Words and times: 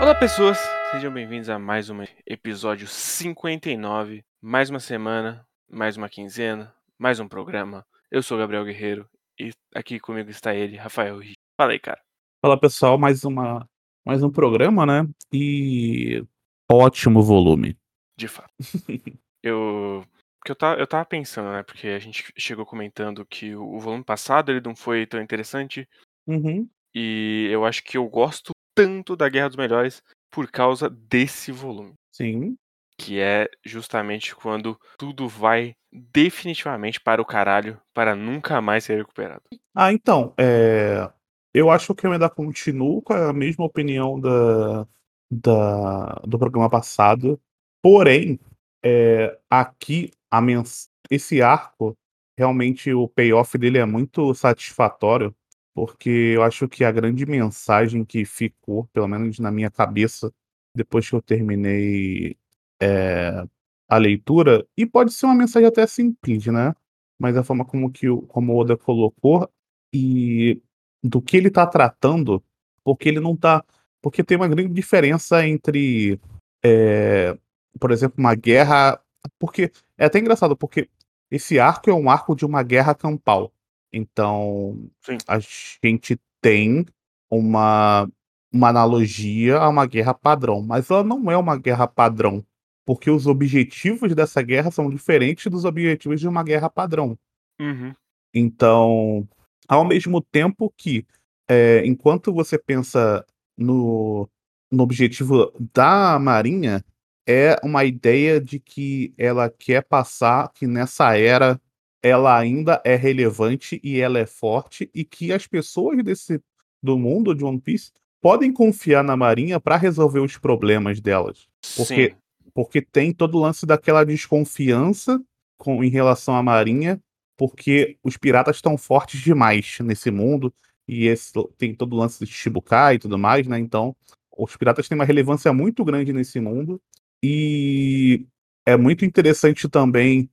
Olá 0.00 0.14
pessoas, 0.18 0.58
sejam 0.90 1.12
bem-vindos 1.12 1.50
a 1.50 1.58
mais 1.58 1.90
um 1.90 2.02
episódio 2.26 2.86
59, 2.86 4.24
mais 4.40 4.70
uma 4.70 4.80
semana, 4.80 5.46
mais 5.70 5.96
uma 5.96 6.08
quinzena, 6.08 6.74
mais 6.98 7.20
um 7.20 7.28
programa. 7.28 7.84
Eu 8.10 8.22
sou 8.22 8.38
Gabriel 8.38 8.64
Guerreiro 8.64 9.06
e 9.38 9.50
aqui 9.74 10.00
comigo 10.00 10.30
está 10.30 10.54
ele, 10.54 10.76
Rafael 10.76 11.18
Rich. 11.18 11.34
Fala 11.60 11.72
aí, 11.72 11.78
cara. 11.78 12.00
Fala 12.40 12.58
pessoal, 12.58 12.96
mais 12.96 13.24
uma 13.24 13.68
mais 14.06 14.22
um 14.22 14.30
programa, 14.30 14.86
né? 14.86 15.08
E 15.32 16.24
ótimo 16.70 17.22
volume. 17.22 17.76
De 18.16 18.28
fato. 18.28 18.52
eu 19.42 20.04
porque 20.44 20.52
eu 20.52 20.56
tava, 20.56 20.78
eu 20.78 20.86
tava 20.86 21.06
pensando, 21.06 21.50
né? 21.50 21.62
Porque 21.62 21.88
a 21.88 21.98
gente 21.98 22.30
chegou 22.36 22.66
comentando 22.66 23.24
que 23.24 23.56
o, 23.56 23.76
o 23.76 23.80
volume 23.80 24.04
passado 24.04 24.52
ele 24.52 24.60
não 24.60 24.76
foi 24.76 25.06
tão 25.06 25.20
interessante 25.22 25.88
Uhum. 26.26 26.66
e 26.94 27.48
eu 27.50 27.66
acho 27.66 27.82
que 27.84 27.98
eu 27.98 28.08
gosto 28.08 28.52
tanto 28.74 29.14
da 29.14 29.28
Guerra 29.28 29.48
dos 29.48 29.56
Melhores 29.56 30.02
por 30.30 30.50
causa 30.50 30.88
desse 30.90 31.50
volume. 31.50 31.94
Sim. 32.12 32.56
Que 32.98 33.20
é 33.20 33.48
justamente 33.64 34.34
quando 34.34 34.78
tudo 34.98 35.28
vai 35.28 35.74
definitivamente 35.90 37.00
para 37.00 37.22
o 37.22 37.26
caralho 37.26 37.80
para 37.94 38.14
nunca 38.14 38.60
mais 38.60 38.84
ser 38.84 38.96
recuperado. 38.96 39.42
Ah, 39.74 39.92
então, 39.92 40.34
é, 40.38 41.10
eu 41.54 41.70
acho 41.70 41.94
que 41.94 42.06
eu 42.06 42.12
ainda 42.12 42.28
continuo 42.28 43.00
com 43.00 43.14
a 43.14 43.32
mesma 43.32 43.64
opinião 43.64 44.20
da, 44.20 44.86
da, 45.30 46.20
do 46.26 46.38
programa 46.38 46.68
passado. 46.68 47.40
Porém, 47.82 48.38
é, 48.84 49.38
aqui 49.50 50.10
a 50.36 50.40
mens 50.40 50.88
esse 51.10 51.42
arco, 51.42 51.96
realmente 52.36 52.92
o 52.92 53.08
payoff 53.08 53.56
dele 53.58 53.78
é 53.78 53.84
muito 53.84 54.34
satisfatório, 54.34 55.34
porque 55.74 56.10
eu 56.34 56.42
acho 56.42 56.68
que 56.68 56.84
a 56.84 56.92
grande 56.92 57.26
mensagem 57.26 58.04
que 58.04 58.24
ficou, 58.24 58.86
pelo 58.92 59.08
menos 59.08 59.38
na 59.38 59.50
minha 59.50 59.70
cabeça, 59.70 60.32
depois 60.74 61.08
que 61.08 61.14
eu 61.14 61.22
terminei 61.22 62.36
é, 62.82 63.46
a 63.88 63.96
leitura, 63.98 64.66
e 64.76 64.86
pode 64.86 65.12
ser 65.12 65.26
uma 65.26 65.34
mensagem 65.34 65.68
até 65.68 65.86
simples, 65.86 66.46
né? 66.46 66.74
Mas 67.18 67.36
a 67.36 67.44
forma 67.44 67.64
como 67.64 67.90
que 67.92 68.08
o, 68.08 68.22
como 68.22 68.52
o 68.54 68.58
Oda 68.58 68.76
colocou 68.76 69.48
e 69.94 70.60
do 71.02 71.22
que 71.22 71.36
ele 71.36 71.50
tá 71.50 71.66
tratando, 71.66 72.42
porque 72.82 73.08
ele 73.08 73.20
não 73.20 73.36
tá. 73.36 73.64
Porque 74.02 74.24
tem 74.24 74.36
uma 74.36 74.48
grande 74.48 74.72
diferença 74.72 75.46
entre, 75.46 76.20
é, 76.64 77.38
por 77.78 77.90
exemplo, 77.92 78.16
uma 78.18 78.34
guerra. 78.34 79.00
Porque 79.38 79.70
é 79.98 80.06
até 80.06 80.18
engraçado, 80.18 80.56
porque 80.56 80.88
esse 81.30 81.58
arco 81.58 81.90
é 81.90 81.94
um 81.94 82.10
arco 82.10 82.34
de 82.34 82.44
uma 82.44 82.62
guerra 82.62 82.94
campal. 82.94 83.52
Então, 83.92 84.88
Sim. 85.00 85.18
a 85.26 85.38
gente 85.38 86.18
tem 86.40 86.84
uma, 87.30 88.08
uma 88.52 88.68
analogia 88.68 89.58
a 89.58 89.68
uma 89.68 89.86
guerra 89.86 90.12
padrão, 90.12 90.62
mas 90.62 90.90
ela 90.90 91.04
não 91.04 91.30
é 91.30 91.36
uma 91.36 91.56
guerra 91.56 91.86
padrão, 91.86 92.44
porque 92.84 93.10
os 93.10 93.26
objetivos 93.26 94.14
dessa 94.14 94.42
guerra 94.42 94.70
são 94.70 94.90
diferentes 94.90 95.46
dos 95.50 95.64
objetivos 95.64 96.20
de 96.20 96.28
uma 96.28 96.42
guerra 96.42 96.68
padrão. 96.68 97.16
Uhum. 97.60 97.94
Então, 98.34 99.28
ao 99.68 99.84
mesmo 99.84 100.20
tempo 100.20 100.72
que, 100.76 101.06
é, 101.48 101.86
enquanto 101.86 102.32
você 102.32 102.58
pensa 102.58 103.24
no, 103.56 104.28
no 104.70 104.82
objetivo 104.82 105.52
da 105.72 106.18
Marinha, 106.18 106.84
é 107.26 107.56
uma 107.62 107.84
ideia 107.84 108.40
de 108.40 108.58
que 108.58 109.14
ela 109.16 109.48
quer 109.50 109.82
passar 109.82 110.50
que 110.52 110.66
nessa 110.66 111.16
era 111.16 111.60
ela 112.02 112.38
ainda 112.38 112.82
é 112.84 112.96
relevante 112.96 113.80
e 113.82 113.98
ela 113.98 114.18
é 114.18 114.26
forte 114.26 114.90
e 114.94 115.04
que 115.04 115.32
as 115.32 115.46
pessoas 115.46 116.04
desse 116.04 116.38
do 116.82 116.98
mundo 116.98 117.34
de 117.34 117.42
One 117.42 117.58
Piece 117.58 117.92
podem 118.20 118.52
confiar 118.52 119.02
na 119.02 119.16
Marinha 119.16 119.58
para 119.58 119.78
resolver 119.78 120.20
os 120.20 120.36
problemas 120.36 121.00
delas, 121.00 121.48
porque 121.76 122.10
Sim. 122.10 122.16
porque 122.52 122.82
tem 122.82 123.10
todo 123.10 123.38
o 123.38 123.40
lance 123.40 123.64
daquela 123.64 124.04
desconfiança 124.04 125.18
com 125.56 125.82
em 125.82 125.88
relação 125.88 126.36
à 126.36 126.42
Marinha, 126.42 127.00
porque 127.38 127.96
os 128.02 128.18
piratas 128.18 128.56
estão 128.56 128.76
fortes 128.76 129.20
demais 129.20 129.78
nesse 129.80 130.10
mundo 130.10 130.52
e 130.86 131.06
esse, 131.06 131.32
tem 131.56 131.74
todo 131.74 131.94
o 131.94 131.96
lance 131.96 132.22
de 132.22 132.30
Shibukai 132.30 132.96
e 132.96 132.98
tudo 132.98 133.18
mais, 133.18 133.46
né? 133.46 133.58
Então, 133.58 133.96
os 134.36 134.54
piratas 134.56 134.86
têm 134.88 134.96
uma 134.96 135.06
relevância 135.06 135.52
muito 135.54 135.82
grande 135.82 136.12
nesse 136.12 136.38
mundo 136.38 136.78
e 137.22 138.26
é 138.66 138.76
muito 138.76 139.04
interessante 139.04 139.68
também 139.68 140.30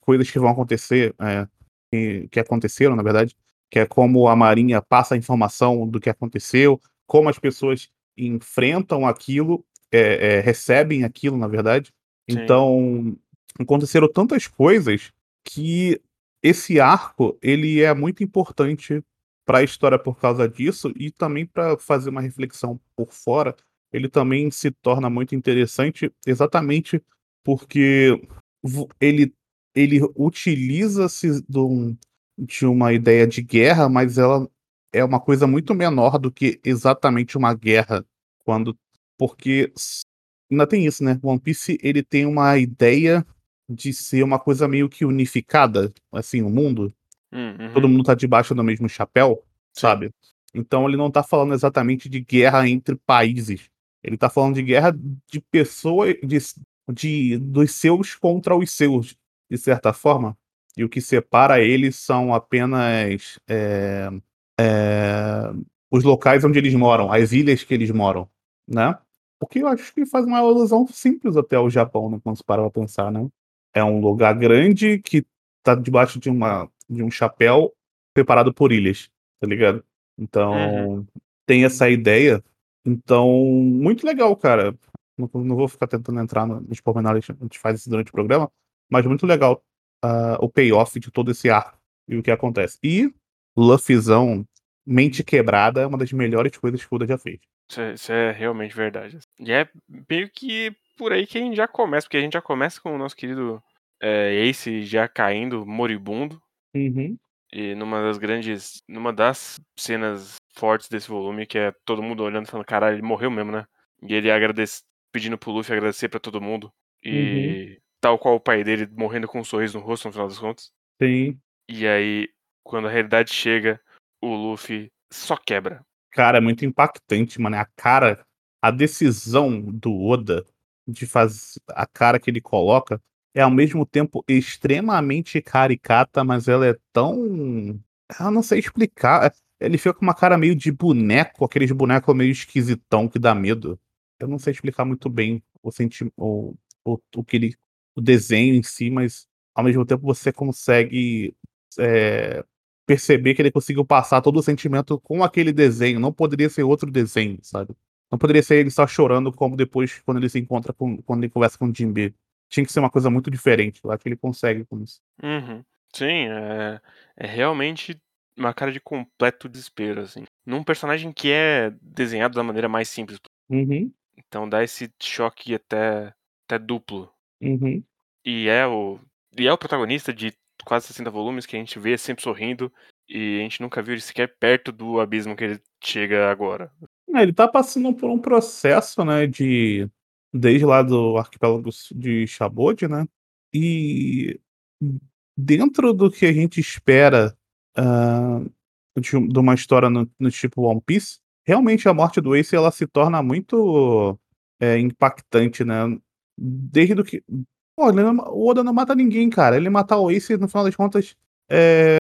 coisas 0.00 0.30
que 0.30 0.38
vão 0.38 0.50
acontecer, 0.50 1.14
é, 1.18 1.46
que, 1.90 2.28
que 2.30 2.40
aconteceram, 2.40 2.94
na 2.96 3.02
verdade, 3.02 3.36
que 3.70 3.78
é 3.80 3.86
como 3.86 4.28
a 4.28 4.36
Marinha 4.36 4.80
passa 4.80 5.14
a 5.14 5.18
informação 5.18 5.86
do 5.88 6.00
que 6.00 6.08
aconteceu, 6.08 6.80
como 7.06 7.28
as 7.28 7.38
pessoas 7.38 7.90
enfrentam 8.16 9.06
aquilo, 9.06 9.64
é, 9.90 10.36
é, 10.36 10.40
recebem 10.40 11.04
aquilo, 11.04 11.36
na 11.36 11.48
verdade. 11.48 11.92
Sim. 12.28 12.38
Então, 12.38 13.16
aconteceram 13.58 14.10
tantas 14.10 14.46
coisas 14.46 15.12
que 15.44 16.00
esse 16.42 16.80
arco 16.80 17.38
ele 17.42 17.82
é 17.82 17.92
muito 17.94 18.22
importante 18.22 19.02
para 19.44 19.58
a 19.58 19.62
história 19.62 19.98
por 19.98 20.18
causa 20.18 20.48
disso 20.48 20.92
e 20.96 21.10
também 21.10 21.46
para 21.46 21.78
fazer 21.78 22.10
uma 22.10 22.20
reflexão 22.20 22.80
por 22.96 23.12
fora. 23.12 23.54
Ele 23.92 24.08
também 24.08 24.50
se 24.50 24.70
torna 24.70 25.08
muito 25.08 25.34
interessante 25.34 26.12
exatamente 26.26 27.02
porque 27.44 28.20
ele 29.00 29.32
ele 29.74 30.00
utiliza-se 30.16 31.42
de, 31.46 31.58
um- 31.58 31.94
uma 32.62 32.94
ideia 32.94 33.26
de 33.26 33.42
guerra, 33.42 33.90
mas 33.90 34.16
ela 34.16 34.48
é 34.90 35.04
uma 35.04 35.20
coisa 35.20 35.46
muito 35.46 35.74
menor 35.74 36.18
do 36.18 36.32
que 36.32 36.58
exatamente 36.64 37.36
uma 37.36 37.52
guerra, 37.52 38.02
quando 38.42 38.76
porque 39.18 39.70
ainda 40.50 40.66
tem 40.66 40.86
isso, 40.86 41.04
né? 41.04 41.18
One 41.22 41.38
Piece 41.38 41.78
ele 41.82 42.02
tem 42.02 42.24
uma 42.24 42.56
ideia 42.56 43.24
de 43.68 43.92
ser 43.92 44.22
uma 44.22 44.38
coisa 44.38 44.66
meio 44.66 44.88
que 44.88 45.04
unificada, 45.04 45.92
assim, 46.12 46.40
o 46.40 46.48
mundo. 46.48 46.92
Uhum. 47.32 47.72
Todo 47.74 47.88
mundo 47.88 48.04
tá 48.04 48.14
debaixo 48.14 48.54
do 48.54 48.64
mesmo 48.64 48.88
chapéu, 48.88 49.44
sabe? 49.72 50.10
Então 50.54 50.88
ele 50.88 50.96
não 50.96 51.10
tá 51.10 51.22
falando 51.22 51.52
exatamente 51.52 52.08
de 52.08 52.20
guerra 52.20 52.66
entre 52.68 52.96
países. 52.96 53.68
Ele 54.06 54.16
tá 54.16 54.30
falando 54.30 54.54
de 54.54 54.62
guerra 54.62 54.96
de 55.28 55.40
pessoas, 55.50 56.14
de, 56.22 56.38
de 56.92 57.38
dos 57.38 57.72
seus 57.72 58.14
contra 58.14 58.56
os 58.56 58.70
seus, 58.70 59.16
de 59.50 59.58
certa 59.58 59.92
forma. 59.92 60.38
E 60.76 60.84
o 60.84 60.88
que 60.88 61.00
separa 61.00 61.60
eles 61.60 61.96
são 61.96 62.32
apenas 62.32 63.38
é, 63.48 64.08
é, 64.60 65.52
os 65.90 66.04
locais 66.04 66.44
onde 66.44 66.58
eles 66.58 66.74
moram, 66.74 67.10
as 67.10 67.32
ilhas 67.32 67.64
que 67.64 67.74
eles 67.74 67.90
moram, 67.90 68.28
né? 68.68 68.96
O 69.40 69.46
que 69.46 69.58
eu 69.58 69.66
acho 69.66 69.92
que 69.92 70.06
faz 70.06 70.24
uma 70.24 70.38
alusão 70.38 70.86
simples 70.86 71.36
até 71.36 71.56
ao 71.56 71.68
Japão, 71.68 72.10
né, 72.10 72.20
quando 72.22 72.36
se 72.36 72.44
para 72.44 72.62
pra 72.62 72.70
pensar, 72.70 73.10
né? 73.10 73.28
É 73.74 73.82
um 73.82 74.00
lugar 74.00 74.34
grande 74.34 74.98
que 75.00 75.26
tá 75.62 75.74
debaixo 75.74 76.18
de, 76.18 76.30
uma, 76.30 76.70
de 76.88 77.02
um 77.02 77.10
chapéu 77.10 77.74
separado 78.16 78.54
por 78.54 78.72
ilhas, 78.72 79.10
tá 79.40 79.46
ligado? 79.46 79.84
Então, 80.16 81.06
tem 81.44 81.64
essa 81.64 81.90
ideia. 81.90 82.42
Então, 82.86 83.28
muito 83.30 84.06
legal, 84.06 84.34
cara. 84.36 84.76
Não, 85.18 85.28
não 85.34 85.56
vou 85.56 85.66
ficar 85.68 85.86
tentando 85.86 86.20
entrar 86.20 86.46
no- 86.46 86.60
nos 86.60 86.80
pormenores, 86.80 87.28
a 87.28 87.32
gente 87.42 87.58
faz 87.58 87.80
isso 87.80 87.90
durante 87.90 88.08
o 88.08 88.12
programa, 88.12 88.50
mas 88.90 89.04
muito 89.06 89.26
legal 89.26 89.62
ah, 90.02 90.36
o 90.40 90.48
payoff 90.48 91.00
de 91.00 91.10
todo 91.10 91.30
esse 91.30 91.48
arco 91.50 91.78
e 92.08 92.16
o 92.16 92.22
que 92.22 92.30
acontece. 92.30 92.78
E 92.82 93.12
Luffyzão, 93.56 94.46
mente 94.86 95.24
quebrada, 95.24 95.80
é 95.80 95.86
uma 95.86 95.98
das 95.98 96.12
melhores 96.12 96.56
coisas 96.56 96.84
que 96.84 96.92
o 96.92 96.96
Oda 96.96 97.06
já 97.06 97.18
fez. 97.18 97.40
Isso 97.70 97.80
é, 97.80 97.94
isso 97.94 98.12
é 98.12 98.30
realmente 98.30 98.76
verdade. 98.76 99.18
E 99.40 99.50
é 99.50 99.68
meio 100.08 100.30
que 100.30 100.72
por 100.96 101.12
aí 101.12 101.26
que 101.26 101.38
a 101.38 101.40
gente 101.40 101.56
já 101.56 101.66
começa, 101.66 102.06
porque 102.06 102.18
a 102.18 102.20
gente 102.20 102.34
já 102.34 102.42
começa 102.42 102.80
com 102.80 102.94
o 102.94 102.98
nosso 102.98 103.16
querido 103.16 103.60
é, 104.00 104.34
Ace 104.46 104.82
já 104.82 105.08
caindo 105.08 105.66
moribundo. 105.66 106.40
Uhum. 106.74 107.16
E 107.52 107.74
numa 107.74 108.02
das 108.02 108.18
grandes. 108.18 108.82
Numa 108.88 109.12
das 109.12 109.58
cenas 109.78 110.36
fortes 110.56 110.88
desse 110.88 111.08
volume, 111.08 111.46
que 111.46 111.58
é 111.58 111.72
todo 111.84 112.02
mundo 112.02 112.22
olhando 112.22 112.46
e 112.46 112.50
falando, 112.50 112.66
caralho, 112.66 112.96
ele 112.96 113.02
morreu 113.02 113.30
mesmo, 113.30 113.52
né? 113.52 113.66
E 114.02 114.14
ele 114.14 114.30
agradece, 114.30 114.82
pedindo 115.12 115.38
pro 115.38 115.50
Luffy 115.50 115.74
agradecer 115.74 116.08
pra 116.08 116.20
todo 116.20 116.40
mundo. 116.40 116.72
E 117.02 117.80
tal 118.00 118.18
qual 118.18 118.34
o 118.34 118.40
pai 118.40 118.64
dele 118.64 118.88
morrendo 118.92 119.28
com 119.28 119.40
um 119.40 119.44
sorriso 119.44 119.78
no 119.78 119.84
rosto 119.84 120.08
no 120.08 120.12
final 120.12 120.28
das 120.28 120.38
contas. 120.38 120.72
Sim. 121.00 121.38
E 121.68 121.86
aí, 121.86 122.28
quando 122.64 122.88
a 122.88 122.90
realidade 122.90 123.32
chega, 123.32 123.80
o 124.20 124.34
Luffy 124.34 124.90
só 125.12 125.36
quebra. 125.36 125.84
Cara, 126.10 126.38
é 126.38 126.40
muito 126.40 126.64
impactante, 126.64 127.40
mano. 127.40 127.56
A 127.56 127.66
cara, 127.76 128.24
a 128.62 128.70
decisão 128.70 129.60
do 129.60 129.92
Oda 130.04 130.44
de 130.86 131.06
fazer 131.06 131.60
a 131.70 131.86
cara 131.86 132.18
que 132.18 132.30
ele 132.30 132.40
coloca 132.40 133.00
é 133.34 133.42
ao 133.42 133.50
mesmo 133.50 133.84
tempo 133.84 134.24
extremamente 134.26 135.42
caricata, 135.42 136.24
mas 136.24 136.48
ela 136.48 136.66
é 136.66 136.76
tão. 136.92 137.78
Eu 138.18 138.30
não 138.30 138.42
sei 138.42 138.60
explicar. 138.60 139.32
Ele 139.60 139.78
fica 139.78 139.94
com 139.94 140.02
uma 140.02 140.14
cara 140.14 140.36
meio 140.36 140.54
de 140.54 140.70
boneco, 140.70 141.44
aqueles 141.44 141.70
bonecos 141.72 142.14
meio 142.14 142.30
esquisitão 142.30 143.08
que 143.08 143.18
dá 143.18 143.34
medo. 143.34 143.78
Eu 144.18 144.28
não 144.28 144.38
sei 144.38 144.52
explicar 144.52 144.84
muito 144.84 145.08
bem 145.08 145.42
o 145.62 145.70
sentimento, 145.70 146.14
o, 146.16 146.54
o, 146.84 147.24
que 147.24 147.36
ele, 147.36 147.56
o 147.94 148.00
desenho 148.00 148.54
em 148.54 148.62
si, 148.62 148.90
mas 148.90 149.26
ao 149.54 149.64
mesmo 149.64 149.84
tempo 149.84 150.02
você 150.02 150.32
consegue 150.32 151.34
é, 151.78 152.44
perceber 152.86 153.34
que 153.34 153.42
ele 153.42 153.50
conseguiu 153.50 153.84
passar 153.84 154.20
todo 154.20 154.38
o 154.38 154.42
sentimento 154.42 155.00
com 155.00 155.24
aquele 155.24 155.52
desenho. 155.52 155.98
Não 155.98 156.12
poderia 156.12 156.48
ser 156.48 156.62
outro 156.62 156.90
desenho, 156.90 157.38
sabe? 157.42 157.74
Não 158.10 158.18
poderia 158.18 158.42
ser 158.42 158.56
ele 158.56 158.70
só 158.70 158.86
chorando 158.86 159.32
como 159.32 159.56
depois 159.56 160.00
quando 160.04 160.18
ele 160.18 160.28
se 160.28 160.38
encontra 160.38 160.72
com. 160.72 161.02
quando 161.02 161.24
ele 161.24 161.32
conversa 161.32 161.58
com 161.58 161.66
o 161.66 161.74
Jinbe. 161.74 162.14
Tinha 162.48 162.64
que 162.64 162.72
ser 162.72 162.78
uma 162.78 162.90
coisa 162.90 163.10
muito 163.10 163.30
diferente. 163.30 163.80
Eu 163.82 163.90
acho 163.90 164.02
que 164.02 164.08
ele 164.08 164.16
consegue 164.16 164.64
com 164.64 164.80
isso. 164.80 165.00
Uhum. 165.20 165.64
Sim, 165.92 166.28
é, 166.28 166.80
é 167.16 167.26
realmente 167.26 168.00
uma 168.36 168.52
cara 168.52 168.70
de 168.70 168.80
completo 168.80 169.48
desespero, 169.48 170.02
assim. 170.02 170.24
Num 170.44 170.62
personagem 170.62 171.12
que 171.12 171.30
é 171.30 171.72
desenhado 171.80 172.34
da 172.34 172.42
maneira 172.42 172.68
mais 172.68 172.88
simples. 172.88 173.18
Uhum. 173.48 173.92
Então 174.16 174.48
dá 174.48 174.62
esse 174.62 174.92
choque 175.00 175.54
até, 175.54 176.12
até 176.46 176.58
duplo. 176.58 177.10
Uhum. 177.40 177.82
E 178.24 178.48
é 178.48 178.66
o. 178.66 178.98
E 179.38 179.46
é 179.46 179.52
o 179.52 179.58
protagonista 179.58 180.12
de 180.12 180.32
quase 180.64 180.86
60 180.88 181.10
volumes 181.10 181.46
que 181.46 181.56
a 181.56 181.58
gente 181.58 181.78
vê 181.78 181.96
sempre 181.96 182.22
sorrindo. 182.22 182.72
E 183.08 183.38
a 183.38 183.42
gente 183.42 183.60
nunca 183.60 183.82
viu 183.82 183.94
ele 183.94 184.00
sequer 184.00 184.36
perto 184.38 184.72
do 184.72 184.98
abismo 185.00 185.36
que 185.36 185.44
ele 185.44 185.60
chega 185.82 186.30
agora. 186.30 186.72
É, 187.14 187.22
ele 187.22 187.32
tá 187.32 187.46
passando 187.46 187.94
por 187.94 188.10
um 188.10 188.18
processo, 188.18 189.04
né, 189.04 189.26
de 189.26 189.88
desde 190.32 190.66
lá 190.66 190.82
do 190.82 191.16
arquipélago 191.16 191.70
de 191.94 192.26
Chabod, 192.26 192.88
né? 192.88 193.06
E 193.54 194.40
dentro 195.36 195.92
do 195.92 196.10
que 196.10 196.26
a 196.26 196.32
gente 196.32 196.60
espera 196.60 197.36
uh, 197.78 198.50
de, 199.00 199.28
de, 199.28 199.38
uma 199.38 199.54
história 199.54 199.90
no, 199.90 200.10
no, 200.18 200.30
tipo 200.30 200.62
One 200.62 200.80
Piece, 200.84 201.18
realmente 201.46 201.88
a 201.88 201.94
morte 201.94 202.20
do 202.20 202.34
Ace 202.34 202.54
ela 202.54 202.70
se 202.70 202.86
torna 202.86 203.22
muito 203.22 204.18
é, 204.60 204.78
impactante, 204.78 205.64
né? 205.64 205.98
Desde 206.36 207.02
que. 207.04 207.22
Pô, 207.76 207.92
não, 207.92 208.16
o 208.30 208.48
Oda 208.48 208.64
não 208.64 208.72
mata 208.72 208.94
ninguém, 208.94 209.28
cara. 209.28 209.56
Ele 209.56 209.68
matar 209.68 209.98
o 209.98 210.10
Ace, 210.10 210.36
no 210.36 210.48
final 210.48 210.64
das 210.64 210.76
contas, 210.76 211.14
é, 211.50 211.96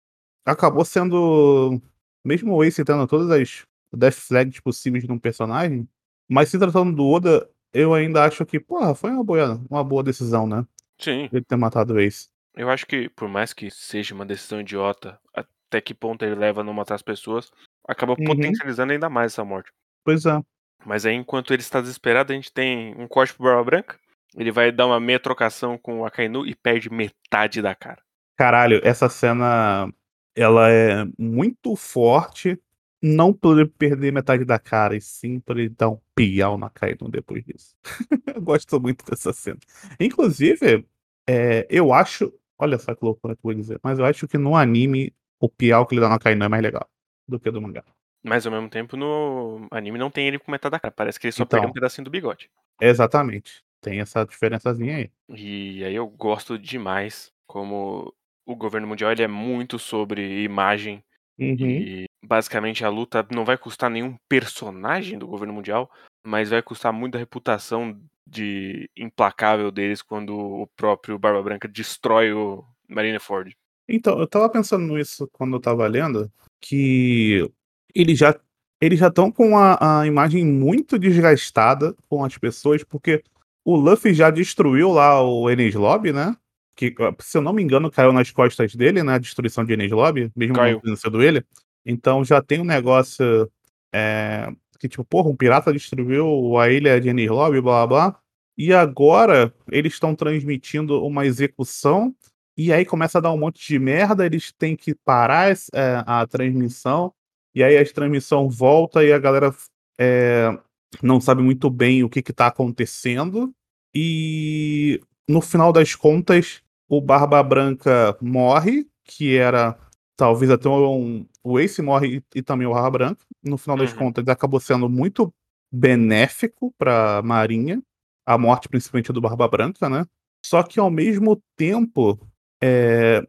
acabou 0.46 0.86
sendo. 0.86 1.82
Mesmo 2.26 2.56
o 2.56 2.64
Ace 2.64 2.84
tendo 2.84 3.06
todas 3.08 3.30
as 3.30 3.64
death 3.94 4.16
flags 4.16 4.60
possíveis 4.60 5.04
de 5.04 5.12
um 5.12 5.20
personagem, 5.20 5.88
mas 6.30 6.50
se 6.50 6.58
tratando 6.58 6.96
do 6.96 7.08
Oda, 7.08 7.48
eu 7.74 7.94
ainda 7.94 8.24
acho 8.24 8.46
que, 8.46 8.60
porra, 8.60 8.96
foi 8.96 9.12
uma 9.12 9.24
boa, 9.24 9.62
uma 9.70 9.84
boa 9.84 10.04
decisão, 10.04 10.48
né? 10.48 10.66
Sim. 11.00 11.30
Ele 11.32 11.44
ter 11.44 11.56
matado 11.56 11.94
o 11.94 12.00
Ace. 12.00 12.30
Eu 12.56 12.70
acho 12.70 12.86
que, 12.86 13.10
por 13.10 13.28
mais 13.28 13.54
que 13.54 13.70
seja 13.70 14.16
uma 14.16 14.26
decisão 14.26 14.62
idiota, 14.62 15.20
até 15.68 15.82
que 15.82 15.94
ponto 15.94 16.24
ele 16.24 16.36
leva 16.36 16.62
a 16.62 16.64
não 16.64 16.74
matar 16.74 16.96
as 16.96 17.02
pessoas, 17.02 17.52
acaba 17.88 18.14
Uhum. 18.18 18.26
potencializando 18.26 18.94
ainda 18.94 19.10
mais 19.10 19.34
essa 19.34 19.44
morte. 19.44 19.72
Pois 20.04 20.26
é. 20.26 20.40
Mas 20.86 21.06
aí, 21.06 21.16
enquanto 21.16 21.52
ele 21.54 21.62
está 21.62 21.82
desesperado, 21.82 22.32
a 22.32 22.36
gente 22.36 22.52
tem 22.52 22.94
um 22.96 23.08
corte 23.08 23.34
pro 23.34 23.46
Barba 23.46 23.64
Branca. 23.64 23.98
Ele 24.38 24.52
vai 24.52 24.72
dar 24.72 24.86
uma 24.86 25.00
meia 25.00 25.20
trocação 25.20 25.78
com 25.78 26.02
o 26.02 26.06
Akainu 26.06 26.46
e 26.46 26.54
perde 26.54 26.90
metade 26.90 27.62
da 27.62 27.74
cara. 27.74 28.02
Caralho, 28.38 28.80
essa 28.84 29.08
cena 29.10 29.92
ela 30.36 30.70
é 30.70 31.06
muito 31.18 31.76
forte, 31.76 32.60
não 33.02 33.34
por 33.34 33.58
ele 33.58 33.70
perder 33.70 34.12
metade 34.12 34.44
da 34.44 34.60
cara, 34.60 34.96
e 34.96 35.02
sim 35.02 35.40
por 35.40 35.58
ele 35.58 35.70
dar 35.70 35.90
um 35.90 36.00
piau 36.14 36.58
na 36.58 36.68
Akainu 36.68 37.10
depois 37.10 37.44
disso. 37.46 37.76
eu 38.36 38.42
gosto 38.42 38.80
muito 38.80 39.06
dessa 39.06 39.32
cena. 39.34 39.58
Inclusive, 40.00 40.86
é, 41.28 41.66
eu 41.70 41.94
acho. 41.94 42.32
Olha 42.60 42.78
só 42.78 42.94
que 42.94 43.04
loucura 43.04 43.36
que 43.36 43.40
eu 43.40 43.44
vou 43.44 43.54
dizer, 43.54 43.80
mas 43.82 43.98
eu 44.00 44.06
acho 44.06 44.28
que 44.28 44.38
no 44.38 44.56
anime 44.56 45.14
o 45.40 45.50
piau 45.50 45.86
que 45.86 45.94
ele 45.96 46.02
dá 46.02 46.10
na 46.10 46.16
Akainu 46.16 46.44
é 46.46 46.48
mais 46.48 46.64
legal 46.64 46.88
do 47.28 47.40
que 47.40 47.52
do 47.52 47.62
mangá. 47.62 47.84
Mas 48.24 48.46
ao 48.46 48.52
mesmo 48.52 48.70
tempo, 48.70 48.98
no 48.98 49.68
anime 49.70 50.00
não 50.00 50.10
tem 50.10 50.28
ele 50.28 50.40
com 50.40 50.52
metade 50.52 50.72
da 50.72 50.80
cara. 50.80 50.92
Parece 50.92 51.20
que 51.20 51.28
ele 51.28 51.32
só 51.32 51.44
Então. 51.44 51.58
perdeu 51.60 51.70
um 51.70 51.74
pedacinho 51.74 52.06
do 52.06 52.12
bigode. 52.12 52.50
Exatamente. 52.82 53.64
Tem 53.82 54.00
essa 54.00 54.26
diferençazinha 54.26 54.98
aí. 54.98 55.12
E 55.30 55.84
aí 55.84 55.94
eu 55.96 56.08
gosto 56.08 56.58
demais 56.58 57.32
como 57.48 58.12
o 58.46 58.56
governo 58.56 58.88
mundial 58.88 59.12
ele 59.12 59.22
é 59.24 59.28
muito 59.28 59.78
sobre 59.80 60.44
imagem 60.44 61.04
Uhum. 61.38 61.58
e 61.60 62.06
basicamente 62.24 62.86
a 62.86 62.90
luta 62.90 63.28
não 63.30 63.44
vai 63.44 63.58
custar 63.58 63.90
nenhum 63.90 64.16
personagem 64.30 65.20
do 65.20 65.28
governo 65.28 65.54
mundial, 65.54 65.92
mas 66.26 66.50
vai 66.50 66.62
custar 66.62 66.94
muito 66.94 67.14
da 67.14 67.20
reputação 67.20 68.00
de 68.26 68.90
implacável 68.96 69.70
deles 69.70 70.02
quando 70.02 70.34
o 70.34 70.66
próprio 70.78 71.20
Barba 71.20 71.44
Branca 71.44 71.68
destrói 71.68 72.32
o 72.32 72.64
Marineford. 72.88 73.56
Então, 73.88 74.20
eu 74.20 74.28
tava 74.28 74.50
pensando 74.50 74.94
nisso 74.96 75.30
quando 75.32 75.56
eu 75.56 75.60
tava 75.60 75.86
lendo, 75.88 76.32
que 76.60 77.50
eles 77.94 78.18
já 78.18 78.36
eles 78.82 79.00
já 79.00 79.08
estão 79.08 79.32
com 79.32 79.58
a, 79.58 80.02
a 80.02 80.08
imagem 80.08 80.46
muito 80.46 81.00
desgastada 81.00 81.96
com 82.10 82.24
as 82.26 82.38
pessoas, 82.38 82.84
porque 82.84 83.24
o 83.64 83.76
Luffy 83.76 84.14
já 84.14 84.30
destruiu 84.30 84.92
lá 84.92 85.22
o 85.22 85.50
Enes 85.50 85.74
Lobby, 85.74 86.12
né? 86.12 86.36
Que, 86.76 86.94
se 87.22 87.38
eu 87.38 87.42
não 87.42 87.54
me 87.54 87.64
engano, 87.64 87.90
caiu 87.90 88.12
nas 88.12 88.30
costas 88.32 88.76
dele, 88.76 89.02
né? 89.02 89.14
A 89.14 89.18
destruição 89.18 89.64
de 89.64 89.74
Enes 89.74 89.92
Lobby, 89.92 90.30
mesmo 90.36 90.56
Caiu. 90.56 90.82
não 90.84 90.96
sido 90.96 91.24
ele. 91.24 91.44
Então 91.86 92.24
já 92.24 92.42
tem 92.42 92.60
um 92.60 92.66
negócio 92.66 93.50
é, 93.94 94.52
que, 94.78 94.90
tipo, 94.90 95.06
porra, 95.06 95.30
um 95.30 95.36
pirata 95.36 95.72
destruiu 95.72 96.58
a 96.58 96.70
ilha 96.70 97.00
de 97.00 97.10
Enes 97.10 97.30
Lobby, 97.30 97.62
blá 97.62 97.88
blá 97.88 98.10
blá. 98.10 98.20
E 98.58 98.74
agora 98.74 99.54
eles 99.72 99.94
estão 99.94 100.14
transmitindo 100.14 101.04
uma 101.04 101.26
execução 101.26 102.14
e 102.58 102.72
aí 102.72 102.86
começa 102.86 103.18
a 103.18 103.22
dar 103.22 103.32
um 103.32 103.38
monte 103.38 103.66
de 103.68 103.78
merda, 103.80 104.26
eles 104.26 104.52
têm 104.52 104.76
que 104.76 104.96
parar 104.96 105.52
é, 105.52 106.04
a 106.06 106.26
transmissão, 106.28 107.14
e 107.54 107.64
aí 107.64 107.78
a 107.78 107.94
transmissão 107.94 108.50
volta 108.50 109.04
e 109.04 109.12
a 109.12 109.20
galera 109.20 109.54
é, 110.00 110.58
não 111.02 111.20
sabe 111.22 111.42
muito 111.42 111.70
bem 111.70 112.04
o 112.04 112.10
que 112.10 112.20
está 112.20 112.48
acontecendo. 112.48 113.54
E 113.94 115.02
no 115.28 115.42
final 115.42 115.72
das 115.72 115.96
contas, 115.96 116.62
o 116.90 117.00
Barba 117.02 117.42
Branca 117.42 118.18
morre, 118.22 118.86
que 119.06 119.38
era 119.38 119.78
talvez 120.18 120.52
até 120.52 120.68
um. 120.70 121.26
O 121.44 121.60
Ace 121.60 121.82
morre 121.82 122.18
e, 122.18 122.40
e 122.40 122.42
também 122.42 122.68
o 122.68 122.74
Barba 122.74 122.92
Branca. 122.92 123.26
No 123.44 123.58
final 123.58 123.78
das 123.78 123.92
Uhum. 123.92 123.98
contas, 124.00 124.28
acabou 124.28 124.60
sendo 124.60 124.90
muito 124.90 125.34
benéfico 125.72 126.74
para 126.78 127.18
a 127.18 127.22
Marinha, 127.22 127.82
a 128.26 128.38
morte 128.38 128.68
principalmente 128.68 129.14
do 129.14 129.22
Barba 129.22 129.48
Branca, 129.48 129.90
né? 129.90 130.06
Só 130.46 130.62
que 130.64 130.80
ao 130.80 130.92
mesmo 130.92 131.42
tempo 131.56 132.20
é, 132.62 133.22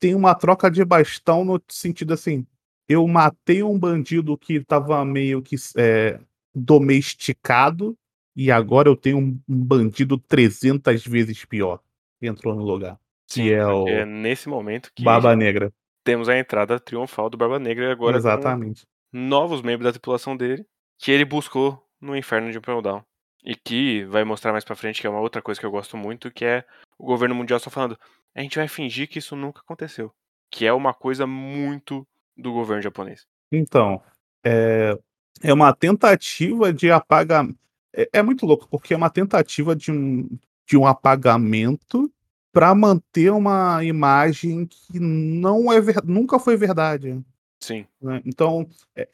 tem 0.00 0.14
uma 0.14 0.34
troca 0.34 0.70
de 0.70 0.84
bastão 0.84 1.44
no 1.44 1.62
sentido 1.68 2.12
assim: 2.12 2.46
eu 2.88 3.06
matei 3.06 3.62
um 3.62 3.78
bandido 3.78 4.36
que 4.36 4.54
estava 4.54 5.04
meio 5.04 5.42
que 5.42 5.56
é, 5.76 6.18
domesticado 6.54 7.96
e 8.34 8.50
agora 8.50 8.88
eu 8.88 8.96
tenho 8.96 9.18
um, 9.18 9.40
bandido 9.46 10.18
300 10.18 11.06
vezes 11.06 11.44
pior 11.44 11.80
que 12.18 12.26
entrou 12.26 12.54
no 12.54 12.62
lugar. 12.62 12.98
Sim, 13.26 13.44
que 13.44 13.52
é 13.52 13.66
o 13.66 13.88
É 13.88 14.04
nesse 14.04 14.48
momento 14.48 14.90
que 14.94 15.04
Barba 15.04 15.34
Negra. 15.36 15.72
temos 16.04 16.28
a 16.28 16.38
entrada 16.38 16.78
triunfal 16.78 17.30
do 17.30 17.36
Barba 17.36 17.58
Negra 17.58 17.92
agora 17.92 18.16
Exatamente. 18.16 18.86
novos 19.12 19.62
membros 19.62 19.84
da 19.84 19.92
tripulação 19.92 20.36
dele, 20.36 20.66
que 20.98 21.10
ele 21.10 21.24
buscou 21.24 21.82
no 22.00 22.16
inferno 22.16 22.50
de 22.50 22.58
Impel 22.58 22.82
Down. 22.82 23.04
E 23.44 23.56
que 23.56 24.04
vai 24.04 24.22
mostrar 24.22 24.52
mais 24.52 24.64
pra 24.64 24.76
frente 24.76 25.00
que 25.00 25.06
é 25.06 25.10
uma 25.10 25.20
outra 25.20 25.42
coisa 25.42 25.60
que 25.60 25.66
eu 25.66 25.70
gosto 25.70 25.96
muito, 25.96 26.30
que 26.30 26.44
é 26.44 26.64
o 26.96 27.04
governo 27.04 27.34
mundial 27.34 27.58
só 27.58 27.70
falando, 27.70 27.98
a 28.34 28.40
gente 28.42 28.56
vai 28.56 28.68
fingir 28.68 29.08
que 29.08 29.18
isso 29.18 29.36
nunca 29.36 29.60
aconteceu. 29.60 30.12
Que 30.50 30.66
é 30.66 30.72
uma 30.72 30.92
coisa 30.92 31.26
muito 31.26 32.06
do 32.36 32.52
governo 32.52 32.82
japonês. 32.82 33.26
Então, 33.50 34.02
é, 34.44 34.98
é 35.42 35.52
uma 35.52 35.74
tentativa 35.74 36.72
de 36.72 36.90
apagamento. 36.90 37.58
É, 37.94 38.08
é 38.14 38.22
muito 38.22 38.46
louco, 38.46 38.68
porque 38.68 38.94
é 38.94 38.96
uma 38.96 39.10
tentativa 39.10 39.76
de 39.76 39.90
um, 39.90 40.28
de 40.66 40.76
um 40.76 40.86
apagamento 40.86 42.10
para 42.52 42.74
manter 42.74 43.30
uma 43.30 43.82
imagem 43.84 44.66
que 44.66 44.98
não 44.98 45.72
é 45.72 45.80
ver- 45.80 46.04
nunca 46.04 46.38
foi 46.38 46.56
verdade. 46.56 47.18
Sim. 47.60 47.86
né? 48.00 48.20
Então, 48.24 48.68
é, 48.96 49.08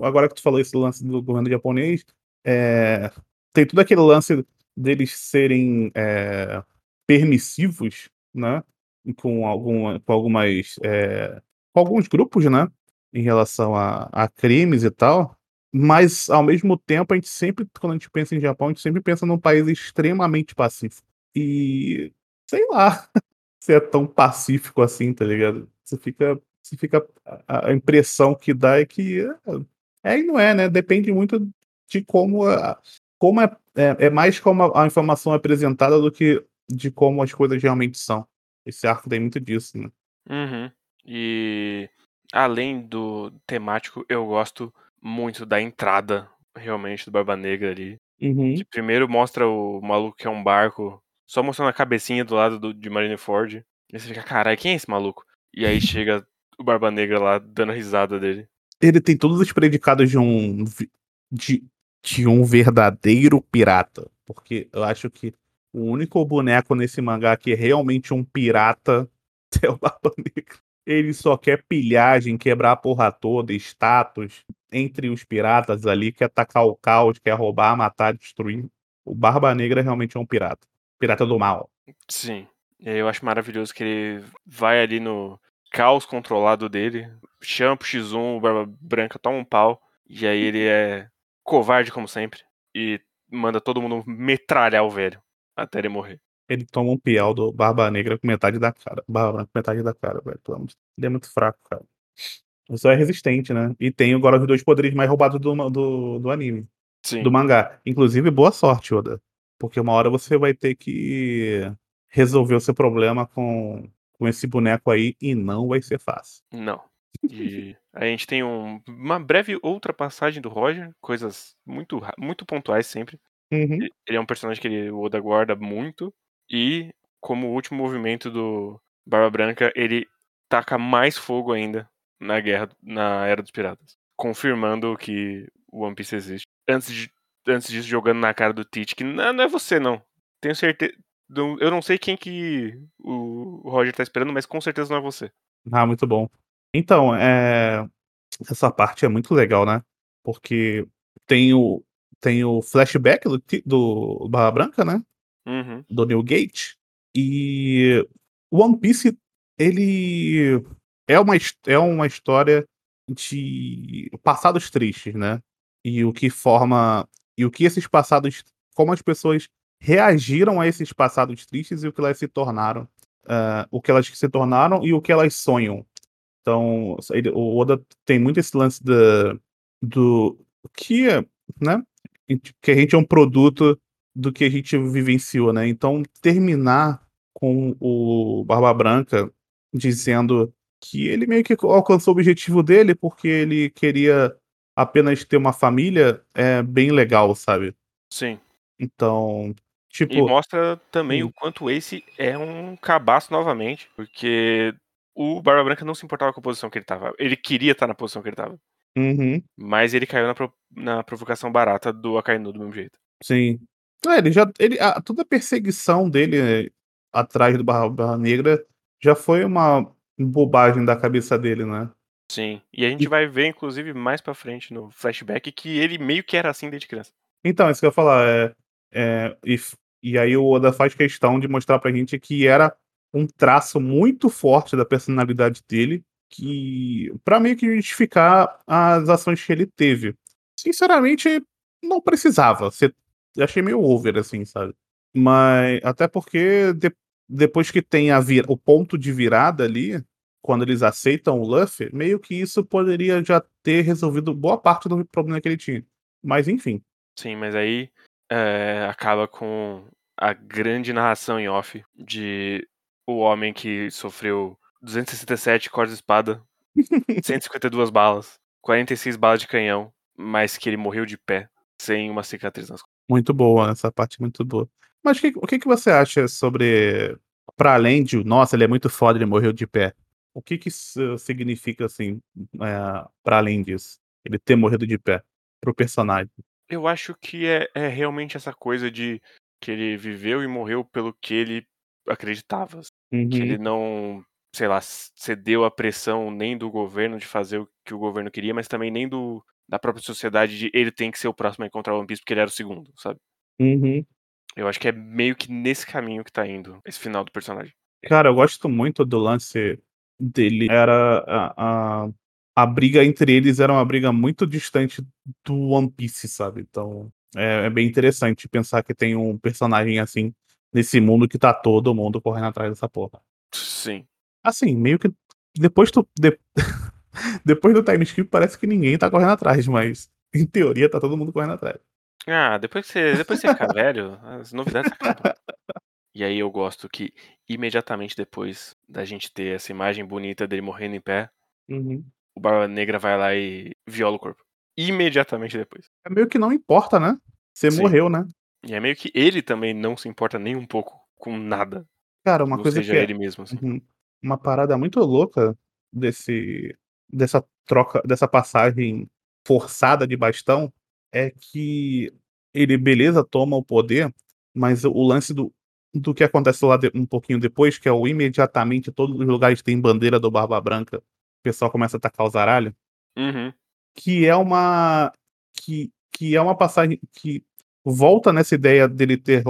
agora 0.00 0.28
que 0.28 0.34
tu 0.34 0.42
falou 0.42 0.60
esse 0.60 0.76
lance 0.76 1.04
do 1.04 1.22
governo 1.22 1.48
japonês, 1.48 2.04
é, 2.44 3.10
tem 3.52 3.66
todo 3.66 3.80
aquele 3.80 4.00
lance 4.00 4.44
deles 4.76 5.16
serem 5.16 5.90
é, 5.94 6.62
permissivos, 7.06 8.08
né? 8.34 8.62
Com, 9.16 9.46
alguma, 9.46 10.00
com 10.00 10.12
algumas. 10.12 10.76
é, 10.82 11.40
com 11.72 11.80
alguns 11.80 12.08
grupos, 12.08 12.44
né? 12.46 12.68
Em 13.12 13.22
relação 13.22 13.74
a, 13.74 14.04
a 14.12 14.28
crimes 14.28 14.84
e 14.84 14.90
tal. 14.90 15.36
Mas, 15.72 16.28
ao 16.30 16.42
mesmo 16.42 16.76
tempo, 16.78 17.12
a 17.12 17.16
gente 17.16 17.28
sempre, 17.28 17.66
quando 17.80 17.92
a 17.92 17.96
gente 17.96 18.10
pensa 18.10 18.34
em 18.34 18.40
Japão, 18.40 18.68
a 18.68 18.70
gente 18.70 18.80
sempre 18.82 19.02
pensa 19.02 19.26
num 19.26 19.38
país 19.38 19.66
extremamente 19.68 20.54
pacífico. 20.54 21.06
E 21.34 22.12
sei 22.48 22.66
lá 22.70 23.08
se 23.60 23.72
é 23.74 23.80
tão 23.80 24.06
pacífico 24.06 24.82
assim, 24.82 25.12
tá 25.12 25.24
ligado? 25.24 25.68
Você 25.84 25.96
fica. 25.98 26.40
Você 26.62 26.76
fica 26.76 27.06
a, 27.46 27.68
a 27.68 27.72
impressão 27.72 28.34
que 28.34 28.52
dá 28.52 28.78
é 28.80 28.84
que 28.84 29.20
é, 30.02 30.12
é 30.12 30.18
e 30.18 30.22
não 30.22 30.38
é, 30.38 30.52
né? 30.54 30.68
Depende 30.68 31.12
muito 31.12 31.48
de 31.88 32.02
como 32.04 32.44
a- 32.46 32.78
como 33.18 33.40
é, 33.40 33.56
é, 33.74 34.06
é 34.06 34.10
mais 34.10 34.38
como 34.38 34.62
a, 34.64 34.82
a 34.84 34.86
informação 34.86 35.32
é 35.32 35.36
apresentada 35.36 35.98
do 36.00 36.10
que 36.12 36.44
de 36.68 36.90
como 36.90 37.22
as 37.22 37.32
coisas 37.32 37.62
realmente 37.62 37.98
são. 37.98 38.26
Esse 38.64 38.86
arco 38.86 39.08
tem 39.08 39.20
muito 39.20 39.40
disso, 39.40 39.78
né? 39.78 39.90
Uhum. 40.28 40.70
E 41.04 41.88
além 42.32 42.80
do 42.82 43.30
temático, 43.46 44.04
eu 44.08 44.26
gosto 44.26 44.72
muito 45.02 45.46
da 45.46 45.60
entrada, 45.60 46.28
realmente, 46.54 47.06
do 47.06 47.10
Barba 47.10 47.36
Negra 47.36 47.70
ali. 47.70 47.98
Uhum. 48.20 48.54
Que 48.54 48.64
primeiro 48.64 49.08
mostra 49.08 49.46
o 49.48 49.80
maluco 49.80 50.16
que 50.16 50.26
é 50.26 50.30
um 50.30 50.42
barco, 50.42 51.02
só 51.26 51.42
mostrando 51.42 51.70
a 51.70 51.72
cabecinha 51.72 52.24
do 52.24 52.34
lado 52.34 52.58
do, 52.58 52.74
de 52.74 52.90
Marineford. 52.90 53.64
E 53.90 53.98
você 53.98 54.08
fica, 54.08 54.22
caralho, 54.22 54.58
quem 54.58 54.72
é 54.72 54.74
esse 54.74 54.90
maluco? 54.90 55.24
E 55.54 55.64
aí 55.64 55.80
chega 55.80 56.26
o 56.58 56.64
Barba 56.64 56.90
Negra 56.90 57.18
lá 57.18 57.38
dando 57.38 57.72
risada 57.72 58.18
dele. 58.18 58.46
Ele 58.80 59.00
tem 59.00 59.16
todos 59.16 59.40
os 59.40 59.52
predicados 59.52 60.10
de 60.10 60.18
um 60.18 60.64
de, 61.30 61.64
de 62.02 62.26
um 62.26 62.44
verdadeiro 62.44 63.40
pirata, 63.40 64.08
porque 64.24 64.68
eu 64.72 64.84
acho 64.84 65.10
que 65.10 65.34
o 65.72 65.82
único 65.82 66.24
boneco 66.24 66.74
nesse 66.74 67.00
mangá 67.00 67.36
que 67.36 67.52
é 67.52 67.56
realmente 67.56 68.14
um 68.14 68.24
pirata 68.24 69.08
é 69.62 69.68
o 69.68 69.76
Barba 69.76 70.12
Negra. 70.16 70.56
Ele 70.86 71.12
só 71.12 71.36
quer 71.36 71.62
pilhagem, 71.68 72.38
quebrar 72.38 72.72
a 72.72 72.76
porra 72.76 73.12
toda, 73.12 73.52
status 73.52 74.44
entre 74.72 75.10
os 75.10 75.24
piratas 75.24 75.86
ali, 75.86 76.12
quer 76.12 76.26
atacar 76.26 76.64
o 76.64 76.76
caos, 76.76 77.18
quer 77.18 77.32
roubar, 77.32 77.76
matar, 77.76 78.14
destruir. 78.14 78.66
O 79.04 79.14
Barba 79.14 79.54
Negra 79.54 79.82
realmente 79.82 80.16
é 80.16 80.20
um 80.20 80.26
pirata. 80.26 80.66
Pirata 80.98 81.26
do 81.26 81.38
mal. 81.38 81.70
Sim. 82.08 82.46
Eu 82.80 83.08
acho 83.08 83.24
maravilhoso 83.24 83.74
que 83.74 83.82
ele 83.82 84.24
vai 84.46 84.80
ali 84.80 85.00
no 85.00 85.38
caos 85.70 86.06
controlado 86.06 86.68
dele, 86.68 87.10
chama 87.42 87.76
pro 87.76 87.86
X1, 87.86 88.36
o 88.36 88.40
Barba 88.40 88.72
Branca 88.80 89.18
toma 89.18 89.38
um 89.38 89.44
pau, 89.44 89.82
e 90.08 90.26
aí 90.26 90.40
ele 90.40 90.66
é 90.66 91.08
covarde 91.42 91.92
como 91.92 92.08
sempre, 92.08 92.40
e 92.74 93.00
manda 93.30 93.60
todo 93.60 93.82
mundo 93.82 94.02
metralhar 94.06 94.84
o 94.84 94.90
velho 94.90 95.20
até 95.62 95.78
ele 95.78 95.88
morrer. 95.88 96.20
Ele 96.48 96.64
toma 96.64 96.90
um 96.90 96.98
pial 96.98 97.34
do 97.34 97.52
Barba 97.52 97.90
Negra 97.90 98.18
com 98.18 98.26
metade 98.26 98.58
da 98.58 98.72
cara. 98.72 99.04
Barba 99.06 99.32
Branca 99.32 99.50
com 99.52 99.58
metade 99.58 99.82
da 99.82 99.94
cara, 99.94 100.20
velho. 100.24 100.40
Ele 100.96 101.06
é 101.06 101.08
muito 101.08 101.30
fraco, 101.30 101.58
cara. 101.68 101.84
Ele 102.68 102.78
só 102.78 102.90
é 102.90 102.94
resistente, 102.96 103.52
né? 103.52 103.74
E 103.78 103.90
tem 103.90 104.14
agora 104.14 104.38
os 104.38 104.46
dois 104.46 104.62
poderes 104.62 104.94
mais 104.94 105.08
roubados 105.08 105.38
do, 105.40 105.70
do, 105.70 106.18
do 106.18 106.30
anime. 106.30 106.66
Sim. 107.04 107.22
Do 107.22 107.30
mangá. 107.30 107.78
Inclusive, 107.84 108.30
boa 108.30 108.50
sorte, 108.50 108.94
Oda. 108.94 109.20
Porque 109.58 109.78
uma 109.80 109.92
hora 109.92 110.08
você 110.08 110.38
vai 110.38 110.54
ter 110.54 110.74
que 110.74 111.70
resolver 112.08 112.54
o 112.54 112.60
seu 112.60 112.74
problema 112.74 113.26
com, 113.26 113.88
com 114.12 114.28
esse 114.28 114.46
boneco 114.46 114.90
aí 114.90 115.14
e 115.20 115.34
não 115.34 115.68
vai 115.68 115.82
ser 115.82 115.98
fácil. 115.98 116.42
Não. 116.52 116.80
E 117.30 117.76
a 117.92 118.04
gente 118.04 118.28
tem 118.28 118.44
um, 118.44 118.80
uma 118.86 119.18
breve 119.18 119.58
outra 119.60 119.92
passagem 119.92 120.40
do 120.40 120.48
Roger, 120.48 120.92
coisas 121.00 121.56
muito, 121.66 122.00
muito 122.16 122.46
pontuais 122.46 122.86
sempre. 122.86 123.18
Uhum. 123.52 123.78
Ele 124.06 124.16
é 124.16 124.20
um 124.20 124.26
personagem 124.26 124.60
que 124.60 124.68
ele, 124.68 124.90
o 124.90 125.00
Oda 125.00 125.20
guarda 125.20 125.56
muito. 125.56 126.12
E, 126.50 126.92
como 127.20 127.52
último 127.52 127.78
movimento 127.78 128.30
do 128.30 128.80
Barba 129.06 129.30
Branca, 129.30 129.72
ele 129.74 130.06
taca 130.48 130.78
mais 130.78 131.16
fogo 131.16 131.52
ainda 131.52 131.88
na 132.20 132.40
guerra, 132.40 132.68
na 132.82 133.26
Era 133.26 133.42
dos 133.42 133.50
Piratas. 133.50 133.96
Confirmando 134.16 134.96
que 134.96 135.46
o 135.70 135.84
One 135.84 135.94
Piece 135.94 136.16
existe. 136.16 136.46
Antes, 136.68 136.92
de, 136.92 137.10
antes 137.46 137.68
disso, 137.68 137.88
jogando 137.88 138.18
na 138.18 138.34
cara 138.34 138.52
do 138.52 138.64
Tite, 138.64 138.94
que 138.94 139.04
não, 139.04 139.32
não 139.32 139.44
é 139.44 139.48
você, 139.48 139.78
não. 139.78 140.02
Tenho 140.40 140.54
certeza. 140.54 140.92
Eu 141.60 141.70
não 141.70 141.82
sei 141.82 141.98
quem 141.98 142.16
que 142.16 142.74
o 142.98 143.68
Roger 143.68 143.94
tá 143.94 144.02
esperando, 144.02 144.32
mas 144.32 144.46
com 144.46 144.60
certeza 144.60 144.90
não 144.90 144.98
é 144.98 145.02
você. 145.02 145.30
Ah, 145.70 145.86
muito 145.86 146.06
bom. 146.06 146.28
Então, 146.72 147.14
é... 147.14 147.86
essa 148.50 148.70
parte 148.70 149.04
é 149.04 149.08
muito 149.08 149.34
legal, 149.34 149.66
né? 149.66 149.82
Porque 150.24 150.86
tem 151.26 151.52
o, 151.52 151.84
tem 152.20 152.44
o 152.44 152.60
flashback 152.62 153.28
do, 153.28 153.42
do 153.64 154.28
Barra 154.28 154.50
Branca, 154.50 154.84
né? 154.84 155.02
Uhum. 155.46 155.84
Do 155.88 156.04
New 156.04 156.22
Gate. 156.22 156.74
E 157.14 158.06
One 158.50 158.78
Piece, 158.78 159.16
ele 159.58 160.62
é 161.06 161.18
uma, 161.18 161.34
é 161.66 161.78
uma 161.78 162.06
história 162.06 162.64
de 163.08 164.10
passados 164.22 164.70
tristes, 164.70 165.14
né? 165.14 165.40
E 165.84 166.04
o 166.04 166.12
que 166.12 166.28
forma. 166.28 167.08
E 167.36 167.44
o 167.44 167.50
que 167.50 167.64
esses 167.64 167.86
passados. 167.86 168.44
Como 168.74 168.92
as 168.92 169.02
pessoas 169.02 169.48
reagiram 169.80 170.60
a 170.60 170.66
esses 170.66 170.92
passados 170.92 171.46
tristes 171.46 171.82
e 171.82 171.88
o 171.88 171.92
que 171.92 172.00
elas 172.00 172.18
se 172.18 172.28
tornaram. 172.28 172.88
Uh, 173.24 173.66
o 173.70 173.80
que 173.80 173.90
elas 173.90 174.06
se 174.06 174.28
tornaram 174.28 174.84
e 174.84 174.92
o 174.92 175.02
que 175.02 175.12
elas 175.12 175.34
sonham. 175.34 175.84
Então, 176.40 176.96
ele, 177.10 177.30
o 177.30 177.58
Oda 177.58 177.80
tem 178.04 178.18
muito 178.18 178.40
esse 178.40 178.56
lance 178.56 178.82
da, 178.82 179.38
do 179.82 180.38
que, 180.74 181.08
né? 181.60 181.82
Que 182.60 182.70
a 182.70 182.74
gente 182.74 182.94
é 182.94 182.98
um 182.98 183.04
produto 183.04 183.78
do 184.14 184.32
que 184.32 184.44
a 184.44 184.50
gente 184.50 184.76
vivenciou, 184.76 185.52
né? 185.52 185.66
Então, 185.66 186.02
terminar 186.20 187.00
com 187.32 187.76
o 187.80 188.44
Barba 188.44 188.74
Branca 188.74 189.32
dizendo 189.72 190.52
que 190.80 191.06
ele 191.06 191.26
meio 191.26 191.44
que 191.44 191.56
alcançou 191.60 192.12
o 192.12 192.16
objetivo 192.16 192.62
dele 192.62 192.94
porque 192.94 193.28
ele 193.28 193.70
queria 193.70 194.34
apenas 194.76 195.24
ter 195.24 195.36
uma 195.36 195.52
família 195.52 196.22
é 196.34 196.62
bem 196.62 196.90
legal, 196.90 197.34
sabe? 197.34 197.74
Sim. 198.12 198.38
Então, 198.78 199.54
tipo. 199.88 200.14
E 200.14 200.22
mostra 200.22 200.80
também 200.90 201.22
hum. 201.22 201.26
o 201.26 201.32
quanto 201.32 201.70
esse 201.70 202.04
é 202.16 202.38
um 202.38 202.76
cabaço 202.76 203.32
novamente, 203.32 203.90
porque 203.96 204.74
o 205.14 205.42
Barba 205.42 205.64
Branca 205.64 205.84
não 205.84 205.94
se 205.94 206.04
importava 206.04 206.32
com 206.32 206.40
a 206.40 206.42
posição 206.42 206.70
que 206.70 206.78
ele 206.78 206.84
tava. 206.84 207.12
Ele 207.18 207.36
queria 207.36 207.72
estar 207.72 207.86
na 207.86 207.94
posição 207.94 208.22
que 208.22 208.28
ele 208.28 208.36
tava. 208.36 208.58
Uhum. 208.96 209.42
Mas 209.56 209.94
ele 209.94 210.06
caiu 210.06 210.26
na, 210.26 210.34
pro... 210.34 210.52
na 210.74 211.02
provocação 211.02 211.50
barata 211.50 211.92
do 211.92 212.18
Akainu 212.18 212.52
do 212.52 212.58
mesmo 212.58 212.72
jeito. 212.72 212.98
Sim. 213.22 213.60
É, 214.06 214.18
ele 214.18 214.32
já. 214.32 214.50
Ele, 214.58 214.78
a, 214.80 215.00
toda 215.00 215.22
a 215.22 215.26
perseguição 215.26 216.08
dele 216.08 216.72
atrás 217.12 217.56
do 217.56 217.64
Barba 217.64 218.16
Negra 218.16 218.64
já 219.02 219.14
foi 219.14 219.44
uma 219.44 219.90
bobagem 220.18 220.84
da 220.84 220.96
cabeça 220.96 221.38
dele, 221.38 221.64
né? 221.64 221.90
Sim. 222.30 222.60
E 222.72 222.84
a 222.84 222.90
gente 222.90 223.04
e... 223.04 223.08
vai 223.08 223.26
ver, 223.26 223.46
inclusive, 223.46 223.92
mais 223.94 224.20
pra 224.20 224.34
frente 224.34 224.72
no 224.72 224.90
flashback, 224.90 225.50
que 225.50 225.78
ele 225.78 225.98
meio 225.98 226.22
que 226.22 226.36
era 226.36 226.50
assim 226.50 226.68
desde 226.68 226.86
criança. 226.86 227.12
Então, 227.44 227.70
isso 227.70 227.80
que 227.80 227.86
eu 227.86 227.88
ia 227.88 227.94
falar. 227.94 228.28
É, 228.28 228.54
é, 228.92 229.36
e, 229.44 229.56
e 230.02 230.18
aí 230.18 230.36
o 230.36 230.44
Oda 230.44 230.72
faz 230.72 230.94
questão 230.94 231.38
de 231.40 231.48
mostrar 231.48 231.78
pra 231.78 231.92
gente 231.92 232.18
que 232.18 232.46
era 232.46 232.74
um 233.12 233.26
traço 233.26 233.80
muito 233.80 234.28
forte 234.28 234.76
da 234.76 234.84
personalidade 234.84 235.62
dele, 235.68 236.04
que 236.30 237.12
para 237.24 237.40
meio 237.40 237.56
que 237.56 237.76
justificar 237.76 238.60
as 238.66 239.08
ações 239.08 239.44
que 239.44 239.52
ele 239.52 239.66
teve. 239.66 240.14
Sinceramente, 240.58 241.42
não 241.82 242.00
precisava. 242.00 242.70
Achei 243.38 243.62
meio 243.62 243.80
over, 243.82 244.18
assim, 244.18 244.44
sabe? 244.44 244.74
Mas 245.14 245.80
até 245.82 246.06
porque 246.06 246.72
de, 246.74 246.92
depois 247.28 247.70
que 247.70 247.82
tem 247.82 248.10
a 248.10 248.20
vir, 248.20 248.44
o 248.48 248.56
ponto 248.56 248.98
de 248.98 249.12
virada 249.12 249.64
ali, 249.64 250.02
quando 250.42 250.62
eles 250.62 250.82
aceitam 250.82 251.40
o 251.40 251.46
Luffy, 251.46 251.90
meio 251.92 252.18
que 252.18 252.34
isso 252.34 252.64
poderia 252.64 253.22
já 253.24 253.42
ter 253.62 253.82
resolvido 253.82 254.34
boa 254.34 254.58
parte 254.58 254.88
do 254.88 255.04
problema 255.06 255.40
que 255.40 255.48
ele 255.48 255.56
tinha. 255.56 255.84
Mas 256.22 256.48
enfim. 256.48 256.82
Sim, 257.18 257.36
mas 257.36 257.54
aí 257.54 257.90
é, 258.30 258.86
acaba 258.90 259.26
com 259.26 259.84
a 260.16 260.32
grande 260.32 260.92
narração 260.92 261.38
em 261.38 261.48
off 261.48 261.82
de 261.94 262.66
o 263.06 263.18
homem 263.18 263.52
que 263.52 263.90
sofreu 263.90 264.58
267 264.80 265.70
cortes 265.70 265.94
de 265.94 265.98
espada, 265.98 266.42
152 267.22 267.90
balas, 267.90 268.38
46 268.62 269.16
balas 269.16 269.40
de 269.40 269.48
canhão, 269.48 269.92
mas 270.16 270.56
que 270.56 270.68
ele 270.68 270.76
morreu 270.76 271.06
de 271.06 271.16
pé, 271.16 271.48
sem 271.80 272.10
uma 272.10 272.22
cicatriz 272.22 272.68
nas 272.68 272.82
costas. 272.82 272.98
Muito 273.08 273.32
boa, 273.32 273.70
essa 273.70 273.90
parte 273.90 274.20
muito 274.20 274.44
boa. 274.44 274.68
Mas 275.02 275.20
que, 275.20 275.32
o 275.36 275.46
que, 275.46 275.58
que 275.58 275.66
você 275.66 275.90
acha 275.90 276.28
sobre. 276.28 277.16
Para 277.56 277.74
além 277.74 278.04
de, 278.04 278.22
nossa, 278.22 278.54
ele 278.54 278.64
é 278.64 278.68
muito 278.68 278.90
foda, 278.90 279.18
ele 279.18 279.26
morreu 279.26 279.52
de 279.52 279.66
pé. 279.66 279.94
O 280.34 280.42
que 280.42 280.58
que 280.58 280.68
isso 280.68 281.18
significa, 281.18 281.86
assim, 281.86 282.20
é, 282.60 283.08
para 283.22 283.38
além 283.38 283.62
disso? 283.62 283.98
Ele 284.24 284.38
ter 284.38 284.54
morrido 284.54 284.86
de 284.86 284.98
pé 284.98 285.22
pro 285.60 285.74
personagem? 285.74 286.30
Eu 286.68 286.86
acho 286.86 287.14
que 287.14 287.46
é, 287.46 287.68
é 287.74 287.88
realmente 287.88 288.36
essa 288.36 288.52
coisa 288.52 288.90
de 288.90 289.20
que 289.60 289.70
ele 289.70 289.96
viveu 289.96 290.42
e 290.42 290.46
morreu 290.46 290.84
pelo 290.84 291.12
que 291.14 291.34
ele 291.34 291.66
acreditava. 292.06 292.80
Uhum. 293.10 293.28
Que 293.28 293.38
ele 293.38 293.58
não, 293.58 294.22
sei 294.52 294.68
lá, 294.68 294.80
cedeu 294.80 295.64
à 295.64 295.70
pressão 295.70 296.30
nem 296.30 296.56
do 296.56 296.70
governo 296.70 297.18
de 297.18 297.26
fazer 297.26 297.58
o 297.58 297.68
que 297.84 297.94
o 297.94 297.98
governo 297.98 298.30
queria, 298.30 298.54
mas 298.54 298.68
também 298.68 298.90
nem 298.90 299.08
do, 299.08 299.44
da 299.68 299.78
própria 299.78 300.02
sociedade 300.02 300.58
de 300.58 300.70
ele 300.72 300.90
tem 300.90 301.10
que 301.10 301.18
ser 301.18 301.28
o 301.28 301.34
próximo 301.34 301.64
a 301.64 301.66
encontrar 301.66 301.94
o 301.94 301.98
One 301.98 302.06
Piece 302.06 302.22
porque 302.22 302.32
ele 302.32 302.40
era 302.40 302.48
o 302.48 302.52
segundo, 302.52 302.90
sabe? 302.96 303.20
Uhum. 303.60 304.04
Eu 304.56 304.66
acho 304.66 304.80
que 304.80 304.88
é 304.88 304.92
meio 304.92 305.36
que 305.36 305.52
nesse 305.52 305.86
caminho 305.86 306.24
que 306.24 306.32
tá 306.32 306.46
indo 306.46 306.80
esse 306.84 306.98
final 306.98 307.24
do 307.24 307.30
personagem. 307.30 307.72
Cara, 308.04 308.28
eu 308.28 308.34
gosto 308.34 308.68
muito 308.68 309.04
do 309.04 309.18
lance 309.18 309.78
dele. 310.18 310.68
Era 310.70 311.18
a, 311.26 312.04
a, 312.04 312.08
a 312.56 312.66
briga 312.66 313.04
entre 313.04 313.32
eles 313.32 313.60
era 313.60 313.72
uma 313.72 313.84
briga 313.84 314.12
muito 314.12 314.46
distante 314.46 315.02
do 315.44 315.68
One 315.68 315.90
Piece, 315.90 316.28
sabe? 316.28 316.62
Então 316.62 317.12
é, 317.36 317.66
é 317.66 317.70
bem 317.70 317.86
interessante 317.86 318.48
pensar 318.48 318.82
que 318.82 318.94
tem 318.94 319.14
um 319.14 319.36
personagem 319.36 320.00
assim 320.00 320.32
nesse 320.72 321.00
mundo 321.00 321.28
que 321.28 321.38
tá 321.38 321.52
todo 321.52 321.94
mundo 321.94 322.20
correndo 322.20 322.46
atrás 322.46 322.70
dessa 322.70 322.88
porra. 322.88 323.20
Sim. 323.52 324.06
Assim, 324.42 324.76
meio 324.76 324.98
que 324.98 325.10
depois 325.56 325.90
tu. 325.90 326.08
De... 326.18 326.38
depois 327.44 327.74
do 327.74 327.82
time 327.82 328.04
skip 328.04 328.28
parece 328.28 328.58
que 328.58 328.66
ninguém 328.66 328.96
tá 328.98 329.10
correndo 329.10 329.32
atrás, 329.32 329.66
mas 329.66 330.10
em 330.34 330.46
teoria 330.46 330.90
tá 330.90 331.00
todo 331.00 331.16
mundo 331.16 331.32
correndo 331.32 331.54
atrás. 331.54 331.78
Ah, 332.26 332.58
depois 332.58 332.86
que 332.86 332.92
você, 332.92 333.14
depois 333.14 333.40
que 333.40 333.46
você 333.46 333.54
ficar 333.54 333.68
velho, 333.72 334.18
as 334.22 334.52
novidades 334.52 334.92
acabam. 334.92 335.32
E 336.14 336.24
aí 336.24 336.38
eu 336.38 336.50
gosto 336.50 336.88
que 336.88 337.12
imediatamente 337.48 338.16
depois 338.16 338.74
da 338.88 339.04
gente 339.04 339.32
ter 339.32 339.54
essa 339.54 339.72
imagem 339.72 340.04
bonita 340.04 340.46
dele 340.46 340.62
morrendo 340.62 340.96
em 340.96 341.00
pé, 341.00 341.30
uhum. 341.68 342.04
o 342.36 342.40
Barba 342.40 342.66
Negra 342.66 342.98
vai 342.98 343.16
lá 343.16 343.34
e 343.34 343.72
viola 343.86 344.16
o 344.16 344.18
corpo. 344.18 344.42
Imediatamente 344.76 345.56
depois. 345.56 345.86
É 346.04 346.10
meio 346.10 346.28
que 346.28 346.38
não 346.38 346.52
importa, 346.52 347.00
né? 347.00 347.16
Você 347.54 347.70
Sim. 347.70 347.82
morreu, 347.82 348.08
né? 348.08 348.26
E 348.66 348.74
é 348.74 348.80
meio 348.80 348.96
que 348.96 349.10
ele 349.14 349.42
também 349.42 349.72
não 349.72 349.96
se 349.96 350.08
importa 350.08 350.38
nem 350.38 350.56
um 350.56 350.66
pouco 350.66 351.00
com 351.16 351.36
nada. 351.36 351.86
Cara, 352.24 352.44
uma 352.44 352.56
coisa 352.60 352.78
seja 352.78 352.92
que 352.92 352.98
é 352.98 353.02
ele 353.02 353.14
mesmo, 353.14 353.44
assim. 353.44 353.58
Uhum. 353.62 353.80
Uma 354.22 354.38
parada 354.38 354.76
muito 354.78 355.00
louca 355.00 355.56
desse 355.92 356.76
dessa 357.10 357.44
troca, 357.66 358.02
dessa 358.04 358.28
passagem 358.28 359.08
forçada 359.46 360.06
de 360.06 360.16
bastão 360.16 360.72
é 361.12 361.30
que 361.30 362.12
ele, 362.52 362.76
beleza, 362.76 363.24
toma 363.24 363.56
o 363.56 363.64
poder, 363.64 364.12
mas 364.54 364.84
o 364.84 365.02
lance 365.02 365.32
do, 365.32 365.52
do 365.94 366.14
que 366.14 366.24
acontece 366.24 366.64
lá 366.64 366.76
de, 366.76 366.90
um 366.94 367.06
pouquinho 367.06 367.38
depois, 367.40 367.78
que 367.78 367.88
é 367.88 367.92
o 367.92 368.06
imediatamente 368.06 368.92
todos 368.92 369.18
os 369.18 369.26
lugares 369.26 369.62
têm 369.62 369.80
bandeira 369.80 370.20
do 370.20 370.30
Barba 370.30 370.60
Branca, 370.60 370.98
o 370.98 371.42
pessoal 371.42 371.70
começa 371.70 371.96
a 371.96 371.98
atacar 371.98 372.26
os 372.26 372.36
aralhos, 372.36 372.74
Uhum. 373.16 373.52
que 373.96 374.26
é 374.26 374.36
uma 374.36 375.12
que, 375.54 375.90
que 376.12 376.36
é 376.36 376.40
uma 376.40 376.56
passagem 376.56 377.00
que 377.12 377.44
volta 377.84 378.32
nessa 378.32 378.54
ideia 378.54 378.86
dele 378.86 379.16
ter 379.16 379.42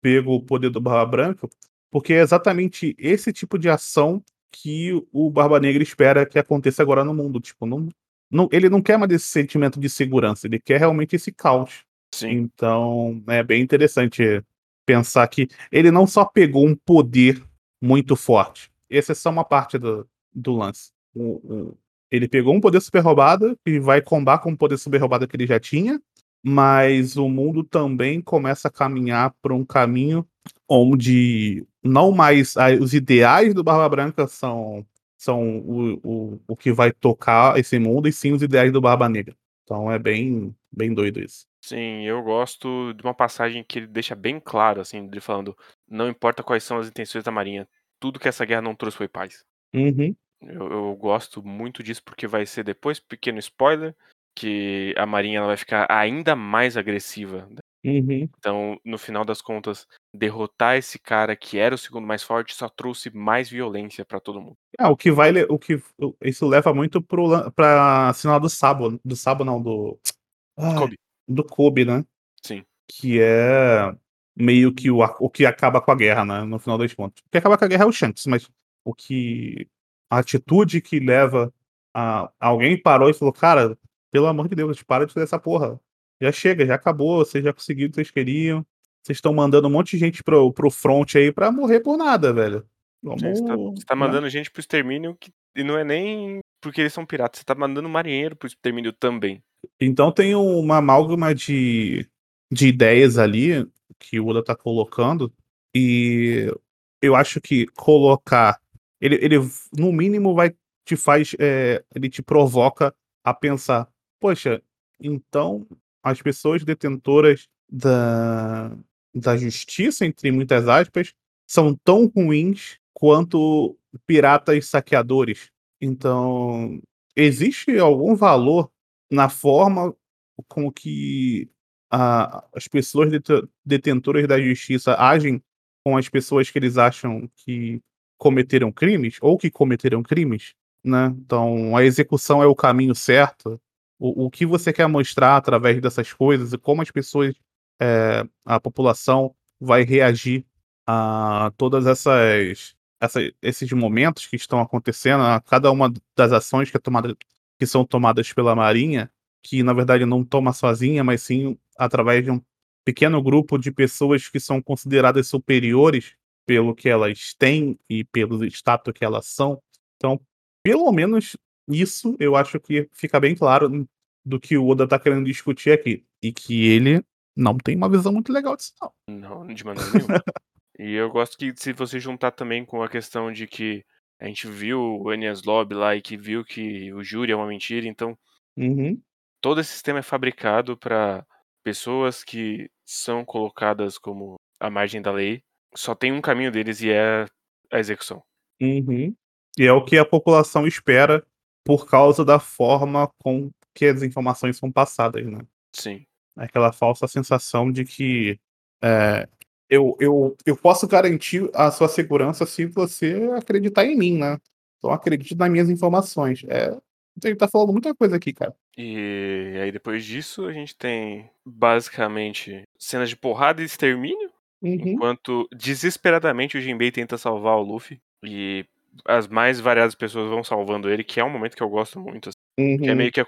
pego 0.00 0.34
o 0.34 0.42
poder 0.42 0.70
do 0.70 0.80
Barba 0.80 1.06
Branca, 1.06 1.48
porque 1.92 2.14
é 2.14 2.20
exatamente 2.20 2.96
esse 2.98 3.32
tipo 3.34 3.58
de 3.58 3.68
ação 3.68 4.24
que 4.50 4.92
o 5.12 5.30
Barba 5.30 5.60
Negra 5.60 5.82
espera 5.82 6.24
que 6.24 6.38
aconteça 6.38 6.82
agora 6.82 7.04
no 7.04 7.12
mundo. 7.12 7.38
Tipo, 7.38 7.66
não, 7.66 7.86
não, 8.30 8.48
ele 8.50 8.70
não 8.70 8.80
quer 8.80 8.96
mais 8.98 9.12
esse 9.12 9.26
sentimento 9.26 9.78
de 9.78 9.90
segurança, 9.90 10.46
ele 10.46 10.58
quer 10.58 10.78
realmente 10.80 11.14
esse 11.14 11.30
caos. 11.30 11.84
Sim. 12.14 12.30
Então, 12.30 13.22
é 13.28 13.42
bem 13.42 13.62
interessante 13.62 14.42
pensar 14.86 15.28
que 15.28 15.48
ele 15.70 15.90
não 15.90 16.06
só 16.06 16.24
pegou 16.24 16.66
um 16.66 16.74
poder 16.74 17.42
muito 17.80 18.16
forte, 18.16 18.70
essa 18.90 19.12
é 19.12 19.14
só 19.14 19.30
uma 19.30 19.44
parte 19.44 19.78
do, 19.78 20.08
do 20.34 20.52
lance. 20.52 20.90
Ele 22.10 22.26
pegou 22.26 22.54
um 22.54 22.60
poder 22.60 22.80
super 22.80 23.00
roubado 23.00 23.58
e 23.66 23.78
vai 23.78 24.00
combar 24.00 24.38
com 24.38 24.52
o 24.52 24.56
poder 24.56 24.78
super 24.78 24.98
roubado 24.98 25.28
que 25.28 25.36
ele 25.36 25.46
já 25.46 25.60
tinha, 25.60 26.00
mas 26.42 27.16
o 27.16 27.28
mundo 27.28 27.62
também 27.62 28.20
começa 28.20 28.68
a 28.68 28.70
caminhar 28.70 29.34
por 29.42 29.52
um 29.52 29.64
caminho 29.64 30.26
onde 30.68 31.66
não 31.82 32.12
mais 32.12 32.54
os 32.80 32.94
ideais 32.94 33.54
do 33.54 33.62
Barba 33.62 33.88
Branca 33.88 34.26
são, 34.26 34.86
são 35.16 35.58
o, 35.58 36.00
o, 36.02 36.40
o 36.48 36.56
que 36.56 36.72
vai 36.72 36.92
tocar 36.92 37.58
esse 37.58 37.78
mundo, 37.78 38.08
e 38.08 38.12
sim 38.12 38.32
os 38.32 38.42
ideais 38.42 38.72
do 38.72 38.80
Barba 38.80 39.08
Negra. 39.08 39.36
Então 39.64 39.90
é 39.90 39.98
bem, 39.98 40.54
bem 40.70 40.92
doido 40.92 41.20
isso. 41.20 41.46
Sim, 41.64 42.04
eu 42.04 42.22
gosto 42.22 42.92
de 42.92 43.04
uma 43.04 43.14
passagem 43.14 43.62
que 43.62 43.78
ele 43.78 43.86
deixa 43.86 44.16
bem 44.16 44.40
claro, 44.40 44.80
assim, 44.80 44.98
ele 45.06 45.20
falando: 45.20 45.56
não 45.88 46.08
importa 46.08 46.42
quais 46.42 46.64
são 46.64 46.78
as 46.78 46.88
intenções 46.88 47.22
da 47.22 47.30
Marinha, 47.30 47.68
tudo 48.00 48.18
que 48.18 48.28
essa 48.28 48.44
guerra 48.44 48.62
não 48.62 48.74
trouxe 48.74 48.96
foi 48.96 49.08
paz. 49.08 49.44
Uhum. 49.72 50.14
Eu, 50.40 50.72
eu 50.72 50.96
gosto 50.96 51.40
muito 51.42 51.82
disso 51.82 52.02
porque 52.02 52.26
vai 52.26 52.44
ser 52.44 52.64
depois, 52.64 52.98
pequeno 52.98 53.38
spoiler, 53.38 53.94
que 54.34 54.92
a 54.96 55.06
Marinha 55.06 55.38
ela 55.38 55.46
vai 55.46 55.56
ficar 55.56 55.86
ainda 55.88 56.34
mais 56.34 56.76
agressiva. 56.76 57.48
Uhum. 57.84 58.28
Então, 58.38 58.80
no 58.84 58.96
final 58.96 59.24
das 59.24 59.42
contas, 59.42 59.86
derrotar 60.14 60.76
esse 60.76 60.98
cara 60.98 61.34
que 61.34 61.58
era 61.58 61.74
o 61.74 61.78
segundo 61.78 62.06
mais 62.06 62.22
forte 62.22 62.54
só 62.54 62.68
trouxe 62.68 63.10
mais 63.10 63.50
violência 63.50 64.04
pra 64.04 64.20
todo 64.20 64.40
mundo. 64.40 64.56
Ah, 64.78 64.90
o 64.90 64.96
que 64.96 65.10
vai. 65.10 65.32
O 65.48 65.58
que, 65.58 65.82
isso 66.22 66.46
leva 66.46 66.72
muito 66.72 67.02
pro, 67.02 67.50
pra 67.52 68.12
sinal 68.14 68.38
do 68.38 68.48
Sabo. 68.48 69.00
Do 69.04 69.16
Sabo, 69.16 69.44
não, 69.44 69.60
do. 69.60 69.98
Kobe. 70.92 70.98
do 71.26 71.44
Kobe, 71.44 71.84
né? 71.84 72.04
Sim. 72.44 72.64
Que 72.88 73.20
é 73.20 73.92
meio 74.36 74.72
que 74.72 74.90
o, 74.90 74.98
o 75.18 75.28
que 75.28 75.44
acaba 75.44 75.80
com 75.80 75.90
a 75.90 75.96
guerra, 75.96 76.24
né? 76.24 76.44
No 76.44 76.58
final 76.58 76.78
das 76.78 76.94
contas. 76.94 77.20
O 77.26 77.30
que 77.30 77.38
acaba 77.38 77.58
com 77.58 77.64
a 77.64 77.68
guerra 77.68 77.84
é 77.84 77.86
o 77.86 77.92
Shanks, 77.92 78.26
mas 78.26 78.48
o 78.84 78.94
que. 78.94 79.66
A 80.08 80.18
atitude 80.18 80.80
que 80.80 81.00
leva 81.00 81.52
a. 81.92 82.30
Alguém 82.38 82.80
parou 82.80 83.10
e 83.10 83.14
falou, 83.14 83.32
cara, 83.32 83.76
pelo 84.12 84.26
amor 84.26 84.46
de 84.46 84.54
Deus, 84.54 84.82
para 84.84 85.04
de 85.04 85.12
fazer 85.12 85.24
essa 85.24 85.38
porra. 85.38 85.80
Já 86.22 86.30
chega, 86.30 86.64
já 86.64 86.76
acabou, 86.76 87.18
vocês 87.18 87.42
já 87.42 87.52
conseguiram 87.52 87.88
o 87.88 87.90
que 87.90 87.96
vocês 87.96 88.10
queriam. 88.12 88.64
Vocês 89.02 89.18
estão 89.18 89.34
mandando 89.34 89.66
um 89.66 89.70
monte 89.70 89.92
de 89.92 89.98
gente 89.98 90.22
pro, 90.22 90.52
pro 90.52 90.70
front 90.70 91.16
aí 91.16 91.32
pra 91.32 91.50
morrer 91.50 91.80
por 91.80 91.96
nada, 91.96 92.32
velho. 92.32 92.64
Vamos, 93.02 93.20
Sim, 93.20 93.34
Você 93.34 93.44
tá, 93.44 93.56
você 93.56 93.84
tá 93.84 93.96
né? 93.96 94.00
mandando 94.00 94.28
gente 94.30 94.48
pro 94.48 94.60
extermínio 94.60 95.16
que, 95.18 95.32
e 95.56 95.64
não 95.64 95.76
é 95.76 95.82
nem 95.82 96.38
porque 96.60 96.80
eles 96.80 96.92
são 96.92 97.04
piratas, 97.04 97.40
você 97.40 97.44
tá 97.44 97.56
mandando 97.56 97.88
marinheiro 97.88 98.36
pro 98.36 98.46
extermínio 98.46 98.92
também. 98.92 99.42
Então 99.80 100.12
tem 100.12 100.36
uma 100.36 100.76
amálgama 100.76 101.34
de, 101.34 102.08
de 102.52 102.68
ideias 102.68 103.18
ali 103.18 103.68
que 103.98 104.20
o 104.20 104.28
Oda 104.28 104.44
tá 104.44 104.54
colocando, 104.54 105.32
e 105.74 106.48
eu 107.00 107.16
acho 107.16 107.40
que 107.40 107.66
colocar. 107.66 108.60
Ele, 109.00 109.16
ele 109.20 109.36
no 109.76 109.92
mínimo, 109.92 110.34
vai 110.34 110.54
te 110.84 110.96
faz. 110.96 111.34
é, 111.40 111.82
ele 111.94 112.08
te 112.08 112.22
provoca 112.22 112.94
a 113.24 113.34
pensar: 113.34 113.88
poxa, 114.20 114.62
então 115.00 115.66
as 116.02 116.20
pessoas 116.22 116.64
detentoras 116.64 117.48
da, 117.70 118.76
da 119.14 119.36
justiça, 119.36 120.04
entre 120.06 120.30
muitas 120.32 120.68
aspas, 120.68 121.12
são 121.46 121.74
tão 121.84 122.06
ruins 122.06 122.78
quanto 122.94 123.76
piratas 124.06 124.66
saqueadores. 124.66 125.50
Então, 125.80 126.80
existe 127.16 127.78
algum 127.78 128.14
valor 128.14 128.70
na 129.10 129.28
forma 129.28 129.94
com 130.48 130.70
que 130.72 131.48
a- 131.90 132.44
as 132.54 132.66
pessoas 132.68 133.10
dete- 133.10 133.46
detentoras 133.64 134.26
da 134.26 134.40
justiça 134.40 134.94
agem 134.98 135.42
com 135.84 135.96
as 135.96 136.08
pessoas 136.08 136.50
que 136.50 136.58
eles 136.58 136.78
acham 136.78 137.28
que 137.36 137.80
cometeram 138.18 138.70
crimes 138.72 139.18
ou 139.20 139.36
que 139.36 139.50
cometeram 139.50 140.02
crimes, 140.02 140.54
né? 140.84 141.06
Então, 141.18 141.76
a 141.76 141.84
execução 141.84 142.42
é 142.42 142.46
o 142.46 142.54
caminho 142.54 142.94
certo. 142.94 143.60
O, 144.02 144.26
o 144.26 144.30
que 144.30 144.44
você 144.44 144.72
quer 144.72 144.88
mostrar 144.88 145.36
através 145.36 145.80
dessas 145.80 146.12
coisas 146.12 146.52
e 146.52 146.58
como 146.58 146.82
as 146.82 146.90
pessoas, 146.90 147.36
é, 147.80 148.26
a 148.44 148.58
população 148.58 149.32
vai 149.60 149.84
reagir 149.84 150.44
a 150.84 151.52
todas 151.56 151.86
essas, 151.86 152.74
essa- 153.00 153.20
esses 153.40 153.70
momentos 153.72 154.26
que 154.26 154.34
estão 154.34 154.60
acontecendo, 154.60 155.22
a 155.22 155.40
cada 155.40 155.70
uma 155.70 155.92
das 156.16 156.32
ações 156.32 156.68
que, 156.68 156.76
é 156.76 156.80
tomada, 156.80 157.16
que 157.58 157.66
são 157.66 157.84
tomadas 157.84 158.32
pela 158.32 158.56
Marinha, 158.56 159.08
que 159.40 159.62
na 159.62 159.72
verdade 159.72 160.04
não 160.04 160.24
toma 160.24 160.52
sozinha, 160.52 161.04
mas 161.04 161.22
sim 161.22 161.56
através 161.78 162.24
de 162.24 162.30
um 162.32 162.40
pequeno 162.84 163.22
grupo 163.22 163.56
de 163.56 163.70
pessoas 163.70 164.28
que 164.28 164.40
são 164.40 164.60
consideradas 164.60 165.28
superiores 165.28 166.16
pelo 166.44 166.74
que 166.74 166.88
elas 166.88 167.34
têm 167.38 167.78
e 167.88 168.02
pelo 168.02 168.44
status 168.46 168.92
que 168.92 169.04
elas 169.04 169.26
são. 169.26 169.62
Então, 169.96 170.20
pelo 170.64 170.90
menos 170.90 171.36
isso 171.68 172.16
eu 172.18 172.36
acho 172.36 172.58
que 172.60 172.88
fica 172.92 173.20
bem 173.20 173.34
claro 173.34 173.86
do 174.24 174.40
que 174.40 174.56
o 174.56 174.66
Oda 174.66 174.86
tá 174.86 174.98
querendo 174.98 175.24
discutir 175.24 175.72
aqui. 175.72 176.04
E 176.22 176.32
que 176.32 176.68
ele 176.68 177.04
não 177.36 177.56
tem 177.56 177.76
uma 177.76 177.88
visão 177.88 178.12
muito 178.12 178.32
legal 178.32 178.56
disso, 178.56 178.72
não. 178.80 178.92
Não, 179.08 179.54
de 179.54 179.64
maneira 179.64 179.90
nenhuma. 179.90 180.22
e 180.78 180.92
eu 180.92 181.10
gosto 181.10 181.36
que 181.36 181.52
se 181.56 181.72
você 181.72 181.98
juntar 181.98 182.30
também 182.30 182.64
com 182.64 182.82
a 182.82 182.88
questão 182.88 183.32
de 183.32 183.46
que 183.46 183.84
a 184.20 184.26
gente 184.26 184.46
viu 184.46 184.80
o 185.00 185.12
Enies 185.12 185.42
Lobby 185.42 185.74
lá 185.74 185.96
e 185.96 186.02
que 186.02 186.16
viu 186.16 186.44
que 186.44 186.92
o 186.92 187.02
júri 187.02 187.32
é 187.32 187.36
uma 187.36 187.46
mentira, 187.46 187.86
então 187.86 188.16
Uhum. 188.56 189.00
todo 189.40 189.60
esse 189.60 189.70
sistema 189.72 190.00
é 190.00 190.02
fabricado 190.02 190.76
para 190.76 191.26
pessoas 191.64 192.22
que 192.22 192.70
são 192.84 193.24
colocadas 193.24 193.96
como 193.98 194.36
à 194.60 194.70
margem 194.70 195.00
da 195.00 195.10
lei. 195.10 195.42
Só 195.74 195.94
tem 195.94 196.12
um 196.12 196.20
caminho 196.20 196.52
deles 196.52 196.82
e 196.82 196.90
é 196.90 197.24
a 197.70 197.78
execução. 197.78 198.22
Uhum. 198.60 199.14
E 199.58 199.64
é 199.64 199.72
o 199.72 199.84
que 199.84 199.98
a 199.98 200.04
população 200.04 200.66
espera 200.66 201.26
por 201.64 201.86
causa 201.86 202.24
da 202.24 202.38
forma 202.38 203.08
com 203.22 203.50
que 203.74 203.86
as 203.86 204.02
informações 204.02 204.56
são 204.56 204.70
passadas, 204.70 205.24
né? 205.26 205.40
Sim. 205.72 206.04
Aquela 206.36 206.72
falsa 206.72 207.06
sensação 207.06 207.70
de 207.70 207.84
que 207.84 208.38
é, 208.82 209.28
eu, 209.68 209.96
eu, 210.00 210.36
eu 210.44 210.56
posso 210.56 210.86
garantir 210.86 211.48
a 211.54 211.70
sua 211.70 211.88
segurança 211.88 212.44
se 212.44 212.66
você 212.66 213.30
acreditar 213.36 213.84
em 213.84 213.96
mim, 213.96 214.18
né? 214.18 214.38
Então 214.78 214.90
acredite 214.90 215.34
nas 215.34 215.50
minhas 215.50 215.70
informações. 215.70 216.44
É, 216.48 216.76
ele 217.24 217.36
tá 217.36 217.46
falando 217.48 217.72
muita 217.72 217.94
coisa 217.94 218.16
aqui, 218.16 218.32
cara. 218.32 218.54
E 218.76 219.58
aí 219.62 219.70
depois 219.70 220.04
disso 220.04 220.46
a 220.46 220.52
gente 220.52 220.76
tem 220.76 221.30
basicamente 221.44 222.64
cenas 222.78 223.08
de 223.08 223.16
porrada 223.16 223.62
e 223.62 223.64
extermínio, 223.64 224.30
Uhum. 224.62 224.74
enquanto 224.74 225.48
desesperadamente 225.52 226.56
o 226.56 226.60
Jinbei 226.60 226.92
tenta 226.92 227.18
salvar 227.18 227.56
o 227.56 227.62
Luffy 227.62 228.00
e 228.24 228.64
as 229.06 229.26
mais 229.26 229.60
variadas 229.60 229.94
pessoas 229.94 230.28
vão 230.28 230.44
salvando 230.44 230.90
ele, 230.90 231.04
que 231.04 231.20
é 231.20 231.24
um 231.24 231.30
momento 231.30 231.56
que 231.56 231.62
eu 231.62 231.68
gosto 231.68 231.98
muito, 232.00 232.28
assim, 232.28 232.78
que 232.78 232.86
é 232.86 232.90
Uhum. 232.90 232.96
meio 232.96 233.12
que 233.12 233.20
a 233.20 233.26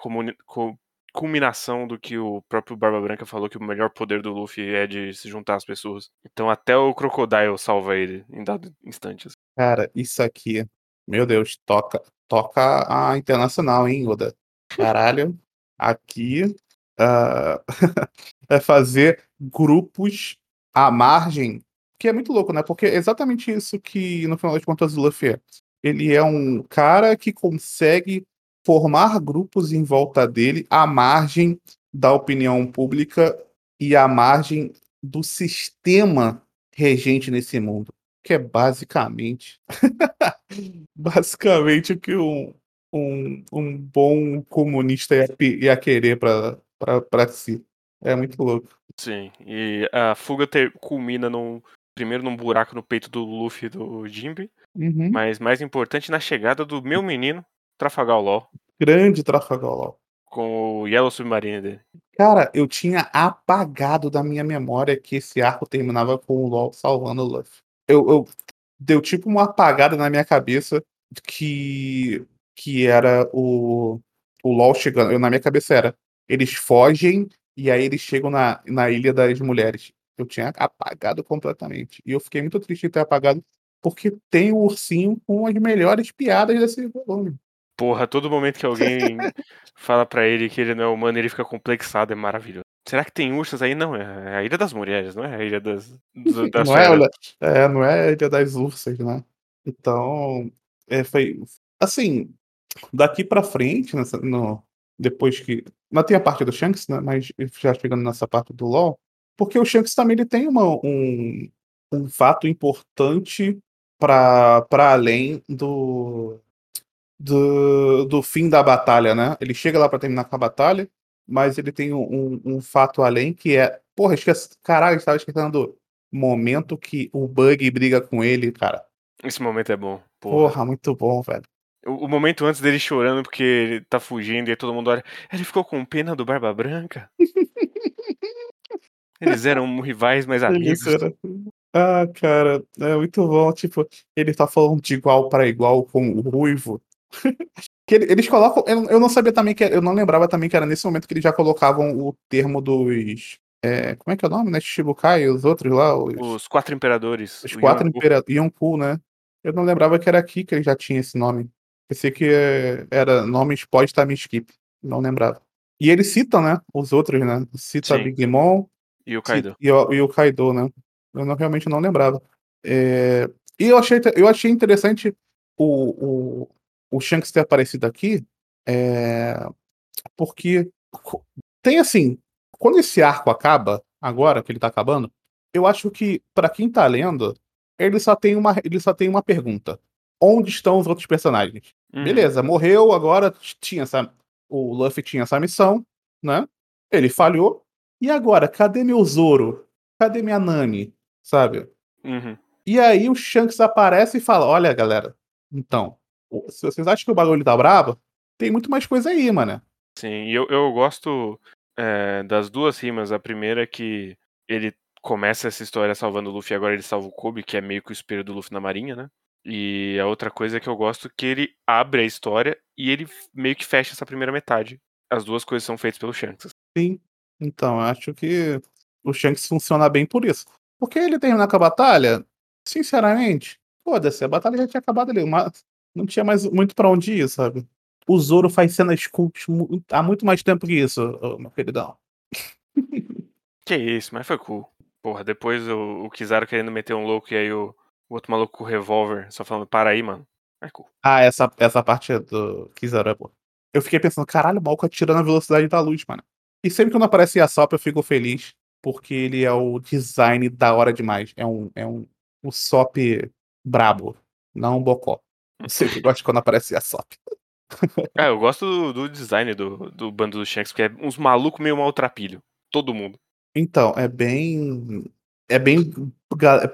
culminação 1.13 1.87
do 1.87 1.99
que 1.99 2.19
o 2.19 2.43
próprio 2.49 2.77
Barba 2.77 3.01
Branca 3.01 3.25
falou 3.25 3.49
que 3.49 3.57
o 3.57 3.63
melhor 3.63 3.91
poder 3.91 4.21
do 4.21 4.33
Luffy 4.33 4.75
é 4.75 4.87
de 4.87 5.15
se 5.15 5.29
juntar 5.29 5.55
às 5.55 5.65
pessoas. 5.65 6.11
Então 6.25 6.51
até 6.51 6.77
o 6.77 6.93
Crocodile 6.93 7.57
salva 7.57 7.97
ele 7.97 8.25
em 8.31 8.43
dado 8.43 8.75
instante. 8.85 9.29
assim. 9.29 9.37
Cara, 9.57 9.91
isso 9.95 10.23
aqui, 10.23 10.67
meu 11.07 11.25
Deus, 11.25 11.57
toca, 11.65 12.03
toca 12.29 12.85
a 12.89 13.17
internacional, 13.17 13.89
hein, 13.89 14.07
Oda? 14.09 14.35
Caralho, 14.69 15.39
aqui 15.79 16.55
ah, 16.99 17.63
é 18.49 18.61
fazer 18.61 19.23
grupos 19.41 20.37
à 20.73 20.91
margem, 20.91 21.63
que 21.99 22.09
é 22.09 22.13
muito 22.13 22.33
louco, 22.33 22.53
né? 22.53 22.63
Porque 22.63 22.87
é 22.87 22.97
exatamente 22.97 23.51
isso 23.51 23.79
que, 23.79 24.27
no 24.27 24.37
final 24.37 24.55
das 24.55 24.65
contas, 24.65 24.97
o 24.97 25.01
Luffy 25.01 25.31
é. 25.31 25.41
Ele 25.83 26.13
é 26.15 26.23
um 26.23 26.63
cara 26.63 27.17
que 27.17 27.33
consegue 27.33 28.27
formar 28.65 29.21
grupos 29.21 29.73
em 29.73 29.83
volta 29.83 30.27
dele 30.27 30.67
à 30.71 30.87
margem 30.87 31.61
da 31.93 32.13
opinião 32.13 32.67
pública 32.67 33.39
e 33.79 33.95
à 33.95 34.09
margem 34.09 34.73
do 35.03 35.23
sistema 35.23 36.43
regente 36.75 37.31
nesse 37.31 37.61
mundo. 37.61 37.93
que 38.23 38.33
é 38.33 38.39
basicamente 38.39 39.61
basicamente 40.97 41.93
o 41.93 42.01
que 42.01 42.17
um, 42.17 42.55
um, 42.91 43.45
um 43.53 43.77
bom 43.77 44.43
comunista 44.45 45.15
ia, 45.15 45.29
ia 45.41 45.77
querer 45.77 46.19
para 46.19 47.29
si. 47.29 47.63
É 48.01 48.17
muito 48.17 48.43
louco. 48.43 48.69
Sim, 48.97 49.31
e 49.41 49.89
a 49.93 50.15
fuga 50.15 50.47
ter, 50.47 50.73
culmina 50.81 51.29
num, 51.29 51.61
primeiro 51.95 52.23
num 52.23 52.37
buraco 52.37 52.75
no 52.75 52.83
peito 52.83 53.09
do 53.11 53.25
Luffy 53.25 53.67
e 53.67 53.71
do 53.71 54.07
Jinbe, 54.07 54.51
uhum. 54.75 55.11
mas 55.13 55.39
mais 55.39 55.61
importante 55.61 56.11
na 56.11 56.19
chegada 56.19 56.65
do 56.65 56.83
meu 56.83 57.03
menino, 57.03 57.45
Trafalgar 57.79 58.21
Law. 58.21 58.49
Grande 58.81 59.23
Trafalgar 59.23 59.71
Law. 59.71 59.99
Com 60.27 60.83
o 60.83 60.89
Yellow 60.89 61.11
Submarine 61.11 61.61
dele. 61.61 61.81
Cara, 62.17 62.51
eu 62.53 62.67
tinha 62.67 63.09
apagado 63.13 64.11
da 64.11 64.23
minha 64.23 64.43
memória 64.43 64.99
que 64.99 65.17
esse 65.17 65.41
arco 65.41 65.67
terminava 65.67 66.19
com 66.19 66.45
o 66.45 66.49
LOL 66.49 66.73
salvando 66.73 67.23
o 67.23 67.27
Luffy. 67.27 67.59
Eu, 67.89 68.09
eu 68.09 68.29
deu 68.79 69.01
tipo 69.01 69.29
uma 69.29 69.45
apagada 69.45 69.97
na 69.97 70.11
minha 70.11 70.25
cabeça 70.25 70.83
que 71.23 72.27
que 72.57 72.87
era 72.87 73.29
o 73.33 74.01
o 74.43 74.53
LOL 74.53 74.75
chegando. 74.75 75.13
Eu, 75.13 75.19
na 75.19 75.31
minha 75.31 75.41
cabeça 75.41 75.75
era 75.75 75.95
eles 76.29 76.55
fogem 76.55 77.29
e 77.57 77.71
aí 77.71 77.85
eles 77.85 78.01
chegam 78.01 78.31
na, 78.31 78.61
na 78.67 78.91
Ilha 78.91 79.13
das 79.13 79.41
Mulheres. 79.41 79.93
Eu 80.17 80.27
tinha 80.27 80.53
apagado 80.57 81.25
completamente. 81.25 82.03
E 82.05 82.13
eu 82.13 82.21
fiquei 82.21 82.41
muito 82.41 82.61
triste 82.61 82.83
de 82.83 82.91
ter 82.91 83.01
apagado, 83.01 83.45
porque 83.83 84.17
tem 84.31 84.53
o 84.53 84.59
ursinho 84.59 85.21
com 85.27 85.47
as 85.47 85.55
melhores 85.55 86.11
piadas 86.11 86.59
desse 86.59 86.87
volume. 86.87 87.37
Porra, 87.77 88.07
todo 88.07 88.31
momento 88.31 88.59
que 88.59 88.67
alguém 88.67 89.17
fala 89.75 90.07
para 90.07 90.27
ele 90.27 90.49
que 90.49 90.61
ele 90.61 90.75
não 90.75 90.85
é 90.85 90.87
humano, 90.87 91.19
ele 91.19 91.29
fica 91.29 91.45
complexado, 91.45 92.13
é 92.13 92.17
maravilhoso. 92.17 92.65
Será 92.87 93.05
que 93.05 93.13
tem 93.13 93.33
ursas 93.33 93.63
aí? 93.63 93.75
Não, 93.75 93.97
é 93.97 94.37
a 94.37 94.45
Ilha 94.45 94.59
das 94.59 94.73
Mulheres, 94.73 95.15
não 95.15 95.25
é 95.25 95.37
a 95.37 95.45
Ilha 95.45 95.61
das. 95.61 95.91
das 96.53 96.69
não, 96.69 96.77
é, 96.77 97.09
é, 97.41 97.69
não 97.69 97.85
é 97.85 98.09
a 98.09 98.13
Ilha 98.13 98.29
das 98.29 98.55
Ursas, 98.55 98.99
né? 98.99 99.25
Então, 99.67 100.51
é, 100.87 101.03
foi. 101.03 101.43
Assim, 101.81 102.33
daqui 102.93 103.25
para 103.25 103.43
frente, 103.43 103.97
nessa, 103.97 104.19
no, 104.19 104.63
depois 104.99 105.41
que. 105.41 105.65
Não 105.91 106.03
tem 106.03 106.17
a 106.17 106.21
parte 106.21 106.45
do 106.45 106.53
Shanks, 106.53 106.89
né? 106.89 107.01
Mas 107.01 107.33
já 107.61 107.73
chegando 107.75 108.03
nessa 108.03 108.29
parte 108.29 108.53
do 108.53 108.67
LoL, 108.67 108.99
porque 109.37 109.59
o 109.59 109.65
Shanks 109.65 109.95
também 109.95 110.15
ele 110.15 110.27
tem 110.27 110.47
uma, 110.49 110.65
um, 110.85 111.49
um 111.93 112.09
fato 112.09 112.47
importante 112.47 113.59
para 113.99 114.65
além 114.71 115.43
do, 115.49 116.39
do, 117.19 118.05
do 118.05 118.23
fim 118.23 118.49
da 118.49 118.63
batalha, 118.63 119.15
né? 119.15 119.37
Ele 119.41 119.55
chega 119.55 119.79
lá 119.79 119.89
para 119.89 119.99
terminar 119.99 120.25
com 120.25 120.37
a 120.37 120.39
batalha, 120.39 120.89
mas 121.27 121.59
ele 121.59 121.73
tem 121.73 121.93
um, 121.93 122.41
um, 122.45 122.61
fato 122.61 123.03
além 123.03 123.33
que 123.33 123.57
é. 123.57 123.81
Porra, 123.95 124.15
esquece. 124.15 124.51
Caralho, 124.63 124.97
estava 124.97 125.17
esquecendo 125.17 125.51
do 125.51 125.79
momento 126.13 126.77
que 126.77 127.09
o 127.13 127.27
Bug 127.27 127.71
briga 127.71 128.01
com 128.01 128.23
ele, 128.23 128.53
cara. 128.53 128.85
Esse 129.23 129.43
momento 129.43 129.73
é 129.73 129.77
bom. 129.77 130.03
Porra, 130.21 130.51
porra 130.51 130.67
muito 130.67 130.95
bom, 130.95 131.23
velho. 131.23 131.43
O, 131.87 132.05
o, 132.05 132.09
momento 132.09 132.45
antes 132.45 132.61
dele 132.61 132.79
chorando 132.79 133.23
porque 133.23 133.43
ele 133.43 133.81
tá 133.83 134.01
fugindo 134.01 134.51
e 134.51 134.57
todo 134.57 134.75
mundo 134.75 134.91
olha. 134.91 135.05
Ele 135.33 135.45
ficou 135.45 135.65
com 135.65 135.85
pena 135.85 136.15
do 136.15 136.25
Barba 136.25 136.53
Branca? 136.53 137.11
Eles 139.27 139.47
eram 139.47 139.81
rivais, 139.81 140.27
mas 140.27 140.43
amigos. 140.43 140.87
Era... 140.87 141.13
Ah, 141.73 142.07
cara, 142.15 142.63
é 142.79 142.97
muito 142.97 143.27
bom. 143.27 143.53
Tipo, 143.53 143.87
ele 144.17 144.33
tá 144.33 144.47
falando 144.47 144.81
de 144.81 144.95
igual 144.95 145.29
para 145.29 145.49
igual 145.49 145.85
com 145.85 146.11
o 146.11 146.21
Ruivo. 146.21 146.81
que 147.87 147.95
eles 147.95 148.29
colocam. 148.29 148.65
Eu 148.67 149.01
não 149.01 149.09
sabia 149.09 149.33
também 149.33 149.55
que. 149.55 149.65
Eu 149.65 149.83
não 149.83 149.93
lembrava 149.93 150.29
também 150.29 150.49
que 150.49 150.57
era 150.57 150.67
nesse 150.67 150.85
momento 150.85 151.07
que 151.07 151.15
eles 151.15 151.25
já 151.25 151.33
colocavam 151.33 151.99
o 151.99 152.15
termo 152.29 152.61
dos. 152.61 153.39
É, 153.65 153.97
como 153.97 154.13
é 154.13 154.17
que 154.17 154.25
é 154.25 154.29
o 154.29 154.31
nome, 154.31 154.51
né? 154.51 154.61
Shibukai 154.61 155.23
e 155.23 155.29
os 155.29 155.45
outros 155.45 155.73
lá? 155.73 155.97
Os, 155.97 156.15
os 156.21 156.49
quatro 156.49 156.75
imperadores. 156.75 157.43
Os 157.43 157.57
quatro 157.57 157.89
imperadores. 157.89 158.37
Yonkou, 158.37 158.77
né? 158.77 159.01
Eu 159.43 159.53
não 159.53 159.65
lembrava 159.65 159.99
que 159.99 160.09
era 160.09 160.19
aqui 160.19 160.45
que 160.45 160.55
ele 160.55 160.63
já 160.63 160.77
tinha 160.77 161.01
esse 161.01 161.19
nome. 161.19 161.51
Pensei 161.89 162.11
que 162.11 162.29
era 162.91 163.27
nomes 163.27 163.65
pós-time 163.65 164.15
skip. 164.15 164.53
Não 164.83 165.01
lembrava. 165.01 165.41
E 165.81 165.91
eles 165.91 166.09
citam, 166.09 166.43
né? 166.43 166.61
Os 166.73 166.93
outros, 166.93 167.21
né? 167.21 167.45
Cita 167.55 167.97
Sim. 167.97 168.05
Big 168.05 168.27
Mom. 168.27 168.67
E 169.07 169.17
o 169.17 169.23
Kaido. 169.23 169.57
E, 169.61 169.69
e, 169.69 170.01
o 170.01 170.09
Kaido, 170.09 170.53
né? 170.53 170.69
Eu 171.15 171.25
não, 171.25 171.35
realmente 171.35 171.69
não 171.69 171.79
lembrava. 171.79 172.23
É, 172.65 173.29
e 173.59 173.67
eu 173.67 173.79
achei, 173.79 174.01
eu 174.17 174.27
achei 174.27 174.51
interessante 174.51 175.15
o, 175.57 176.43
o, 176.43 176.49
o 176.91 177.01
Shanks 177.01 177.31
ter 177.31 177.41
aparecido 177.41 177.87
aqui, 177.87 178.25
é, 178.67 179.47
porque 180.17 180.71
tem 181.63 181.79
assim, 181.79 182.19
quando 182.59 182.79
esse 182.79 183.03
arco 183.03 183.31
acaba, 183.31 183.83
agora 184.01 184.43
que 184.43 184.51
ele 184.51 184.59
tá 184.59 184.69
acabando, 184.69 185.11
eu 185.53 185.67
acho 185.67 185.91
que 185.91 186.21
para 186.35 186.49
quem 186.49 186.69
tá 186.71 186.87
lendo, 186.87 187.35
ele 187.79 187.99
só 188.01 188.17
tem 188.17 188.37
uma, 188.37 188.57
ele 188.65 188.81
só 188.81 188.93
tem 188.93 189.09
uma 189.09 189.23
pergunta: 189.23 189.79
onde 190.21 190.51
estão 190.51 190.79
os 190.79 190.87
outros 190.87 191.07
personagens? 191.07 191.73
Uhum. 191.93 192.05
Beleza, 192.05 192.43
morreu, 192.43 192.93
agora 192.93 193.33
tinha 193.61 193.83
essa, 193.83 194.13
o 194.49 194.75
Luffy 194.75 195.03
tinha 195.03 195.23
essa 195.23 195.39
missão, 195.39 195.85
né? 196.23 196.47
Ele 196.91 197.09
falhou. 197.09 197.64
E 198.01 198.11
agora, 198.11 198.49
cadê 198.49 198.85
meu 198.85 199.03
Zoro? 199.05 199.67
Cadê 199.99 200.23
minha 200.23 200.39
Nani? 200.39 200.95
Sabe? 201.23 201.69
Uhum. 202.03 202.37
E 202.67 202.79
aí 202.79 203.09
o 203.09 203.15
Shanks 203.15 203.61
aparece 203.61 204.19
e 204.19 204.21
fala: 204.21 204.47
Olha, 204.47 204.73
galera, 204.73 205.17
então, 205.53 205.97
se 206.49 206.67
vocês 206.67 206.87
acham 206.87 207.05
que 207.05 207.11
o 207.11 207.15
bagulho 207.15 207.45
tá 207.45 207.57
brabo, 207.57 207.99
tem 208.39 208.51
muito 208.51 208.71
mais 208.71 208.87
coisa 208.87 209.11
aí, 209.11 209.31
mano. 209.31 209.61
Sim, 209.99 210.29
eu, 210.31 210.47
eu 210.49 210.73
gosto 210.73 211.41
é, 211.77 212.23
das 212.25 212.51
duas 212.51 212.79
rimas. 212.79 213.13
A 213.13 213.19
primeira 213.19 213.63
é 213.63 213.67
que 213.67 214.17
ele 214.49 214.75
começa 215.01 215.49
essa 215.49 215.63
história 215.63 215.95
salvando 215.95 216.31
o 216.31 216.33
Luffy 216.33 216.55
e 216.55 216.57
agora 216.57 216.75
ele 216.75 216.83
salva 216.83 217.07
o 217.07 217.13
Kobe, 217.13 217.43
que 217.43 217.57
é 217.57 217.61
meio 217.61 217.83
que 217.83 217.91
o 217.91 217.93
espelho 217.93 218.25
do 218.25 218.33
Luffy 218.33 218.53
na 218.53 218.61
marinha, 218.61 218.97
né? 218.97 219.11
E 219.45 219.99
a 220.01 220.07
outra 220.07 220.31
coisa 220.31 220.57
é 220.57 220.61
que 220.61 220.69
eu 220.69 220.77
gosto 220.77 221.11
que 221.15 221.27
ele 221.27 221.55
abre 221.67 222.01
a 222.01 222.07
história 222.07 222.59
e 222.77 222.91
ele 222.91 223.07
meio 223.33 223.55
que 223.55 223.67
fecha 223.67 223.93
essa 223.93 224.07
primeira 224.07 224.33
metade. 224.33 224.81
As 225.11 225.25
duas 225.25 225.45
coisas 225.45 225.65
são 225.65 225.77
feitas 225.77 225.99
pelo 225.99 226.15
Shanks. 226.15 226.51
Sim. 226.77 226.99
Então, 227.45 227.81
acho 227.81 228.15
que 228.15 228.61
o 229.03 229.13
Shanks 229.13 229.47
funciona 229.47 229.89
bem 229.89 230.07
por 230.07 230.25
isso. 230.25 230.47
Porque 230.79 230.99
ele 230.99 231.19
terminar 231.19 231.49
com 231.49 231.57
a 231.57 231.61
batalha, 231.61 232.25
sinceramente, 232.67 233.59
foda-se, 233.85 234.25
a 234.25 234.29
batalha 234.29 234.57
já 234.59 234.67
tinha 234.67 234.81
acabado 234.81 235.11
ali. 235.11 235.25
Mas 235.25 235.65
não 235.95 236.07
tinha 236.07 236.25
mais 236.25 236.45
muito 236.47 236.75
para 236.75 236.89
onde 236.89 237.13
ir, 237.13 237.29
sabe? 237.29 237.67
O 238.07 238.19
Zoro 238.19 238.51
faz 238.51 238.75
cenas 238.75 239.07
cults 239.07 239.47
há 239.91 240.03
muito 240.03 240.27
mais 240.27 240.43
tempo 240.43 240.67
que 240.67 240.75
isso, 240.75 241.01
meu 241.39 241.51
queridão. 241.51 241.97
Que 243.67 243.77
isso, 243.77 244.15
mas 244.15 244.27
foi 244.27 244.37
cool. 244.37 244.69
Porra, 245.03 245.25
depois 245.25 245.67
o, 245.67 246.05
o 246.05 246.11
Kizaru 246.11 246.47
querendo 246.47 246.71
meter 246.71 246.93
um 246.93 247.05
louco 247.05 247.33
e 247.33 247.37
aí 247.37 247.51
o, 247.51 247.75
o 248.11 248.15
outro 248.15 248.31
maluco 248.31 248.59
com 248.59 248.65
o 248.65 248.67
revólver 248.67 249.27
só 249.33 249.43
falando, 249.43 249.67
para 249.67 249.89
aí, 249.89 250.03
mano. 250.03 250.27
É 250.63 250.69
cool. 250.71 250.87
Ah, 251.03 251.23
essa, 251.23 251.51
essa 251.57 251.83
parte 251.83 252.19
do 252.19 252.71
Kizaru 252.75 253.09
é 253.09 253.15
boa. 253.15 253.33
Eu 253.73 253.81
fiquei 253.81 253.99
pensando, 253.99 254.27
caralho, 254.27 254.61
o 254.61 254.63
maluco 254.63 254.85
atirando 254.85 255.19
a 255.19 255.23
velocidade 255.23 255.67
da 255.67 255.81
luz, 255.81 256.05
mano. 256.07 256.23
E 256.65 256.71
sempre 256.71 256.93
que 256.93 256.99
não 256.99 257.05
aparece 257.05 257.39
a 257.41 257.47
Sop, 257.47 257.75
eu 257.75 257.79
fico 257.79 258.03
feliz, 258.03 258.55
porque 258.83 259.13
ele 259.13 259.45
é 259.45 259.53
o 259.53 259.79
design 259.79 260.49
da 260.49 260.75
hora 260.75 260.95
demais. 260.95 261.35
É 261.37 261.45
um, 261.45 261.71
é 261.75 261.87
um, 261.87 262.07
um 262.43 262.51
Sop 262.51 262.97
brabo, 263.63 264.17
não 264.55 264.79
um 264.79 264.83
bocó. 264.83 265.21
Eu 265.63 265.69
sempre 265.69 266.01
gosto 266.01 266.25
quando 266.25 266.39
aparece 266.39 266.75
a 266.75 266.81
Sop. 266.81 267.07
É, 268.17 268.29
eu 268.29 268.39
gosto 268.39 268.65
do, 268.65 268.93
do, 268.93 269.09
design 269.09 269.53
do, 269.53 269.91
do 269.91 270.13
bando 270.13 270.39
do 270.39 270.47
Shanks, 270.47 270.71
porque 270.71 270.83
é 270.83 271.05
uns 271.05 271.19
malucos 271.19 271.61
meio 271.61 271.77
maltrapilho. 271.77 272.41
Todo 272.71 272.95
mundo. 272.95 273.19
Então, 273.55 273.93
é 273.97 274.07
bem. 274.07 275.05
É 275.49 275.59
bem 275.59 275.93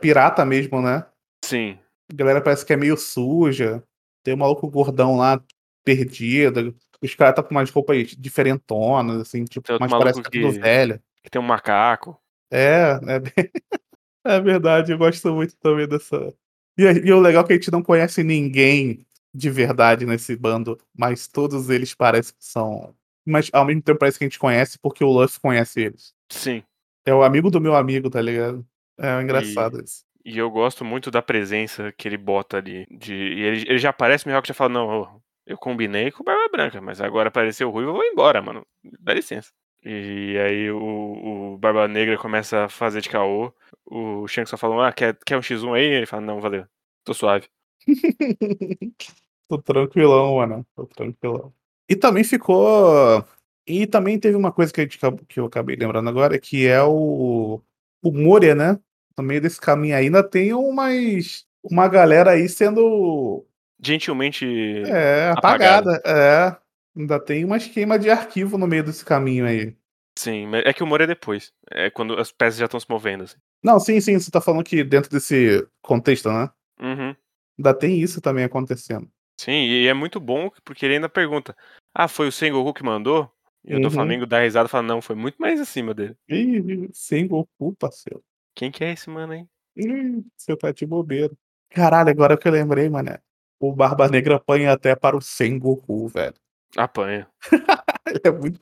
pirata 0.00 0.44
mesmo, 0.44 0.82
né? 0.82 1.06
Sim. 1.42 1.78
A 2.12 2.14
galera 2.14 2.42
parece 2.42 2.66
que 2.66 2.72
é 2.72 2.76
meio 2.76 2.98
suja. 2.98 3.82
Tem 4.22 4.34
um 4.34 4.38
maluco 4.38 4.68
gordão 4.68 5.16
lá, 5.16 5.42
perdido. 5.84 6.76
Os 7.02 7.14
caras 7.14 7.34
tá 7.34 7.42
com 7.42 7.50
umas 7.50 7.70
roupas 7.70 8.08
diferentonas, 8.16 9.20
assim, 9.20 9.44
tipo, 9.44 9.66
mas 9.80 9.90
parece 9.90 10.22
que, 10.22 10.40
tudo 10.40 10.60
velho. 10.60 11.00
Que 11.22 11.30
tem 11.30 11.40
um 11.40 11.44
macaco. 11.44 12.18
É, 12.50 12.98
é, 13.06 13.18
bem... 13.20 13.32
é 14.26 14.40
verdade, 14.40 14.92
eu 14.92 14.98
gosto 14.98 15.32
muito 15.32 15.56
também 15.56 15.88
dessa, 15.88 16.34
e, 16.80 17.08
e 17.08 17.12
o 17.12 17.20
legal 17.20 17.44
é 17.44 17.46
que 17.46 17.52
a 17.52 17.56
gente 17.56 17.70
não 17.70 17.82
conhece 17.82 18.22
ninguém 18.22 19.04
de 19.34 19.50
verdade 19.50 20.06
nesse 20.06 20.34
bando, 20.34 20.78
mas 20.96 21.26
todos 21.26 21.68
eles 21.68 21.94
parecem 21.94 22.34
que 22.34 22.44
são. 22.44 22.94
Mas 23.26 23.50
ao 23.52 23.66
mesmo 23.66 23.82
tempo 23.82 23.98
parece 23.98 24.18
que 24.18 24.24
a 24.24 24.28
gente 24.28 24.38
conhece 24.38 24.78
porque 24.78 25.04
o 25.04 25.10
Luffy 25.10 25.38
conhece 25.40 25.80
eles. 25.82 26.14
Sim. 26.30 26.62
É 27.04 27.14
o 27.14 27.22
amigo 27.22 27.50
do 27.50 27.60
meu 27.60 27.76
amigo, 27.76 28.08
tá 28.08 28.20
ligado? 28.20 28.66
É 28.98 29.20
engraçado 29.20 29.78
e, 29.78 29.84
isso. 29.84 30.04
E 30.24 30.38
eu 30.38 30.50
gosto 30.50 30.84
muito 30.84 31.10
da 31.10 31.20
presença 31.20 31.92
que 31.92 32.08
ele 32.08 32.16
bota 32.16 32.56
ali. 32.56 32.86
De, 32.90 33.14
e 33.14 33.40
ele, 33.40 33.64
ele 33.68 33.78
já 33.78 33.90
aparece, 33.90 34.24
o 34.24 34.28
Mihawk 34.28 34.48
já 34.48 34.54
fala, 34.54 34.70
não, 34.70 35.22
eu 35.50 35.58
combinei 35.58 36.10
com 36.10 36.22
o 36.22 36.24
Barba 36.24 36.48
Branca, 36.50 36.80
mas 36.80 37.00
agora 37.00 37.28
apareceu 37.28 37.68
o 37.68 37.70
Ruivo, 37.70 37.90
eu 37.90 37.94
vou 37.94 38.04
embora, 38.04 38.40
mano. 38.40 38.66
Dá 39.00 39.14
licença. 39.14 39.50
E 39.84 40.36
aí 40.38 40.70
o, 40.70 41.54
o 41.54 41.58
Barba 41.58 41.88
Negra 41.88 42.18
começa 42.18 42.64
a 42.64 42.68
fazer 42.68 43.00
de 43.00 43.08
caô. 43.08 43.52
O 43.86 44.28
Shanks 44.28 44.50
só 44.50 44.56
fala, 44.56 44.88
ah, 44.88 44.92
quer, 44.92 45.18
quer 45.26 45.36
um 45.36 45.40
X1 45.40 45.74
aí? 45.74 45.84
Ele 45.84 46.06
fala, 46.06 46.22
não, 46.22 46.40
valeu. 46.40 46.66
Tô 47.04 47.14
suave. 47.14 47.48
Tô 49.48 49.60
tranquilão, 49.60 50.36
mano. 50.36 50.66
Tô 50.76 50.86
tranquilão. 50.86 51.52
E 51.88 51.96
também 51.96 52.22
ficou. 52.22 53.24
E 53.66 53.86
também 53.86 54.18
teve 54.18 54.36
uma 54.36 54.52
coisa 54.52 54.72
que, 54.72 54.82
gente, 54.82 54.98
que 55.28 55.40
eu 55.40 55.46
acabei 55.46 55.76
lembrando 55.76 56.08
agora, 56.08 56.38
que 56.38 56.66
é 56.66 56.82
o. 56.82 57.60
O 58.02 58.12
Moria, 58.12 58.54
né? 58.54 58.78
no 59.20 59.26
meio 59.26 59.40
desse 59.40 59.60
caminho 59.60 59.96
ainda 59.96 60.22
tem 60.22 60.52
umas. 60.52 61.46
Uma 61.62 61.88
galera 61.88 62.32
aí 62.32 62.48
sendo. 62.48 63.44
Gentilmente 63.82 64.44
É, 64.86 65.30
apagada. 65.30 65.96
apagada. 65.96 66.02
É. 66.06 66.56
Ainda 66.98 67.18
tem 67.20 67.44
uma 67.44 67.56
esquema 67.56 67.98
de 67.98 68.10
arquivo 68.10 68.58
no 68.58 68.66
meio 68.66 68.82
desse 68.84 69.04
caminho 69.04 69.46
aí. 69.46 69.76
Sim, 70.18 70.46
mas 70.48 70.64
é 70.66 70.72
que 70.72 70.82
o 70.82 70.86
humor 70.86 71.00
é 71.00 71.06
depois. 71.06 71.52
É 71.70 71.88
quando 71.88 72.18
as 72.18 72.32
peças 72.32 72.58
já 72.58 72.64
estão 72.66 72.80
se 72.80 72.86
movendo. 72.90 73.24
Assim. 73.24 73.36
Não, 73.62 73.78
sim, 73.78 74.00
sim, 74.00 74.18
você 74.18 74.30
tá 74.30 74.40
falando 74.40 74.64
que 74.64 74.82
dentro 74.84 75.10
desse 75.10 75.66
contexto, 75.80 76.28
né? 76.30 76.50
Uhum. 76.80 77.14
Ainda 77.58 77.72
tem 77.74 78.00
isso 78.00 78.20
também 78.20 78.44
acontecendo. 78.44 79.08
Sim, 79.40 79.52
e 79.52 79.86
é 79.86 79.94
muito 79.94 80.20
bom 80.20 80.50
porque 80.64 80.84
ele 80.84 80.94
ainda 80.96 81.08
pergunta: 81.08 81.56
Ah, 81.94 82.08
foi 82.08 82.28
o 82.28 82.32
Sengoku 82.32 82.74
que 82.74 82.82
mandou? 82.82 83.30
E 83.64 83.74
o 83.74 83.78
do 83.80 83.84
Uhum. 83.84 83.90
Flamengo 83.90 84.26
dá 84.26 84.40
risada 84.40 84.66
e 84.66 84.70
fala: 84.70 84.82
Não, 84.86 85.00
foi 85.00 85.14
muito 85.16 85.36
mais 85.38 85.60
acima 85.60 85.94
dele. 85.94 86.16
Ih, 86.28 86.88
sem 86.92 87.26
Goku, 87.26 87.74
parceiro. 87.78 88.22
Quem 88.54 88.70
que 88.70 88.82
é 88.84 88.92
esse 88.92 89.08
mano 89.08 89.32
aí? 89.32 89.46
Ih, 89.76 90.22
você 90.36 90.56
tá 90.56 90.72
de 90.72 90.84
bobeira. 90.84 91.32
Caralho, 91.70 92.10
agora 92.10 92.36
que 92.36 92.48
eu 92.48 92.52
lembrei, 92.52 92.90
mané. 92.90 93.20
O 93.60 93.74
Barba 93.74 94.08
Negra 94.08 94.36
apanha 94.36 94.72
até 94.72 94.96
para 94.96 95.14
o 95.14 95.20
Sengoku, 95.20 96.08
velho. 96.08 96.34
Apanha. 96.76 97.28
Ele 98.06 98.20
é 98.24 98.30
muito. 98.30 98.60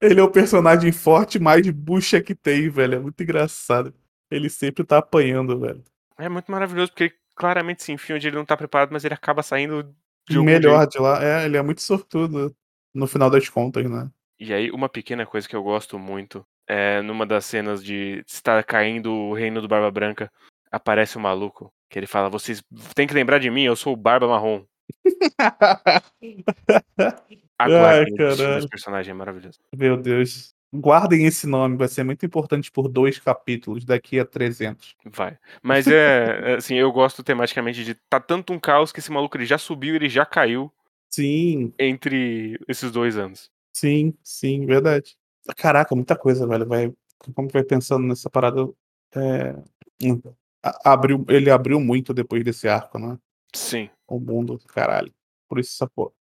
Ele, 0.00 0.20
é 0.20 0.22
o 0.22 0.30
personagem 0.30 0.90
forte 0.90 1.38
mais 1.38 1.68
bucha 1.70 2.20
que 2.20 2.34
tem, 2.34 2.68
velho. 2.68 2.96
É 2.96 2.98
muito 2.98 3.22
engraçado. 3.22 3.94
Ele 4.30 4.50
sempre 4.50 4.84
tá 4.84 4.98
apanhando, 4.98 5.60
velho. 5.60 5.84
É 6.18 6.28
muito 6.28 6.50
maravilhoso 6.50 6.90
porque 6.90 7.04
ele 7.04 7.14
claramente 7.34 7.82
se 7.82 7.92
enfia 7.92 8.16
onde 8.16 8.26
ele 8.26 8.36
não 8.36 8.44
tá 8.44 8.56
preparado, 8.56 8.90
mas 8.90 9.04
ele 9.04 9.14
acaba 9.14 9.42
saindo 9.42 9.94
de 10.28 10.36
algum 10.36 10.44
Melhor 10.50 10.78
jeito. 10.78 10.90
de 10.90 10.98
lá. 10.98 11.24
É, 11.24 11.44
ele 11.44 11.56
é 11.56 11.62
muito 11.62 11.82
sortudo. 11.82 12.54
No 12.94 13.06
final 13.06 13.30
das 13.30 13.48
contas, 13.48 13.88
né? 13.88 14.10
E 14.38 14.52
aí, 14.52 14.70
uma 14.70 14.88
pequena 14.88 15.24
coisa 15.24 15.48
que 15.48 15.56
eu 15.56 15.62
gosto 15.62 15.98
muito 15.98 16.44
é 16.66 17.00
numa 17.00 17.24
das 17.24 17.44
cenas 17.46 17.82
de 17.82 18.22
estar 18.26 18.62
caindo 18.64 19.10
o 19.10 19.34
reino 19.34 19.62
do 19.62 19.68
Barba 19.68 19.90
Branca, 19.90 20.30
aparece 20.72 21.18
um 21.18 21.20
maluco 21.20 21.72
que 21.90 21.98
ele 21.98 22.06
fala: 22.06 22.30
Vocês 22.30 22.62
têm 22.94 23.06
que 23.06 23.14
lembrar 23.14 23.38
de 23.38 23.50
mim, 23.50 23.62
eu 23.62 23.76
sou 23.76 23.92
o 23.92 23.96
Barba 23.96 24.26
Marrom. 24.26 24.64
Aguardem 27.58 28.14
desse 28.14 28.68
personagem, 28.68 29.12
é 29.12 29.14
maravilhoso. 29.14 29.60
Meu 29.76 29.96
Deus. 29.96 30.54
Guardem 30.74 31.26
esse 31.26 31.46
nome, 31.46 31.76
vai 31.76 31.86
ser 31.86 32.02
muito 32.02 32.24
importante 32.24 32.72
por 32.72 32.88
dois 32.88 33.18
capítulos, 33.18 33.84
daqui 33.84 34.18
a 34.18 34.24
300. 34.24 34.96
Vai. 35.04 35.36
Mas 35.62 35.84
é, 35.86 36.54
assim, 36.56 36.76
eu 36.76 36.90
gosto 36.90 37.22
tematicamente 37.22 37.84
de. 37.84 37.94
Tá 38.08 38.18
tanto 38.18 38.54
um 38.54 38.58
caos 38.58 38.90
que 38.90 38.98
esse 38.98 39.12
maluco 39.12 39.36
ele 39.36 39.44
já 39.44 39.58
subiu, 39.58 39.94
ele 39.94 40.08
já 40.08 40.24
caiu 40.24 40.72
Sim, 41.10 41.74
entre 41.78 42.58
esses 42.66 42.90
dois 42.90 43.18
anos. 43.18 43.50
sim, 43.74 44.14
sim, 44.24 44.64
verdade. 44.64 45.14
Caraca, 45.58 45.94
muita 45.94 46.16
coisa, 46.16 46.46
velho. 46.46 46.66
Vai, 46.66 46.90
como 47.34 47.50
vai 47.50 47.62
pensando 47.62 48.06
nessa 48.06 48.30
parada. 48.30 48.66
É, 49.14 49.54
hum, 50.02 50.22
abriu, 50.62 51.24
ele 51.28 51.50
abriu 51.50 51.80
muito 51.80 52.14
depois 52.14 52.44
desse 52.44 52.68
arco, 52.68 52.98
né? 52.98 53.18
Sim. 53.54 53.90
O 54.06 54.18
mundo, 54.18 54.58
caralho. 54.68 55.12
Por 55.48 55.58
isso 55.58 55.72
essa 55.74 55.88
porra. 55.88 56.12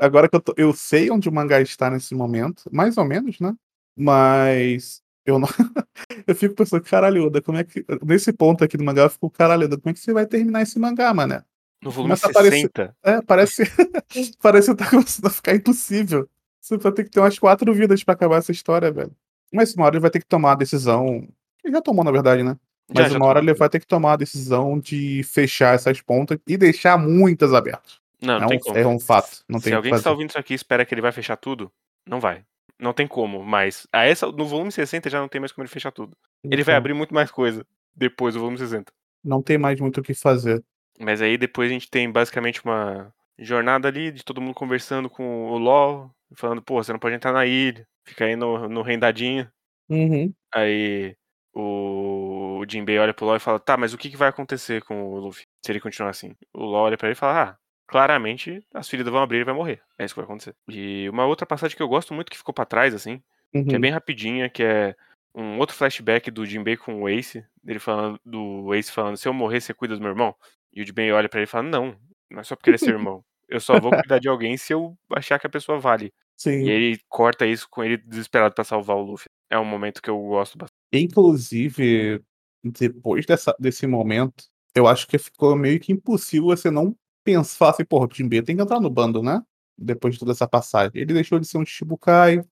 Agora 0.00 0.28
que 0.28 0.36
eu 0.36 0.40
tô, 0.40 0.54
eu 0.56 0.72
sei 0.72 1.10
onde 1.10 1.28
o 1.28 1.32
mangá 1.32 1.60
está 1.60 1.90
nesse 1.90 2.14
momento, 2.14 2.62
mais 2.72 2.96
ou 2.96 3.04
menos, 3.04 3.40
né? 3.40 3.54
Mas 3.96 5.02
eu 5.24 5.38
não. 5.38 5.48
eu 6.26 6.34
fico 6.34 6.54
pensando, 6.54 6.82
caralho, 6.82 7.26
Oda, 7.26 7.42
como 7.42 7.58
é 7.58 7.64
que. 7.64 7.84
Nesse 8.04 8.32
ponto 8.32 8.62
aqui 8.62 8.76
do 8.76 8.84
mangá, 8.84 9.02
eu 9.02 9.10
fico, 9.10 9.28
caralho, 9.30 9.64
Oda, 9.64 9.76
como 9.78 9.90
é 9.90 9.94
que 9.94 10.00
você 10.00 10.12
vai 10.12 10.26
terminar 10.26 10.62
esse 10.62 10.78
mangá, 10.78 11.12
mané? 11.12 11.42
No 11.82 11.90
volume 11.90 12.10
Começa 12.10 12.26
a 12.28 12.30
aparecer- 12.30 12.58
60. 12.60 12.96
É, 13.02 13.20
parece. 13.22 13.62
parece 14.40 14.70
que 14.70 14.76
tá 14.76 14.90
começando 14.90 15.26
a 15.26 15.30
ficar 15.30 15.54
impossível. 15.54 16.28
Você 16.60 16.76
vai 16.76 16.92
ter 16.92 17.04
que 17.04 17.10
ter 17.10 17.20
umas 17.20 17.38
quatro 17.38 17.72
vidas 17.72 18.02
pra 18.02 18.14
acabar 18.14 18.38
essa 18.38 18.52
história, 18.52 18.90
velho. 18.90 19.14
Mas 19.52 19.74
uma 19.74 19.86
hora 19.86 19.96
ele 19.96 20.02
vai 20.02 20.10
ter 20.10 20.18
que 20.20 20.26
tomar 20.26 20.52
a 20.52 20.56
decisão. 20.56 21.28
Ele 21.64 21.74
já 21.74 21.80
tomou, 21.80 22.04
na 22.04 22.10
verdade, 22.10 22.42
né? 22.42 22.56
Já, 22.94 23.02
Mas 23.02 23.12
já 23.12 23.18
uma 23.18 23.26
hora 23.26 23.40
tomou. 23.40 23.50
ele 23.50 23.58
vai 23.58 23.68
ter 23.68 23.80
que 23.80 23.86
tomar 23.86 24.12
a 24.12 24.16
decisão 24.16 24.78
de 24.78 25.22
fechar 25.24 25.74
essas 25.74 26.00
pontas 26.00 26.38
e 26.46 26.56
deixar 26.56 26.96
muitas 26.96 27.52
abertas. 27.52 28.00
Não, 28.22 28.38
não 28.38 28.46
é, 28.46 28.48
tem 28.48 28.58
um, 28.58 28.60
como. 28.60 28.78
é 28.78 28.86
um 28.86 29.00
fato. 29.00 29.44
Não 29.48 29.58
Se 29.58 29.68
que 29.68 29.74
alguém 29.74 29.92
que 29.92 29.98
está 29.98 30.10
ouvindo 30.10 30.30
isso 30.30 30.38
aqui 30.38 30.54
espera 30.54 30.84
que 30.84 30.94
ele 30.94 31.02
vai 31.02 31.12
fechar 31.12 31.36
tudo, 31.36 31.70
não 32.06 32.20
vai. 32.20 32.44
Não 32.78 32.92
tem 32.92 33.06
como, 33.06 33.42
mas 33.42 33.86
a 33.92 34.04
essa, 34.04 34.26
no 34.26 34.46
volume 34.46 34.70
60 34.70 35.08
já 35.08 35.18
não 35.18 35.28
tem 35.28 35.40
mais 35.40 35.50
como 35.50 35.64
ele 35.64 35.72
fechar 35.72 35.90
tudo. 35.90 36.16
Ele 36.44 36.62
vai 36.62 36.74
abrir 36.74 36.92
muito 36.92 37.14
mais 37.14 37.30
coisa 37.30 37.66
depois 37.94 38.34
do 38.34 38.40
volume 38.40 38.58
60. 38.58 38.92
Não 39.24 39.42
tem 39.42 39.56
mais 39.56 39.80
muito 39.80 40.00
o 40.00 40.02
que 40.02 40.14
fazer. 40.14 40.62
Mas 41.00 41.22
aí 41.22 41.38
depois 41.38 41.70
a 41.70 41.72
gente 41.72 41.90
tem 41.90 42.10
basicamente 42.10 42.62
uma 42.64 43.12
jornada 43.38 43.88
ali 43.88 44.10
de 44.10 44.24
todo 44.24 44.40
mundo 44.40 44.54
conversando 44.54 45.08
com 45.10 45.50
o 45.50 45.58
LOL, 45.58 46.10
falando, 46.34 46.62
pô, 46.62 46.82
você 46.82 46.92
não 46.92 46.98
pode 46.98 47.14
entrar 47.14 47.32
na 47.32 47.46
ilha, 47.46 47.86
fica 48.04 48.24
aí 48.24 48.36
no, 48.36 48.68
no 48.68 48.82
rendadinho. 48.82 49.48
Uhum. 49.88 50.32
Aí 50.54 51.16
o, 51.54 52.25
o 52.58 52.66
Jinbei 52.68 52.98
olha 52.98 53.14
pro 53.14 53.26
LOL 53.26 53.36
e 53.36 53.40
fala, 53.40 53.58
tá, 53.60 53.76
mas 53.76 53.92
o 53.94 53.98
que, 53.98 54.10
que 54.10 54.16
vai 54.16 54.28
acontecer 54.28 54.82
com 54.84 55.04
o 55.12 55.18
Luffy 55.18 55.44
se 55.64 55.72
ele 55.72 55.80
continuar 55.80 56.10
assim? 56.10 56.34
O 56.54 56.64
LOL 56.64 56.84
olha 56.86 56.96
pra 56.96 57.08
ele 57.08 57.14
e 57.14 57.18
fala, 57.18 57.50
ah, 57.52 57.56
claramente 57.88 58.60
as 58.74 58.88
feridas 58.88 59.12
vão 59.12 59.22
abrir 59.22 59.40
e 59.40 59.44
vai 59.44 59.54
morrer. 59.54 59.82
É 59.98 60.04
isso 60.04 60.14
que 60.14 60.20
vai 60.20 60.24
acontecer. 60.24 60.54
E 60.68 61.08
uma 61.10 61.26
outra 61.26 61.46
passagem 61.46 61.76
que 61.76 61.82
eu 61.82 61.88
gosto 61.88 62.12
muito 62.14 62.30
que 62.30 62.36
ficou 62.38 62.54
pra 62.54 62.64
trás, 62.66 62.94
assim, 62.94 63.22
que 63.66 63.76
é 63.76 63.78
Uhum. 63.78 63.80
bem 63.80 63.90
rapidinha, 63.92 64.48
que 64.50 64.62
é 64.62 64.94
um 65.34 65.58
outro 65.58 65.76
flashback 65.76 66.30
do 66.30 66.46
Jinbei 66.46 66.76
com 66.76 67.02
o 67.02 67.08
Ace, 67.08 67.44
dele 67.62 67.78
falando, 67.78 68.18
do 68.24 68.74
Ace 68.74 68.90
falando, 68.92 69.16
se 69.16 69.28
eu 69.28 69.32
morrer, 69.34 69.60
você 69.60 69.74
cuida 69.74 69.94
do 69.96 70.00
meu 70.00 70.10
irmão? 70.10 70.34
E 70.72 70.82
o 70.82 70.86
Jinbei 70.86 71.12
olha 71.12 71.28
pra 71.28 71.40
ele 71.40 71.44
e 71.46 71.50
fala, 71.50 71.64
não, 71.68 71.96
não 72.30 72.40
é 72.40 72.44
só 72.44 72.56
porque 72.56 72.70
ele 72.70 72.76
é 72.76 72.78
seu 72.78 72.94
irmão. 72.94 73.24
Eu 73.48 73.60
só 73.60 73.78
vou 73.78 73.94
cuidar 73.94 74.18
de 74.18 74.28
alguém 74.28 74.56
se 74.56 74.72
eu 74.72 74.96
achar 75.14 75.38
que 75.38 75.46
a 75.46 75.50
pessoa 75.50 75.78
vale. 75.78 76.12
Sim. 76.36 76.64
E 76.64 76.70
ele 76.70 76.98
corta 77.08 77.46
isso 77.46 77.68
com 77.70 77.82
ele 77.84 77.96
desesperado 77.96 78.54
pra 78.54 78.64
salvar 78.64 78.96
o 78.96 79.02
Luffy. 79.02 79.26
É 79.50 79.58
um 79.58 79.64
momento 79.64 80.02
que 80.02 80.10
eu 80.10 80.18
gosto 80.20 80.58
bastante. 80.58 80.74
Inclusive, 80.92 82.22
depois 82.70 83.26
dessa, 83.26 83.54
desse 83.58 83.86
momento, 83.86 84.44
eu 84.74 84.86
acho 84.86 85.06
que 85.06 85.18
ficou 85.18 85.56
meio 85.56 85.80
que 85.80 85.92
impossível 85.92 86.48
você 86.48 86.70
não 86.70 86.96
pensar 87.24 87.70
assim, 87.70 87.84
porra, 87.84 88.06
o 88.06 88.14
Jinbei 88.14 88.42
tem 88.42 88.56
que 88.56 88.62
entrar 88.62 88.80
no 88.80 88.90
bando, 88.90 89.22
né? 89.22 89.42
Depois 89.76 90.14
de 90.14 90.20
toda 90.20 90.32
essa 90.32 90.46
passagem. 90.46 90.92
Ele 90.94 91.14
deixou 91.14 91.38
de 91.38 91.46
ser 91.46 91.58
um 91.58 91.66
Shichibukai, 91.66 92.42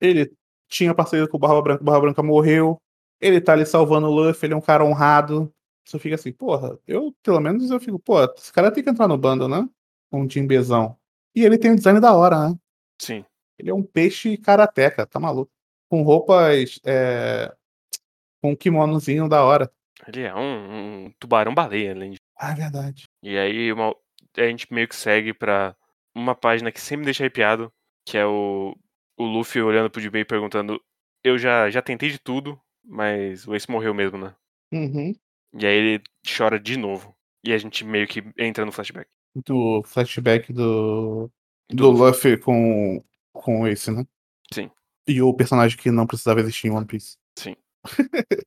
ele 0.00 0.32
tinha 0.68 0.94
parceria 0.94 1.28
com 1.28 1.36
o 1.36 1.40
Barba 1.40 1.62
Branca, 1.62 1.82
o 1.82 1.84
Barba 1.84 2.00
Branca 2.02 2.22
morreu, 2.22 2.80
ele 3.20 3.40
tá 3.40 3.52
ali 3.52 3.66
salvando 3.66 4.08
o 4.08 4.10
Luffy, 4.10 4.46
ele 4.46 4.54
é 4.54 4.56
um 4.56 4.60
cara 4.60 4.84
honrado. 4.84 5.52
Você 5.84 5.98
fica 5.98 6.14
assim, 6.14 6.32
porra, 6.32 6.78
eu, 6.86 7.14
pelo 7.22 7.40
menos, 7.40 7.70
eu 7.70 7.80
fico, 7.80 7.98
pô, 7.98 8.22
esse 8.24 8.52
cara 8.52 8.70
tem 8.70 8.82
que 8.82 8.90
entrar 8.90 9.08
no 9.08 9.18
bando, 9.18 9.48
né? 9.48 9.68
Um 10.12 10.28
Jinbezão. 10.28 10.96
E 11.34 11.44
ele 11.44 11.58
tem 11.58 11.72
um 11.72 11.76
design 11.76 12.00
da 12.00 12.14
hora, 12.14 12.48
né? 12.48 12.56
Sim. 13.00 13.24
Ele 13.58 13.70
é 13.70 13.74
um 13.74 13.82
peixe 13.82 14.36
karateca, 14.36 15.06
tá 15.06 15.20
maluco? 15.20 15.50
Com 15.88 16.02
roupas. 16.02 16.80
É... 16.84 17.54
Com 18.42 18.52
um 18.52 18.56
kimonozinho 18.56 19.28
da 19.28 19.44
hora. 19.44 19.70
Ele 20.06 20.22
é 20.22 20.34
um, 20.34 21.06
um 21.06 21.12
tubarão-baleia, 21.18 21.92
além 21.92 22.12
de... 22.12 22.18
Ah, 22.38 22.52
é 22.52 22.54
verdade. 22.54 23.04
E 23.22 23.36
aí 23.36 23.72
uma- 23.72 23.94
a 24.36 24.42
gente 24.46 24.72
meio 24.72 24.88
que 24.88 24.96
segue 24.96 25.34
pra 25.34 25.76
uma 26.14 26.34
página 26.34 26.72
que 26.72 26.80
sempre 26.80 27.00
me 27.00 27.04
deixa 27.04 27.22
arrepiado, 27.22 27.70
que 28.06 28.16
é 28.16 28.24
o, 28.24 28.74
o 29.18 29.24
Luffy 29.24 29.60
olhando 29.60 29.90
pro 29.90 30.00
Jinbei 30.00 30.22
e 30.22 30.24
perguntando 30.24 30.80
eu 31.22 31.36
já, 31.38 31.68
já 31.68 31.82
tentei 31.82 32.08
de 32.10 32.18
tudo, 32.18 32.58
mas 32.82 33.46
o 33.46 33.54
Ace 33.54 33.70
morreu 33.70 33.92
mesmo, 33.92 34.16
né? 34.16 34.34
Uhum. 34.72 35.12
E 35.58 35.66
aí 35.66 35.74
ele 35.76 36.02
chora 36.26 36.58
de 36.58 36.78
novo. 36.78 37.14
E 37.44 37.52
a 37.52 37.58
gente 37.58 37.84
meio 37.84 38.06
que 38.06 38.22
entra 38.38 38.64
no 38.64 38.72
flashback. 38.72 39.08
Do 39.46 39.82
flashback 39.84 40.52
do. 40.52 41.30
Do 41.68 41.76
Do, 41.76 41.90
Luffy. 41.90 42.36
Com. 42.38 43.02
Com 43.32 43.66
esse, 43.66 43.90
né? 43.90 44.04
Sim. 44.52 44.70
E 45.06 45.20
o 45.22 45.32
personagem 45.34 45.76
que 45.78 45.90
não 45.90 46.06
precisava 46.06 46.40
existir 46.40 46.68
em 46.68 46.70
One 46.70 46.86
Piece. 46.86 47.16
Sim. 47.38 47.54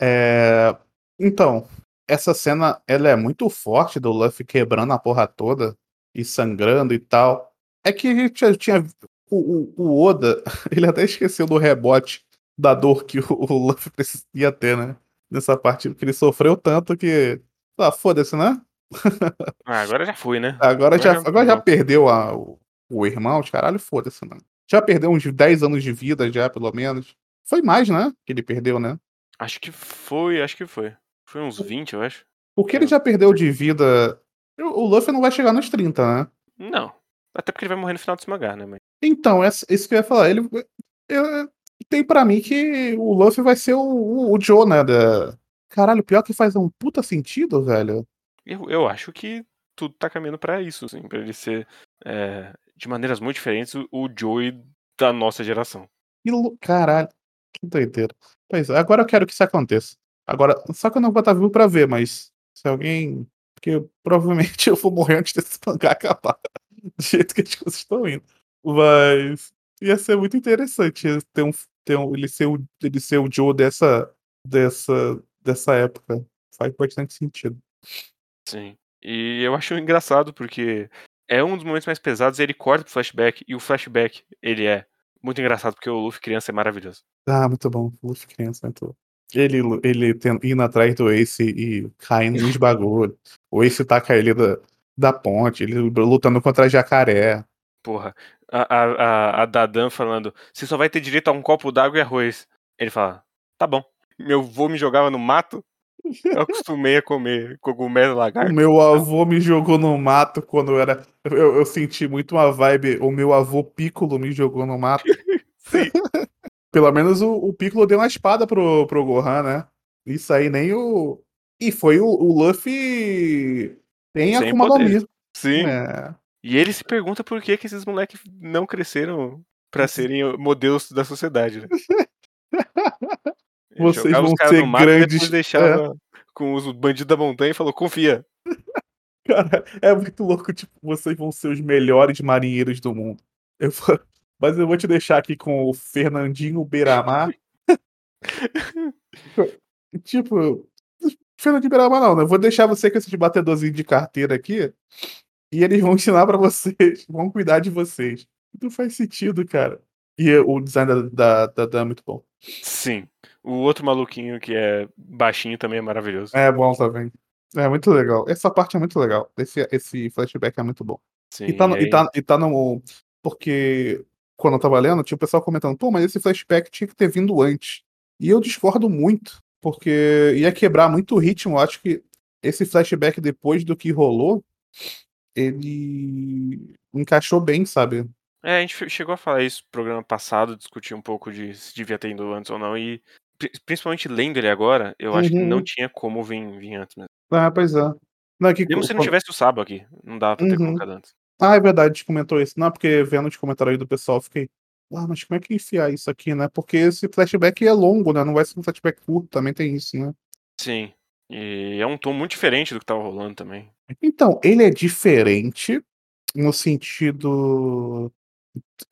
É, 0.00 0.74
Então, 1.18 1.66
essa 2.08 2.32
cena 2.34 2.80
ela 2.86 3.08
é 3.08 3.16
muito 3.16 3.48
forte 3.50 4.00
do 4.00 4.10
Luffy 4.10 4.44
quebrando 4.44 4.92
a 4.92 4.98
porra 4.98 5.26
toda 5.26 5.76
e 6.14 6.24
sangrando 6.24 6.94
e 6.94 6.98
tal. 6.98 7.52
É 7.84 7.92
que 7.92 8.08
a 8.08 8.14
gente 8.14 8.40
já 8.40 8.54
tinha. 8.54 8.84
O, 9.30 9.36
o- 9.36 9.74
o 9.76 10.02
Oda, 10.02 10.42
ele 10.72 10.86
até 10.86 11.04
esqueceu 11.04 11.46
do 11.46 11.56
rebote 11.58 12.24
da 12.58 12.74
dor 12.74 13.04
que 13.04 13.20
o, 13.20 13.24
o 13.30 13.66
Luffy 13.68 13.90
ia 14.34 14.50
ter, 14.50 14.76
né? 14.76 14.96
Nessa 15.30 15.56
parte, 15.56 15.88
porque 15.88 16.04
ele 16.04 16.12
sofreu 16.12 16.56
tanto 16.56 16.96
que. 16.96 17.40
Ah, 17.78 17.92
foda-se, 17.92 18.34
né? 18.36 18.60
Ah, 19.64 19.82
agora 19.82 20.04
já 20.04 20.14
fui, 20.14 20.40
né? 20.40 20.58
Agora 20.60 20.98
já, 20.98 21.14
já- 21.14 21.28
agora 21.28 21.46
já 21.46 21.56
perdeu 21.60 22.08
a, 22.08 22.34
o, 22.36 22.58
o 22.90 23.06
irmão, 23.06 23.38
os 23.38 23.48
caralho, 23.50 23.78
foda-se, 23.78 24.24
mano. 24.26 24.42
Já 24.68 24.82
perdeu 24.82 25.10
uns 25.10 25.24
10 25.32 25.62
anos 25.62 25.82
de 25.82 25.92
vida, 25.92 26.30
já, 26.32 26.50
pelo 26.50 26.72
menos. 26.74 27.14
Foi 27.50 27.60
mais, 27.62 27.88
né? 27.88 28.12
Que 28.24 28.32
ele 28.32 28.42
perdeu, 28.44 28.78
né? 28.78 28.96
Acho 29.36 29.60
que 29.60 29.72
foi, 29.72 30.40
acho 30.40 30.56
que 30.56 30.66
foi. 30.66 30.94
Foi 31.28 31.42
uns 31.42 31.58
20, 31.60 31.94
eu 31.94 32.02
acho. 32.02 32.24
Porque 32.54 32.76
ele 32.76 32.86
já 32.86 33.00
perdeu 33.00 33.34
de 33.34 33.50
vida. 33.50 34.20
O 34.58 34.86
Luffy 34.86 35.12
não 35.12 35.20
vai 35.20 35.32
chegar 35.32 35.52
nos 35.52 35.68
30, 35.68 36.06
né? 36.24 36.30
Não. 36.56 36.92
Até 37.34 37.50
porque 37.50 37.64
ele 37.64 37.74
vai 37.74 37.78
morrer 37.80 37.94
no 37.94 37.98
final 37.98 38.14
desse 38.14 38.28
mangá, 38.30 38.54
né? 38.54 38.78
Então, 39.02 39.42
essa- 39.42 39.66
isso 39.68 39.88
que 39.88 39.94
eu 39.94 39.98
ia 39.98 40.04
falar. 40.04 40.30
Ele. 40.30 40.48
eu- 41.08 41.50
tem 41.88 42.04
pra 42.04 42.24
mim 42.24 42.40
que 42.40 42.94
o 42.96 43.14
Luffy 43.14 43.42
vai 43.42 43.56
ser 43.56 43.74
o, 43.74 43.80
o, 43.80 44.36
o 44.36 44.40
Joe, 44.40 44.68
né? 44.68 44.84
Da... 44.84 45.36
Caralho, 45.70 46.04
pior 46.04 46.22
que 46.22 46.32
faz 46.32 46.54
um 46.54 46.68
puta 46.68 47.02
sentido, 47.02 47.64
velho. 47.64 48.06
Eu, 48.46 48.68
eu 48.70 48.86
acho 48.86 49.12
que 49.12 49.44
tudo 49.74 49.94
tá 49.94 50.08
caminhando 50.10 50.38
pra 50.38 50.60
isso, 50.60 50.84
assim, 50.84 51.02
pra 51.08 51.18
ele 51.18 51.32
ser, 51.32 51.66
é, 52.04 52.52
de 52.76 52.88
maneiras 52.88 53.18
muito 53.18 53.36
diferentes, 53.36 53.74
o, 53.74 54.08
Joey 54.16 54.62
da 54.98 55.12
nossa 55.12 55.42
geração. 55.42 55.88
Lou- 56.26 56.56
Caralho, 56.60 57.08
que 57.52 57.66
doideira. 57.66 58.14
Pois 58.48 58.70
é, 58.70 58.78
agora 58.78 59.02
eu 59.02 59.06
quero 59.06 59.26
que 59.26 59.32
isso 59.32 59.44
aconteça. 59.44 59.96
Agora, 60.26 60.54
só 60.72 60.90
que 60.90 60.98
eu 60.98 61.02
não 61.02 61.12
vou 61.12 61.20
estar 61.20 61.32
vivo 61.32 61.50
pra 61.50 61.66
ver, 61.66 61.88
mas 61.88 62.32
se 62.54 62.68
alguém. 62.68 63.26
Porque 63.54 63.84
provavelmente 64.02 64.68
eu 64.68 64.76
vou 64.76 64.92
morrer 64.92 65.18
antes 65.18 65.32
desse 65.32 65.58
mangá 65.66 65.92
acabar. 65.92 66.38
Do 66.82 67.02
jeito 67.02 67.34
que 67.34 67.42
as 67.42 67.54
coisas 67.54 67.80
estão 67.80 68.08
indo. 68.08 68.24
Mas 68.64 69.52
ia 69.80 69.96
ser 69.96 70.16
muito 70.16 70.36
interessante 70.36 71.08
ter 71.32 71.42
um, 71.42 71.50
ter 71.84 71.96
um, 71.96 72.14
ele, 72.14 72.28
ser 72.28 72.46
o, 72.46 72.62
ele 72.82 73.00
ser 73.00 73.18
o 73.18 73.28
Joe 73.30 73.54
dessa, 73.54 74.12
dessa, 74.46 75.22
dessa 75.42 75.74
época. 75.74 76.24
Faz 76.56 76.74
bastante 76.74 77.14
sentido. 77.14 77.58
Sim. 78.48 78.76
E 79.02 79.42
eu 79.42 79.54
acho 79.54 79.74
engraçado 79.74 80.32
porque 80.32 80.90
é 81.26 81.42
um 81.42 81.56
dos 81.56 81.64
momentos 81.64 81.86
mais 81.86 81.98
pesados 81.98 82.38
ele 82.38 82.52
corta 82.52 82.84
pro 82.84 82.92
flashback 82.92 83.44
e 83.48 83.54
o 83.54 83.60
flashback 83.60 84.24
ele 84.42 84.66
é 84.66 84.86
muito 85.22 85.40
engraçado 85.40 85.74
porque 85.74 85.90
o 85.90 85.98
Luffy 85.98 86.20
criança 86.20 86.50
é 86.50 86.54
maravilhoso. 86.54 87.02
Ah, 87.26 87.48
muito 87.48 87.68
bom. 87.68 87.92
Luffy 88.02 88.26
criança, 88.26 88.72
bom. 88.80 88.94
Ele, 89.34 89.60
ele 89.84 90.14
tendo, 90.14 90.44
indo 90.44 90.62
atrás 90.62 90.94
do 90.94 91.10
Ace 91.10 91.42
e 91.42 91.90
caindo 91.98 92.40
nos 92.40 92.56
bagulhos. 92.58 93.16
O 93.50 93.62
Ace 93.62 93.84
taca 93.84 94.16
ele 94.16 94.34
da, 94.34 94.58
da 94.96 95.12
ponte, 95.12 95.62
ele 95.62 95.78
lutando 95.78 96.40
contra 96.42 96.64
a 96.64 96.68
jacaré. 96.68 97.44
Porra, 97.82 98.14
a, 98.50 98.74
a, 98.74 99.42
a, 99.42 99.46
Dadan 99.46 99.88
falando, 99.88 100.34
você 100.52 100.66
só 100.66 100.76
vai 100.76 100.90
ter 100.90 101.00
direito 101.00 101.28
a 101.28 101.32
um 101.32 101.42
copo 101.42 101.70
d'água 101.70 101.98
e 101.98 102.02
arroz. 102.02 102.46
Ele 102.78 102.90
fala, 102.90 103.22
tá 103.56 103.66
bom. 103.66 103.82
Meu 104.18 104.40
avô 104.40 104.68
me 104.68 104.76
jogava 104.76 105.10
no 105.10 105.18
mato, 105.18 105.64
eu 106.24 106.40
acostumei 106.40 106.96
a 106.96 107.02
comer 107.02 107.58
cogumelo 107.60 108.14
lagarto. 108.14 108.50
O 108.50 108.54
meu 108.54 108.80
avô 108.80 109.24
me 109.24 109.40
jogou 109.40 109.78
no 109.78 109.96
mato 109.98 110.42
quando 110.42 110.72
eu 110.72 110.80
era. 110.80 111.06
Eu, 111.24 111.56
eu 111.56 111.66
senti 111.66 112.08
muito 112.08 112.34
uma 112.34 112.50
vibe. 112.50 112.98
O 113.00 113.10
meu 113.10 113.32
avô 113.32 113.62
Piccolo 113.62 114.18
me 114.18 114.32
jogou 114.32 114.66
no 114.66 114.78
mato. 114.78 115.04
Sim. 115.58 115.90
Pelo 116.72 116.90
menos 116.92 117.20
o, 117.20 117.32
o 117.32 117.52
Piccolo 117.52 117.86
deu 117.86 117.98
uma 117.98 118.06
espada 118.06 118.46
pro, 118.46 118.86
pro 118.86 119.04
Gohan, 119.04 119.42
né? 119.42 119.66
Isso 120.06 120.32
aí 120.32 120.48
nem 120.48 120.72
o. 120.72 121.20
E 121.60 121.70
foi 121.70 122.00
o, 122.00 122.06
o 122.06 122.38
Luffy. 122.38 123.76
Tem 124.14 124.36
Sem 124.36 124.48
Akuma 124.48 124.66
no. 124.66 125.08
Sim. 125.36 125.66
É. 125.66 126.14
E 126.42 126.56
ele 126.56 126.72
se 126.72 126.82
pergunta 126.82 127.22
por 127.22 127.42
que, 127.42 127.56
que 127.56 127.66
esses 127.66 127.84
moleques 127.84 128.20
não 128.40 128.66
cresceram 128.66 129.42
pra 129.70 129.86
serem 129.88 130.36
modelos 130.38 130.90
da 130.90 131.04
sociedade, 131.04 131.60
né? 131.60 131.68
Vocês 133.82 134.14
vão 134.22 134.34
ser 134.48 134.62
e 134.64 134.84
grandes. 134.84 135.22
é. 135.22 135.28
deixava 135.30 135.96
com 136.34 136.54
os 136.54 136.70
bandidos 136.72 137.06
da 137.06 137.16
montanha 137.16 137.50
e 137.50 137.54
falou, 137.54 137.72
confia. 137.72 138.24
Cara, 139.26 139.64
é 139.82 139.94
muito 139.94 140.24
louco. 140.24 140.52
Tipo, 140.52 140.72
vocês 140.82 141.16
vão 141.16 141.30
ser 141.30 141.48
os 141.48 141.60
melhores 141.60 142.20
marinheiros 142.20 142.80
do 142.80 142.94
mundo. 142.94 143.22
Eu 143.58 143.70
vou- 143.70 144.00
Mas 144.40 144.58
eu 144.58 144.66
vou 144.66 144.76
te 144.76 144.86
deixar 144.86 145.18
aqui 145.18 145.36
com 145.36 145.64
o 145.68 145.74
Fernandinho 145.74 146.64
Beiramar. 146.64 147.30
tipo, 150.04 150.66
Fernandinho 151.38 151.70
Beiramar 151.70 152.00
não, 152.00 152.16
né? 152.16 152.22
Eu 152.22 152.26
vou 152.28 152.38
deixar 152.38 152.66
você 152.66 152.90
com 152.90 152.98
esses 152.98 153.12
batedorzinhos 153.14 153.76
de 153.76 153.84
carteira 153.84 154.34
aqui. 154.34 154.72
E 155.52 155.64
eles 155.64 155.80
vão 155.80 155.94
ensinar 155.94 156.26
pra 156.26 156.36
vocês, 156.36 157.04
vão 157.08 157.30
cuidar 157.30 157.58
de 157.60 157.70
vocês. 157.70 158.26
Não 158.60 158.70
faz 158.70 158.94
sentido, 158.96 159.44
cara. 159.46 159.80
E 160.18 160.32
o 160.36 160.60
design 160.60 160.92
da, 160.92 161.02
da, 161.02 161.46
da 161.46 161.66
Dan 161.66 161.80
é 161.80 161.84
muito 161.84 162.02
bom. 162.06 162.22
Sim. 162.40 163.06
O 163.42 163.52
outro 163.52 163.84
maluquinho 163.84 164.38
que 164.38 164.54
é 164.54 164.88
baixinho 164.96 165.56
também 165.56 165.78
é 165.78 165.82
maravilhoso. 165.82 166.36
É 166.36 166.50
bom 166.52 166.72
também. 166.74 167.10
É 167.56 167.68
muito 167.68 167.90
legal. 167.90 168.24
Essa 168.28 168.50
parte 168.50 168.76
é 168.76 168.78
muito 168.78 168.98
legal. 168.98 169.30
Esse, 169.36 169.66
esse 169.72 170.10
flashback 170.10 170.58
é 170.58 170.62
muito 170.62 170.84
bom. 170.84 170.98
Sim, 171.30 171.46
E 171.46 171.52
tá, 171.52 171.66
no, 171.66 171.78
e, 171.78 171.88
tá, 171.88 172.10
e 172.14 172.22
tá 172.22 172.38
no. 172.38 172.82
Porque 173.22 174.04
quando 174.36 174.54
eu 174.54 174.60
tava 174.60 174.78
lendo, 174.78 175.02
tinha 175.02 175.16
o 175.16 175.18
pessoal 175.18 175.42
comentando, 175.42 175.76
pô, 175.76 175.90
mas 175.90 176.04
esse 176.04 176.20
flashback 176.20 176.70
tinha 176.70 176.88
que 176.88 176.96
ter 176.96 177.08
vindo 177.08 177.40
antes. 177.42 177.82
E 178.18 178.28
eu 178.28 178.40
discordo 178.40 178.88
muito, 178.88 179.42
porque 179.60 180.34
ia 180.36 180.52
quebrar 180.52 180.88
muito 180.88 181.14
o 181.14 181.18
ritmo. 181.18 181.56
Eu 181.56 181.60
acho 181.60 181.80
que 181.80 182.02
esse 182.42 182.64
flashback, 182.64 183.20
depois 183.20 183.64
do 183.64 183.76
que 183.76 183.90
rolou, 183.90 184.44
ele 185.34 186.74
encaixou 186.92 187.40
bem, 187.40 187.64
sabe? 187.64 188.08
É, 188.42 188.58
a 188.58 188.60
gente 188.60 188.88
chegou 188.88 189.12
a 189.12 189.18
falar 189.18 189.42
isso 189.42 189.62
no 189.64 189.70
programa 189.70 190.02
passado, 190.02 190.56
discutir 190.56 190.94
um 190.94 191.02
pouco 191.02 191.30
de 191.30 191.54
se 191.54 191.74
devia 191.74 191.98
ter 191.98 192.10
ido 192.10 192.32
antes 192.32 192.50
ou 192.50 192.58
não, 192.58 192.76
e 192.76 193.02
principalmente 193.66 194.08
lendo 194.08 194.36
ele 194.38 194.48
agora, 194.48 194.94
eu 194.98 195.16
acho 195.16 195.30
que 195.32 195.42
não 195.42 195.58
Uhum. 195.58 195.64
tinha 195.64 195.88
como 195.88 196.22
vir, 196.22 196.58
vir 196.58 196.74
antes 196.76 196.96
mesmo. 196.96 197.08
Ah, 197.30 197.50
pois 197.50 197.74
é. 197.74 197.82
Não, 198.40 198.50
é 198.50 198.54
que 198.54 198.66
Mesmo 198.66 198.82
se 198.84 198.92
não 198.94 199.00
tivesse 199.00 199.30
o 199.30 199.34
Sabo 199.34 199.60
aqui, 199.60 199.84
não 200.04 200.18
dava 200.18 200.36
pra 200.36 200.46
ter 200.46 200.56
Uhum. 200.56 200.58
colocado 200.58 200.90
antes. 200.92 201.12
Ah, 201.40 201.54
é 201.56 201.60
verdade, 201.60 201.86
a 201.90 201.94
gente 201.94 202.04
comentou 202.04 202.40
isso. 202.40 202.54
Não, 202.58 202.70
porque 202.70 203.02
vendo 203.04 203.28
os 203.28 203.36
comentários 203.36 203.72
aí 203.74 203.78
do 203.78 203.86
pessoal, 203.86 204.18
eu 204.18 204.22
fiquei. 204.22 204.48
Ah, 204.94 205.06
mas 205.08 205.24
como 205.24 205.36
é 205.38 205.40
que 205.40 205.54
enfiar 205.54 205.92
isso 205.92 206.10
aqui, 206.10 206.34
né? 206.34 206.48
Porque 206.48 206.76
esse 206.76 207.08
flashback 207.12 207.66
é 207.66 207.72
longo, 207.72 208.12
né? 208.12 208.24
Não 208.24 208.34
vai 208.34 208.44
ser 208.44 208.58
um 208.58 208.62
flashback 208.62 209.00
curto, 209.04 209.28
também 209.28 209.54
tem 209.54 209.74
isso, 209.74 209.96
né? 209.96 210.12
Sim. 210.58 210.92
E 211.30 211.78
é 211.80 211.86
um 211.86 211.96
tom 211.96 212.12
muito 212.12 212.32
diferente 212.32 212.74
do 212.74 212.80
que 212.80 212.86
tava 212.86 213.02
rolando 213.02 213.34
também. 213.36 213.70
Então, 214.02 214.38
ele 214.42 214.64
é 214.64 214.70
diferente 214.70 215.80
no 216.34 216.52
sentido 216.52 218.12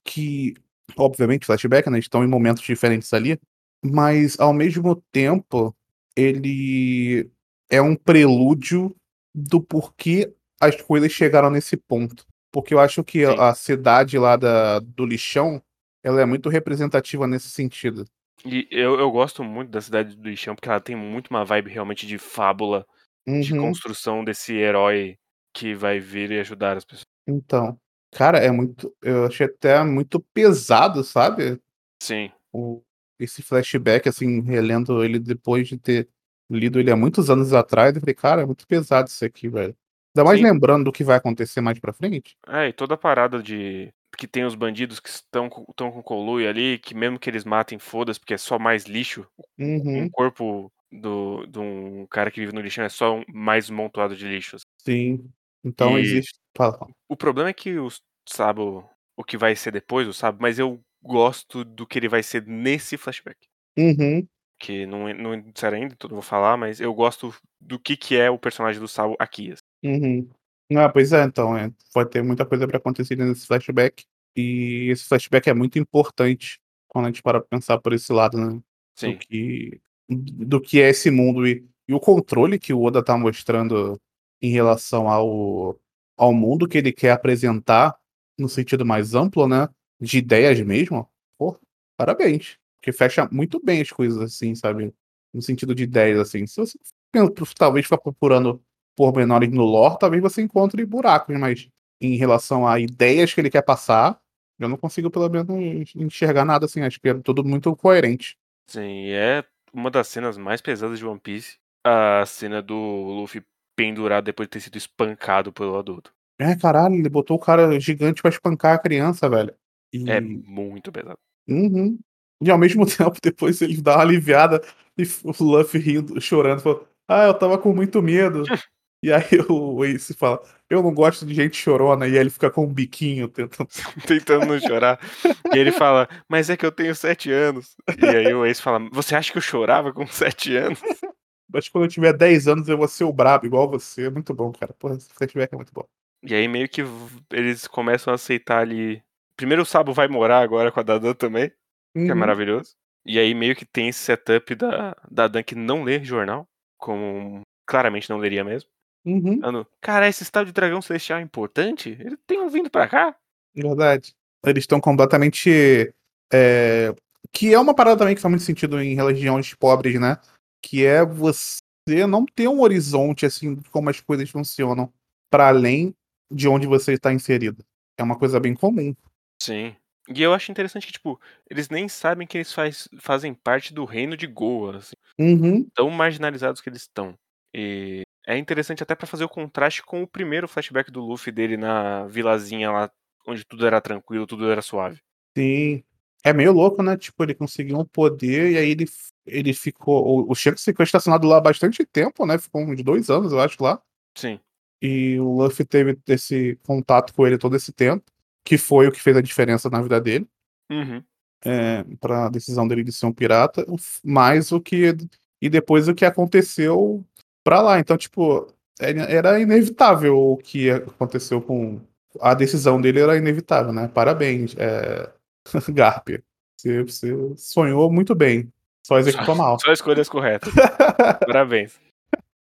que, 0.04 0.54
obviamente, 0.96 1.46
flashback, 1.46 1.88
né? 1.90 1.96
eles 1.98 2.06
Estão 2.06 2.24
em 2.24 2.28
momentos 2.28 2.62
diferentes 2.62 3.12
ali, 3.14 3.38
mas 3.84 4.38
ao 4.38 4.52
mesmo 4.52 4.96
tempo 5.12 5.74
ele 6.16 7.30
é 7.70 7.80
um 7.80 7.94
prelúdio 7.94 8.94
do 9.34 9.60
porquê 9.60 10.32
as 10.60 10.80
coisas 10.80 11.12
chegaram 11.12 11.50
nesse 11.50 11.76
ponto. 11.76 12.26
Porque 12.50 12.74
eu 12.74 12.80
acho 12.80 13.04
que 13.04 13.24
Sim. 13.26 13.36
a 13.38 13.54
cidade 13.54 14.18
lá 14.18 14.36
da, 14.36 14.80
do 14.80 15.04
lixão, 15.06 15.62
ela 16.02 16.20
é 16.20 16.24
muito 16.24 16.48
representativa 16.48 17.26
nesse 17.26 17.50
sentido. 17.50 18.04
E 18.44 18.66
eu, 18.70 18.98
eu 18.98 19.10
gosto 19.10 19.42
muito 19.44 19.70
da 19.70 19.80
cidade 19.80 20.14
do 20.16 20.28
Lixão, 20.28 20.54
porque 20.54 20.68
ela 20.68 20.80
tem 20.80 20.94
muito 20.94 21.26
uma 21.28 21.44
vibe 21.44 21.70
realmente 21.70 22.06
de 22.06 22.18
fábula, 22.18 22.86
de 23.26 23.52
Uhum. 23.52 23.60
construção 23.60 24.24
desse 24.24 24.54
herói 24.54 25.18
que 25.52 25.74
vai 25.74 25.98
vir 25.98 26.30
e 26.30 26.38
ajudar 26.38 26.76
as 26.76 26.84
pessoas. 26.84 27.04
Então, 27.26 27.78
cara, 28.12 28.38
é 28.38 28.50
muito. 28.50 28.94
Eu 29.02 29.26
achei 29.26 29.46
até 29.46 29.82
muito 29.84 30.20
pesado, 30.32 31.02
sabe? 31.04 31.60
Sim. 32.00 32.30
o- 32.52 32.80
esse 33.18 33.42
flashback, 33.42 34.09
assim, 34.09 34.40
relendo 34.42 35.02
ele 35.04 35.18
depois 35.18 35.68
de 35.68 35.78
ter 35.78 36.09
lido 36.50 36.78
ele 36.81 36.90
há 36.90 36.96
muitos 36.96 37.31
anos 37.31 37.52
atrás, 37.52 37.94
eu 37.94 38.00
falei, 38.00 38.14
cara, 38.14 38.42
é 38.42 38.46
muito 38.46 38.66
pesado 38.66 39.09
isso 39.09 39.24
aqui, 39.24 39.48
velho. 39.48 39.76
Ainda 40.16 40.24
mais 40.24 40.40
Sim. 40.40 40.44
lembrando 40.44 40.85
do 40.85 40.92
que 40.92 41.04
vai 41.04 41.16
acontecer 41.16 41.61
mais 41.61 41.78
pra 41.78 41.92
frente. 41.92 42.37
É, 42.46 42.68
e 42.68 42.72
toda 42.72 42.94
a 42.94 42.98
parada 42.98 43.42
de. 43.42 43.92
Que 44.16 44.26
tem 44.26 44.44
os 44.44 44.54
bandidos 44.54 44.98
que 44.98 45.09
estão 45.09 45.48
com, 45.48 45.64
estão 45.70 45.92
com 45.92 46.02
Colui 46.02 46.46
ali, 46.48 46.78
que 46.78 46.94
mesmo 46.94 47.18
que 47.18 47.31
eles 47.31 47.44
matem, 47.44 47.78
foda-se, 47.78 48.18
porque 48.18 48.35
é 48.35 48.38
só 48.38 48.59
mais 48.59 48.85
lixo. 48.85 49.26
Um 49.59 50.04
Uhum, 50.04 50.11
corpo 50.11 50.72
do, 50.90 51.46
de 51.46 51.59
um 51.59 52.07
cara 52.07 52.31
que 52.31 52.40
vive 52.40 52.52
no 52.52 52.61
lixão 52.61 52.85
é 52.85 52.88
só 52.88 53.16
um, 53.18 53.24
mais 53.33 53.70
um 53.70 53.74
montuado 53.76 54.16
de 54.16 54.26
lixos. 54.26 54.62
sim. 54.78 55.31
Então 55.62 55.98
E- 55.98 56.02
existe. 56.02 56.38
Fala. 56.57 56.88
O 57.09 57.16
problema 57.16 57.50
é 57.50 57.52
que 57.52 57.78
o 57.78 57.88
Sabo, 58.28 58.88
o 59.16 59.22
que 59.24 59.37
vai 59.37 59.54
ser 59.54 59.70
depois, 59.72 60.09
o 60.09 60.12
Sabo, 60.12 60.38
mas 60.40 60.59
eu 60.59 60.81
gosto 61.02 61.64
do 61.64 61.87
que 61.87 61.98
ele 61.98 62.08
vai 62.08 62.22
ser 62.22 62.46
nesse 62.46 62.96
flashback. 62.96 63.38
Uhum, 63.78 64.26
Que 64.61 64.87
não, 64.87 65.08
é- 65.08 65.14
não 65.14 65.40
disseram 65.40 65.76
ainda, 65.78 65.94
então 65.94 66.08
não 66.08 66.16
vou 66.16 66.22
falar, 66.22 66.56
mas 66.56 66.80
eu 66.80 66.92
gosto 66.92 67.32
do 67.61 67.78
que, 67.78 67.96
que 67.96 68.16
é 68.16 68.28
o 68.30 68.38
personagem 68.38 68.80
do 68.80 68.88
Sabo 68.88 69.16
aqui. 69.18 69.52
assim. 69.52 69.62
uhum. 69.84 70.28
Ah, 70.76 70.88
pois 70.88 71.12
é, 71.12 71.22
então, 71.24 71.56
é, 71.56 71.72
vai 71.94 72.04
ter 72.04 72.22
muita 72.22 72.44
coisa 72.44 72.66
pra 72.68 72.76
acontecer 72.76 73.16
nesse 73.16 73.46
flashback. 73.46 74.04
E 74.37 74.88
esse 74.90 75.04
flashback 75.04 75.48
é 75.48 75.54
muito 75.54 75.78
importante 75.78 76.61
quando 76.87 77.06
a 77.06 77.08
gente 77.08 77.22
para 77.22 77.40
pensar 77.40 77.78
por 77.78 77.92
esse 77.94 78.12
lado, 78.12 78.37
né? 78.38 78.61
Sim, 78.94 79.12
do 79.12 79.18
que, 79.18 79.80
do 80.08 80.61
que 80.61 80.80
é 80.82 80.90
esse 80.90 81.11
mundo 81.11 81.46
e, 81.46 81.66
e 81.88 81.94
o 81.94 82.00
controle 82.00 82.58
que 82.58 82.72
o 82.74 82.82
Oda 82.82 83.02
tá 83.02 83.16
mostrando 83.16 83.98
em 84.42 84.50
relação 84.50 85.08
ao, 85.08 85.80
ao 86.16 86.34
mundo 86.34 86.68
que 86.68 86.76
ele 86.76 86.92
quer 86.92 87.12
apresentar 87.12 87.96
no 88.38 88.48
sentido 88.48 88.84
mais 88.84 89.14
amplo, 89.14 89.48
né? 89.48 89.68
De 90.00 90.18
ideias 90.18 90.61
mesmo. 90.61 91.08
Pô, 91.38 91.58
parabéns. 91.96 92.58
Porque 92.80 92.92
fecha 92.92 93.28
muito 93.30 93.61
bem 93.62 93.80
as 93.80 93.90
coisas 93.90 94.20
assim, 94.20 94.54
sabe? 94.54 94.94
No 95.32 95.42
sentido 95.42 95.74
de 95.74 95.82
ideias, 95.82 96.18
assim. 96.18 96.46
Se 96.46 96.61
você 96.61 96.78
talvez 97.56 97.84
ficar 97.84 97.98
procurando 97.98 98.62
pormenores 98.96 99.50
no 99.50 99.64
lore, 99.64 99.98
talvez 99.98 100.23
você 100.23 100.42
encontre 100.42 100.85
buracos, 100.85 101.37
mas 101.38 101.68
em 102.00 102.16
relação 102.16 102.66
a 102.66 102.79
ideias 102.79 103.33
que 103.33 103.40
ele 103.40 103.50
quer 103.50 103.62
passar, 103.62 104.20
eu 104.58 104.68
não 104.68 104.77
consigo, 104.77 105.10
pelo 105.10 105.29
menos, 105.29 105.92
enxergar 105.94 106.44
nada 106.44 106.66
assim. 106.66 106.81
Acho 106.81 107.00
que 107.00 107.08
é 107.08 107.14
tudo 107.14 107.44
muito 107.44 107.75
coerente. 107.77 108.37
sim. 108.68 109.08
É 109.10 109.44
uma 109.73 109.90
das 109.90 110.08
cenas 110.08 110.38
mais 110.38 110.60
pesadas 110.60 110.98
de 110.98 111.06
One 111.06 111.20
Piece. 111.20 111.58
A 111.85 112.25
cena 112.27 112.60
do 112.60 112.75
Luffy 112.75 113.42
pendurado 113.77 114.25
depois 114.25 114.46
de 114.46 114.50
ter 114.50 114.60
sido 114.60 114.77
espancado 114.77 115.52
pelo 115.52 115.77
adulto. 115.79 116.12
É, 116.40 116.56
caralho, 116.56 116.94
ele 116.94 117.08
botou 117.08 117.37
o 117.37 117.40
cara 117.40 117.79
gigante 117.79 118.23
pra 118.23 118.31
espancar 118.31 118.75
a 118.75 118.79
criança, 118.79 119.29
velho. 119.29 119.54
E, 119.92 120.10
É 120.10 120.20
muito 120.20 120.92
pesado. 120.92 121.18
Uhum. 121.48 121.98
E 122.42 122.50
ao 122.50 122.58
mesmo 122.58 122.84
tempo, 122.86 123.18
depois 123.22 123.60
ele 123.60 123.80
dá 123.80 123.96
uma 123.96 124.02
aliviada 124.02 124.62
e 124.96 125.02
o 125.24 125.44
Luffy 125.44 125.80
rindo, 125.80 126.20
chorando, 126.20 126.60
falou: 126.60 126.86
Ah, 127.06 127.26
eu 127.26 127.34
tava 127.34 127.58
com 127.58 127.74
muito 127.74 128.02
medo. 128.02 128.42
e 129.02 129.12
aí 129.12 129.40
o 129.48 129.84
Ace 129.84 130.14
fala: 130.14 130.40
Eu 130.68 130.82
não 130.82 130.92
gosto 130.92 131.24
de 131.24 131.34
gente 131.34 131.56
chorona. 131.56 132.06
E 132.06 132.12
aí 132.12 132.18
ele 132.18 132.30
fica 132.30 132.50
com 132.50 132.64
um 132.64 132.72
biquinho 132.72 133.28
tentando. 133.28 133.68
Tentando 134.06 134.46
não 134.46 134.60
chorar. 134.60 134.98
E 135.54 135.58
ele 135.58 135.72
fala, 135.72 136.08
mas 136.28 136.50
é 136.50 136.56
que 136.56 136.66
eu 136.66 136.72
tenho 136.72 136.94
sete 136.94 137.30
anos. 137.30 137.76
E 138.00 138.06
aí 138.06 138.34
o 138.34 138.44
Ace 138.44 138.60
fala, 138.60 138.88
você 138.92 139.14
acha 139.14 139.32
que 139.32 139.38
eu 139.38 139.42
chorava 139.42 139.92
com 139.92 140.06
sete 140.06 140.56
anos? 140.56 140.80
Mas 141.50 141.68
quando 141.68 141.84
eu 141.84 141.88
tiver 141.88 142.12
10 142.12 142.46
anos, 142.46 142.68
eu 142.68 142.76
vou 142.76 142.86
ser 142.86 143.04
o 143.04 143.12
brabo, 143.12 143.46
igual 143.46 143.68
você. 143.70 144.10
Muito 144.10 144.34
bom, 144.34 144.52
cara. 144.52 144.74
Porra, 144.74 144.96
esse 144.96 145.08
flashback 145.14 145.54
é 145.54 145.56
muito 145.56 145.72
bom. 145.72 145.84
E 146.22 146.34
aí 146.34 146.46
meio 146.46 146.68
que 146.68 146.82
eles 147.32 147.66
começam 147.66 148.12
a 148.12 148.16
aceitar 148.16 148.60
ali. 148.60 149.02
Primeiro 149.38 149.62
o 149.62 149.66
Sabo 149.66 149.92
vai 149.94 150.08
morar 150.08 150.40
agora 150.40 150.72
com 150.72 150.80
a 150.80 150.82
Dadan 150.82 151.14
também, 151.14 151.44
uhum. 151.94 152.04
que 152.04 152.10
é 152.10 152.12
uhum. 152.12 152.18
maravilhoso. 152.18 152.74
E 153.06 153.20
aí 153.20 153.32
meio 153.34 153.54
que 153.54 153.64
tem 153.64 153.88
esse 153.88 154.00
setup 154.00 154.52
da, 154.56 154.96
da 155.08 155.28
Dan 155.28 155.44
que 155.44 155.54
não 155.54 155.84
lê 155.84 156.02
jornal, 156.02 156.46
como 156.76 157.42
claramente 157.64 158.10
não 158.10 158.18
leria 158.18 158.42
mesmo. 158.42 158.68
Uhum. 159.06 159.40
Cara, 159.80 160.08
esse 160.08 160.24
estado 160.24 160.46
de 160.46 160.52
dragão 160.52 160.82
celestial 160.82 161.20
é 161.20 161.22
importante? 161.22 161.90
Ele 162.00 162.16
tem 162.26 162.40
um 162.40 162.48
vindo 162.48 162.68
pra 162.68 162.88
cá? 162.88 163.16
Verdade. 163.54 164.12
Eles 164.44 164.64
estão 164.64 164.80
completamente. 164.80 165.94
É... 166.32 166.92
Que 167.32 167.54
é 167.54 167.58
uma 167.60 167.74
parada 167.74 167.98
também 167.98 168.16
que 168.16 168.20
faz 168.20 168.30
muito 168.30 168.44
sentido 168.44 168.82
em 168.82 168.94
religiões 168.94 169.54
pobres, 169.54 170.00
né? 170.00 170.18
Que 170.60 170.84
é 170.84 171.04
você 171.06 171.60
não 172.08 172.26
ter 172.26 172.48
um 172.48 172.60
horizonte, 172.60 173.24
assim, 173.24 173.54
de 173.54 173.70
como 173.70 173.88
as 173.88 174.00
coisas 174.00 174.28
funcionam, 174.28 174.92
para 175.30 175.48
além 175.48 175.94
de 176.30 176.48
onde 176.48 176.66
você 176.66 176.94
está 176.94 177.12
inserido. 177.12 177.64
É 177.96 178.02
uma 178.02 178.18
coisa 178.18 178.40
bem 178.40 178.54
comum. 178.54 178.94
Sim. 179.40 179.74
E 180.08 180.22
eu 180.22 180.32
acho 180.32 180.50
interessante 180.50 180.86
que, 180.86 180.92
tipo, 180.92 181.20
eles 181.50 181.68
nem 181.68 181.88
sabem 181.88 182.26
que 182.26 182.38
eles 182.38 182.52
faz, 182.52 182.88
fazem 182.98 183.34
parte 183.34 183.74
do 183.74 183.84
reino 183.84 184.16
de 184.16 184.26
Goa, 184.26 184.78
assim. 184.78 184.96
Uhum. 185.18 185.68
Tão 185.74 185.90
marginalizados 185.90 186.60
que 186.60 186.68
eles 186.68 186.82
estão. 186.82 187.14
E 187.54 188.02
é 188.26 188.36
interessante 188.38 188.82
até 188.82 188.94
para 188.94 189.06
fazer 189.06 189.24
o 189.24 189.28
contraste 189.28 189.82
com 189.82 190.02
o 190.02 190.06
primeiro 190.06 190.48
flashback 190.48 190.90
do 190.90 191.00
Luffy 191.00 191.32
dele 191.32 191.56
na 191.56 192.06
vilazinha 192.06 192.70
lá, 192.70 192.90
onde 193.26 193.44
tudo 193.44 193.66
era 193.66 193.80
tranquilo, 193.80 194.26
tudo 194.26 194.50
era 194.50 194.62
suave. 194.62 195.00
Sim. 195.36 195.82
É 196.24 196.32
meio 196.32 196.52
louco, 196.52 196.82
né? 196.82 196.96
Tipo, 196.96 197.22
ele 197.22 197.34
conseguiu 197.34 197.78
um 197.78 197.84
poder 197.84 198.52
e 198.52 198.58
aí 198.58 198.70
ele, 198.70 198.86
ele 199.26 199.52
ficou. 199.54 200.26
O, 200.26 200.32
o 200.32 200.34
Shanks 200.34 200.64
ficou 200.64 200.82
estacionado 200.82 201.26
lá 201.26 201.40
bastante 201.40 201.84
tempo, 201.84 202.26
né? 202.26 202.38
Ficou 202.38 202.62
uns 202.62 202.82
dois 202.82 203.08
anos, 203.08 203.32
eu 203.32 203.40
acho, 203.40 203.62
lá. 203.62 203.80
Sim. 204.16 204.40
E 204.80 205.18
o 205.20 205.42
Luffy 205.42 205.64
teve 205.64 205.98
esse 206.06 206.58
contato 206.66 207.12
com 207.14 207.26
ele 207.26 207.38
todo 207.38 207.56
esse 207.56 207.72
tempo, 207.72 208.04
que 208.44 208.58
foi 208.58 208.88
o 208.88 208.92
que 208.92 209.00
fez 209.00 209.16
a 209.16 209.22
diferença 209.22 209.68
na 209.68 209.80
vida 209.80 210.00
dele. 210.00 210.26
Uhum. 210.70 211.02
É, 211.44 211.84
para 212.00 212.26
a 212.26 212.28
decisão 212.28 212.66
dele 212.66 212.82
de 212.82 212.92
ser 212.92 213.06
um 213.06 213.12
pirata, 213.12 213.64
mais 214.04 214.50
o 214.52 214.60
que. 214.60 214.96
E 215.40 215.48
depois 215.48 215.86
o 215.86 215.94
que 215.94 216.04
aconteceu 216.04 217.04
pra 217.44 217.60
lá. 217.60 217.78
Então, 217.78 217.96
tipo, 217.96 218.52
é, 218.80 218.90
era 219.14 219.40
inevitável 219.40 220.16
o 220.18 220.36
que 220.36 220.70
aconteceu 220.70 221.40
com. 221.40 221.80
A 222.20 222.34
decisão 222.34 222.80
dele 222.80 223.00
era 223.00 223.16
inevitável, 223.16 223.72
né? 223.72 223.88
Parabéns, 223.88 224.54
é... 224.56 225.10
Garp. 225.72 226.08
Você, 226.56 226.82
você 226.82 227.14
sonhou 227.36 227.90
muito 227.92 228.14
bem. 228.14 228.52
Só 228.84 228.98
executou 228.98 229.36
mal. 229.36 229.58
Só 229.60 229.72
escolhas 229.72 230.08
corretas. 230.08 230.52
Parabéns. 231.26 231.78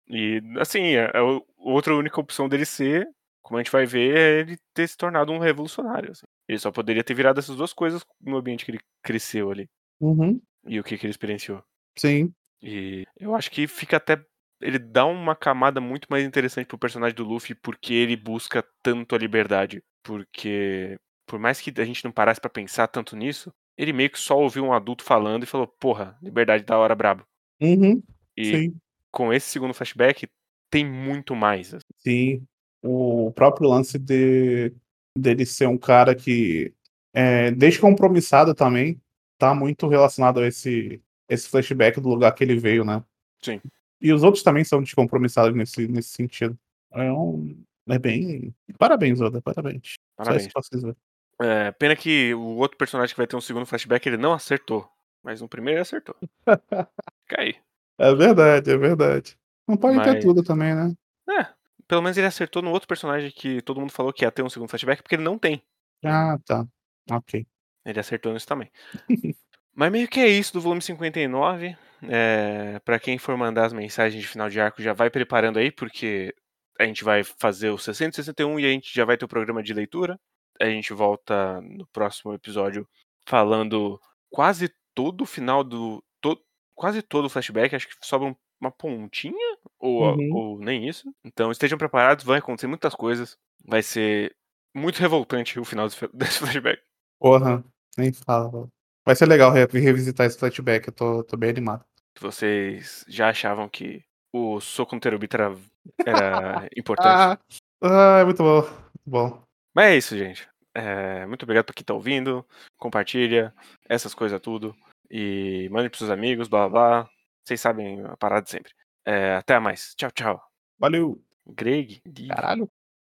E, 0.09 0.41
assim, 0.59 0.97
a, 0.97 1.11
a 1.19 1.41
outra 1.59 1.95
única 1.95 2.21
opção 2.21 2.49
dele 2.49 2.65
ser, 2.65 3.07
como 3.49 3.59
a 3.59 3.63
gente 3.63 3.73
vai 3.73 3.87
ver, 3.87 4.17
é 4.17 4.41
ele 4.41 4.59
ter 4.75 4.87
se 4.87 4.97
tornado 4.97 5.33
um 5.33 5.39
revolucionário. 5.39 6.13
Assim. 6.13 6.27
Ele 6.47 6.59
só 6.59 6.71
poderia 6.71 7.03
ter 7.03 7.15
virado 7.15 7.41
essas 7.41 7.57
duas 7.57 7.73
coisas 7.73 8.05
no 8.21 8.37
ambiente 8.37 8.65
que 8.65 8.71
ele 8.71 8.81
cresceu 9.03 9.51
ali. 9.51 9.69
Uhum. 10.01 10.41
E 10.67 10.79
o 10.79 10.85
que, 10.85 10.97
que 10.97 11.07
ele 11.07 11.11
experienciou. 11.11 11.63
Sim. 11.97 12.33
E 12.63 13.05
eu 13.19 13.35
acho 13.35 13.51
que 13.51 13.67
fica 13.67 13.97
até. 13.97 14.23
Ele 14.61 14.79
dá 14.79 15.07
uma 15.07 15.35
camada 15.35 15.81
muito 15.81 16.07
mais 16.11 16.25
interessante 16.25 16.67
pro 16.67 16.79
personagem 16.79 17.15
do 17.15 17.25
Luffy 17.25 17.55
porque 17.55 17.95
ele 17.95 18.17
busca 18.17 18.65
tanto 18.83 19.15
a 19.15 19.19
liberdade. 19.19 19.83
Porque, 20.03 20.99
por 21.27 21.39
mais 21.39 21.61
que 21.61 21.73
a 21.81 21.85
gente 21.85 22.05
não 22.05 22.13
parasse 22.13 22.41
para 22.41 22.51
pensar 22.51 22.89
tanto 22.89 23.17
nisso, 23.17 23.53
ele 23.77 23.93
meio 23.93 24.11
que 24.11 24.19
só 24.19 24.37
ouviu 24.39 24.65
um 24.65 24.73
adulto 24.73 25.05
falando 25.05 25.45
e 25.45 25.47
falou: 25.47 25.67
Porra, 25.67 26.19
liberdade 26.23 26.65
da 26.65 26.77
hora 26.77 26.95
brabo. 26.95 27.25
Uhum. 27.61 28.03
E 28.37 28.45
Sim 28.45 28.75
com 29.11 29.33
esse 29.33 29.49
segundo 29.49 29.75
flashback, 29.75 30.29
tem 30.71 30.85
muito 30.85 31.35
mais. 31.35 31.75
Assim. 31.75 31.87
Sim. 31.97 32.47
O 32.83 33.33
próprio 33.33 33.69
lance 33.69 33.99
de 33.99 34.73
dele 35.17 35.45
ser 35.45 35.67
um 35.67 35.77
cara 35.77 36.15
que 36.15 36.73
é 37.13 37.51
descompromissado 37.51 38.55
também 38.55 39.01
tá 39.37 39.55
muito 39.55 39.89
relacionado 39.89 40.41
a 40.41 40.47
esse, 40.47 41.03
esse 41.29 41.49
flashback 41.49 42.01
do 42.01 42.09
lugar 42.09 42.33
que 42.33 42.45
ele 42.45 42.57
veio, 42.57 42.85
né? 42.85 43.03
Sim. 43.43 43.61
E 44.01 44.13
os 44.13 44.23
outros 44.23 44.43
também 44.43 44.65
são 44.65 44.83
descompromissados 44.83 45.57
nesse, 45.57 45.89
nesse 45.89 46.11
sentido. 46.11 46.57
É, 46.93 47.11
um, 47.13 47.61
é 47.89 47.99
bem. 47.99 48.55
Parabéns, 48.79 49.21
Oda, 49.21 49.43
parabéns. 49.43 49.95
Parabéns. 50.17 50.49
É, 51.41 51.71
pena 51.73 51.95
que 51.95 52.35
o 52.35 52.57
outro 52.57 52.77
personagem 52.77 53.15
que 53.15 53.21
vai 53.21 53.27
ter 53.27 53.37
um 53.37 53.41
segundo 53.41 53.67
flashback 53.67 54.07
ele 54.09 54.17
não 54.17 54.33
acertou. 54.33 54.89
Mas 55.23 55.41
no 55.41 55.49
primeiro 55.49 55.79
ele 55.79 55.83
acertou. 55.83 56.17
Cai. 57.27 57.57
É 57.99 58.15
verdade, 58.15 58.71
é 58.71 58.77
verdade. 58.77 59.37
Não 59.67 59.77
pode 59.77 59.97
Mas... 59.97 60.07
ter 60.07 60.21
tudo 60.21 60.43
também, 60.43 60.75
né? 60.75 60.95
É, 61.29 61.47
pelo 61.89 62.03
menos 62.03 62.17
ele 62.17 62.27
acertou 62.27 62.63
no 62.63 62.71
outro 62.71 62.87
personagem 62.87 63.31
que 63.31 63.61
todo 63.63 63.81
mundo 63.81 63.93
falou 63.93 64.13
que 64.13 64.25
ia 64.25 64.31
ter 64.31 64.43
um 64.43 64.49
segundo 64.49 64.69
flashback, 64.69 65.03
porque 65.03 65.15
ele 65.15 65.25
não 65.25 65.39
tem. 65.39 65.63
Ah, 66.05 66.39
tá. 66.45 66.67
Ok. 67.11 67.47
Ele 67.85 68.01
acertou 68.01 68.33
nisso 68.33 68.47
também. 68.47 68.71
Mas 69.75 69.93
meio 69.93 70.09
que 70.09 70.21
é 70.21 70.29
isso 70.29 70.53
do 70.53 70.61
volume 70.61 70.83
59. 70.83 71.77
É, 72.03 72.81
para 72.85 73.01
quem 73.01 73.19
for 73.19 73.37
mandar 73.37 73.67
as 73.67 73.73
mensagens 73.73 74.23
de 74.23 74.29
final 74.29 74.49
de 74.49 74.61
arco, 74.61 74.83
já 74.83 74.93
vai 74.93 75.11
preparando 75.11 75.59
aí, 75.59 75.71
porque 75.71 76.35
a 76.79 76.85
gente 76.85 77.03
vai 77.03 77.25
fazer 77.25 77.71
o 77.71 77.79
661 77.79 78.61
e 78.61 78.67
a 78.67 78.69
gente 78.69 78.95
já 78.95 79.05
vai 79.05 79.17
ter 79.17 79.25
o 79.25 79.29
programa 79.29 79.63
de 79.63 79.75
leitura. 79.75 80.19
A 80.61 80.67
gente 80.67 80.93
volta 80.93 81.61
no 81.63 81.87
próximo 81.89 82.35
episódio 82.35 82.89
falando 83.27 84.01
quase 84.31 84.73
todo 84.95 85.23
o 85.23 85.27
final 85.27 85.65
do 85.65 86.03
quase 86.79 87.03
todo 87.03 87.25
o 87.25 87.29
flashback, 87.29 87.75
acho 87.75 87.89
que 87.89 87.95
sobra 88.07 88.35
uma 88.61 88.71
pontinha, 88.71 89.58
ou, 89.79 90.03
uhum. 90.03 90.35
ou 90.35 90.59
nem 90.59 90.89
isso. 90.89 91.13
Então 91.25 91.51
estejam 91.51 91.79
preparados, 91.79 92.25
vai 92.25 92.39
acontecer 92.39 92.67
muitas 92.67 92.95
coisas. 92.95 93.37
Vai 93.67 93.83
ser 93.83 94.35
muito 94.75 94.99
revoltante 94.99 95.59
o 95.59 95.65
final 95.65 95.89
desse 96.13 96.39
flashback. 96.39 96.83
Porra, 97.19 97.65
nem 97.97 98.13
fala. 98.13 98.69
Vai 99.05 99.17
ser 99.17 99.27
legal 99.27 99.51
revisitar 99.53 100.27
esse 100.27 100.39
flashback, 100.39 100.89
eu 100.89 100.93
tô, 100.93 101.25
tô 101.25 101.37
bem 101.37 101.51
animado. 101.51 101.85
Vocês 102.21 103.05
já 103.09 103.31
achavam 103.31 103.69
que 103.69 104.05
o 104.33 104.61
soco 104.61 104.95
no 104.95 105.01
Terubita 105.01 105.37
era, 105.37 105.57
era 106.05 106.69
importante? 106.77 107.39
ah, 107.83 108.19
é 108.21 108.25
muito 108.25 108.43
bom, 108.43 108.61
muito 108.61 109.07
bom. 109.07 109.43
Mas 109.75 109.87
é 109.87 109.97
isso, 109.97 110.17
gente. 110.17 110.49
É, 110.75 111.27
muito 111.27 111.43
obrigado 111.45 111.65
por 111.65 111.75
quem 111.75 111.85
tá 111.85 111.95
ouvindo. 111.95 112.45
Compartilha 112.77 113.55
essas 113.89 114.15
coisas 114.15 114.41
tudo. 114.41 114.77
E 115.11 115.69
mande 115.71 115.89
pros 115.89 115.99
seus 115.99 116.11
amigos, 116.11 116.49
blá 116.49 116.69
blá 116.69 117.03
blá. 117.03 117.11
Vocês 117.45 117.61
sabem 117.61 118.05
a 118.05 118.17
parada 118.17 118.47
sempre. 118.47 118.73
É, 119.09 119.37
até 119.37 119.59
mais. 119.59 119.95
Tchau, 119.97 120.11
tchau. 120.11 120.43
Valeu. 120.79 121.25
Greg. 121.47 122.03
Caralho. 122.29 122.71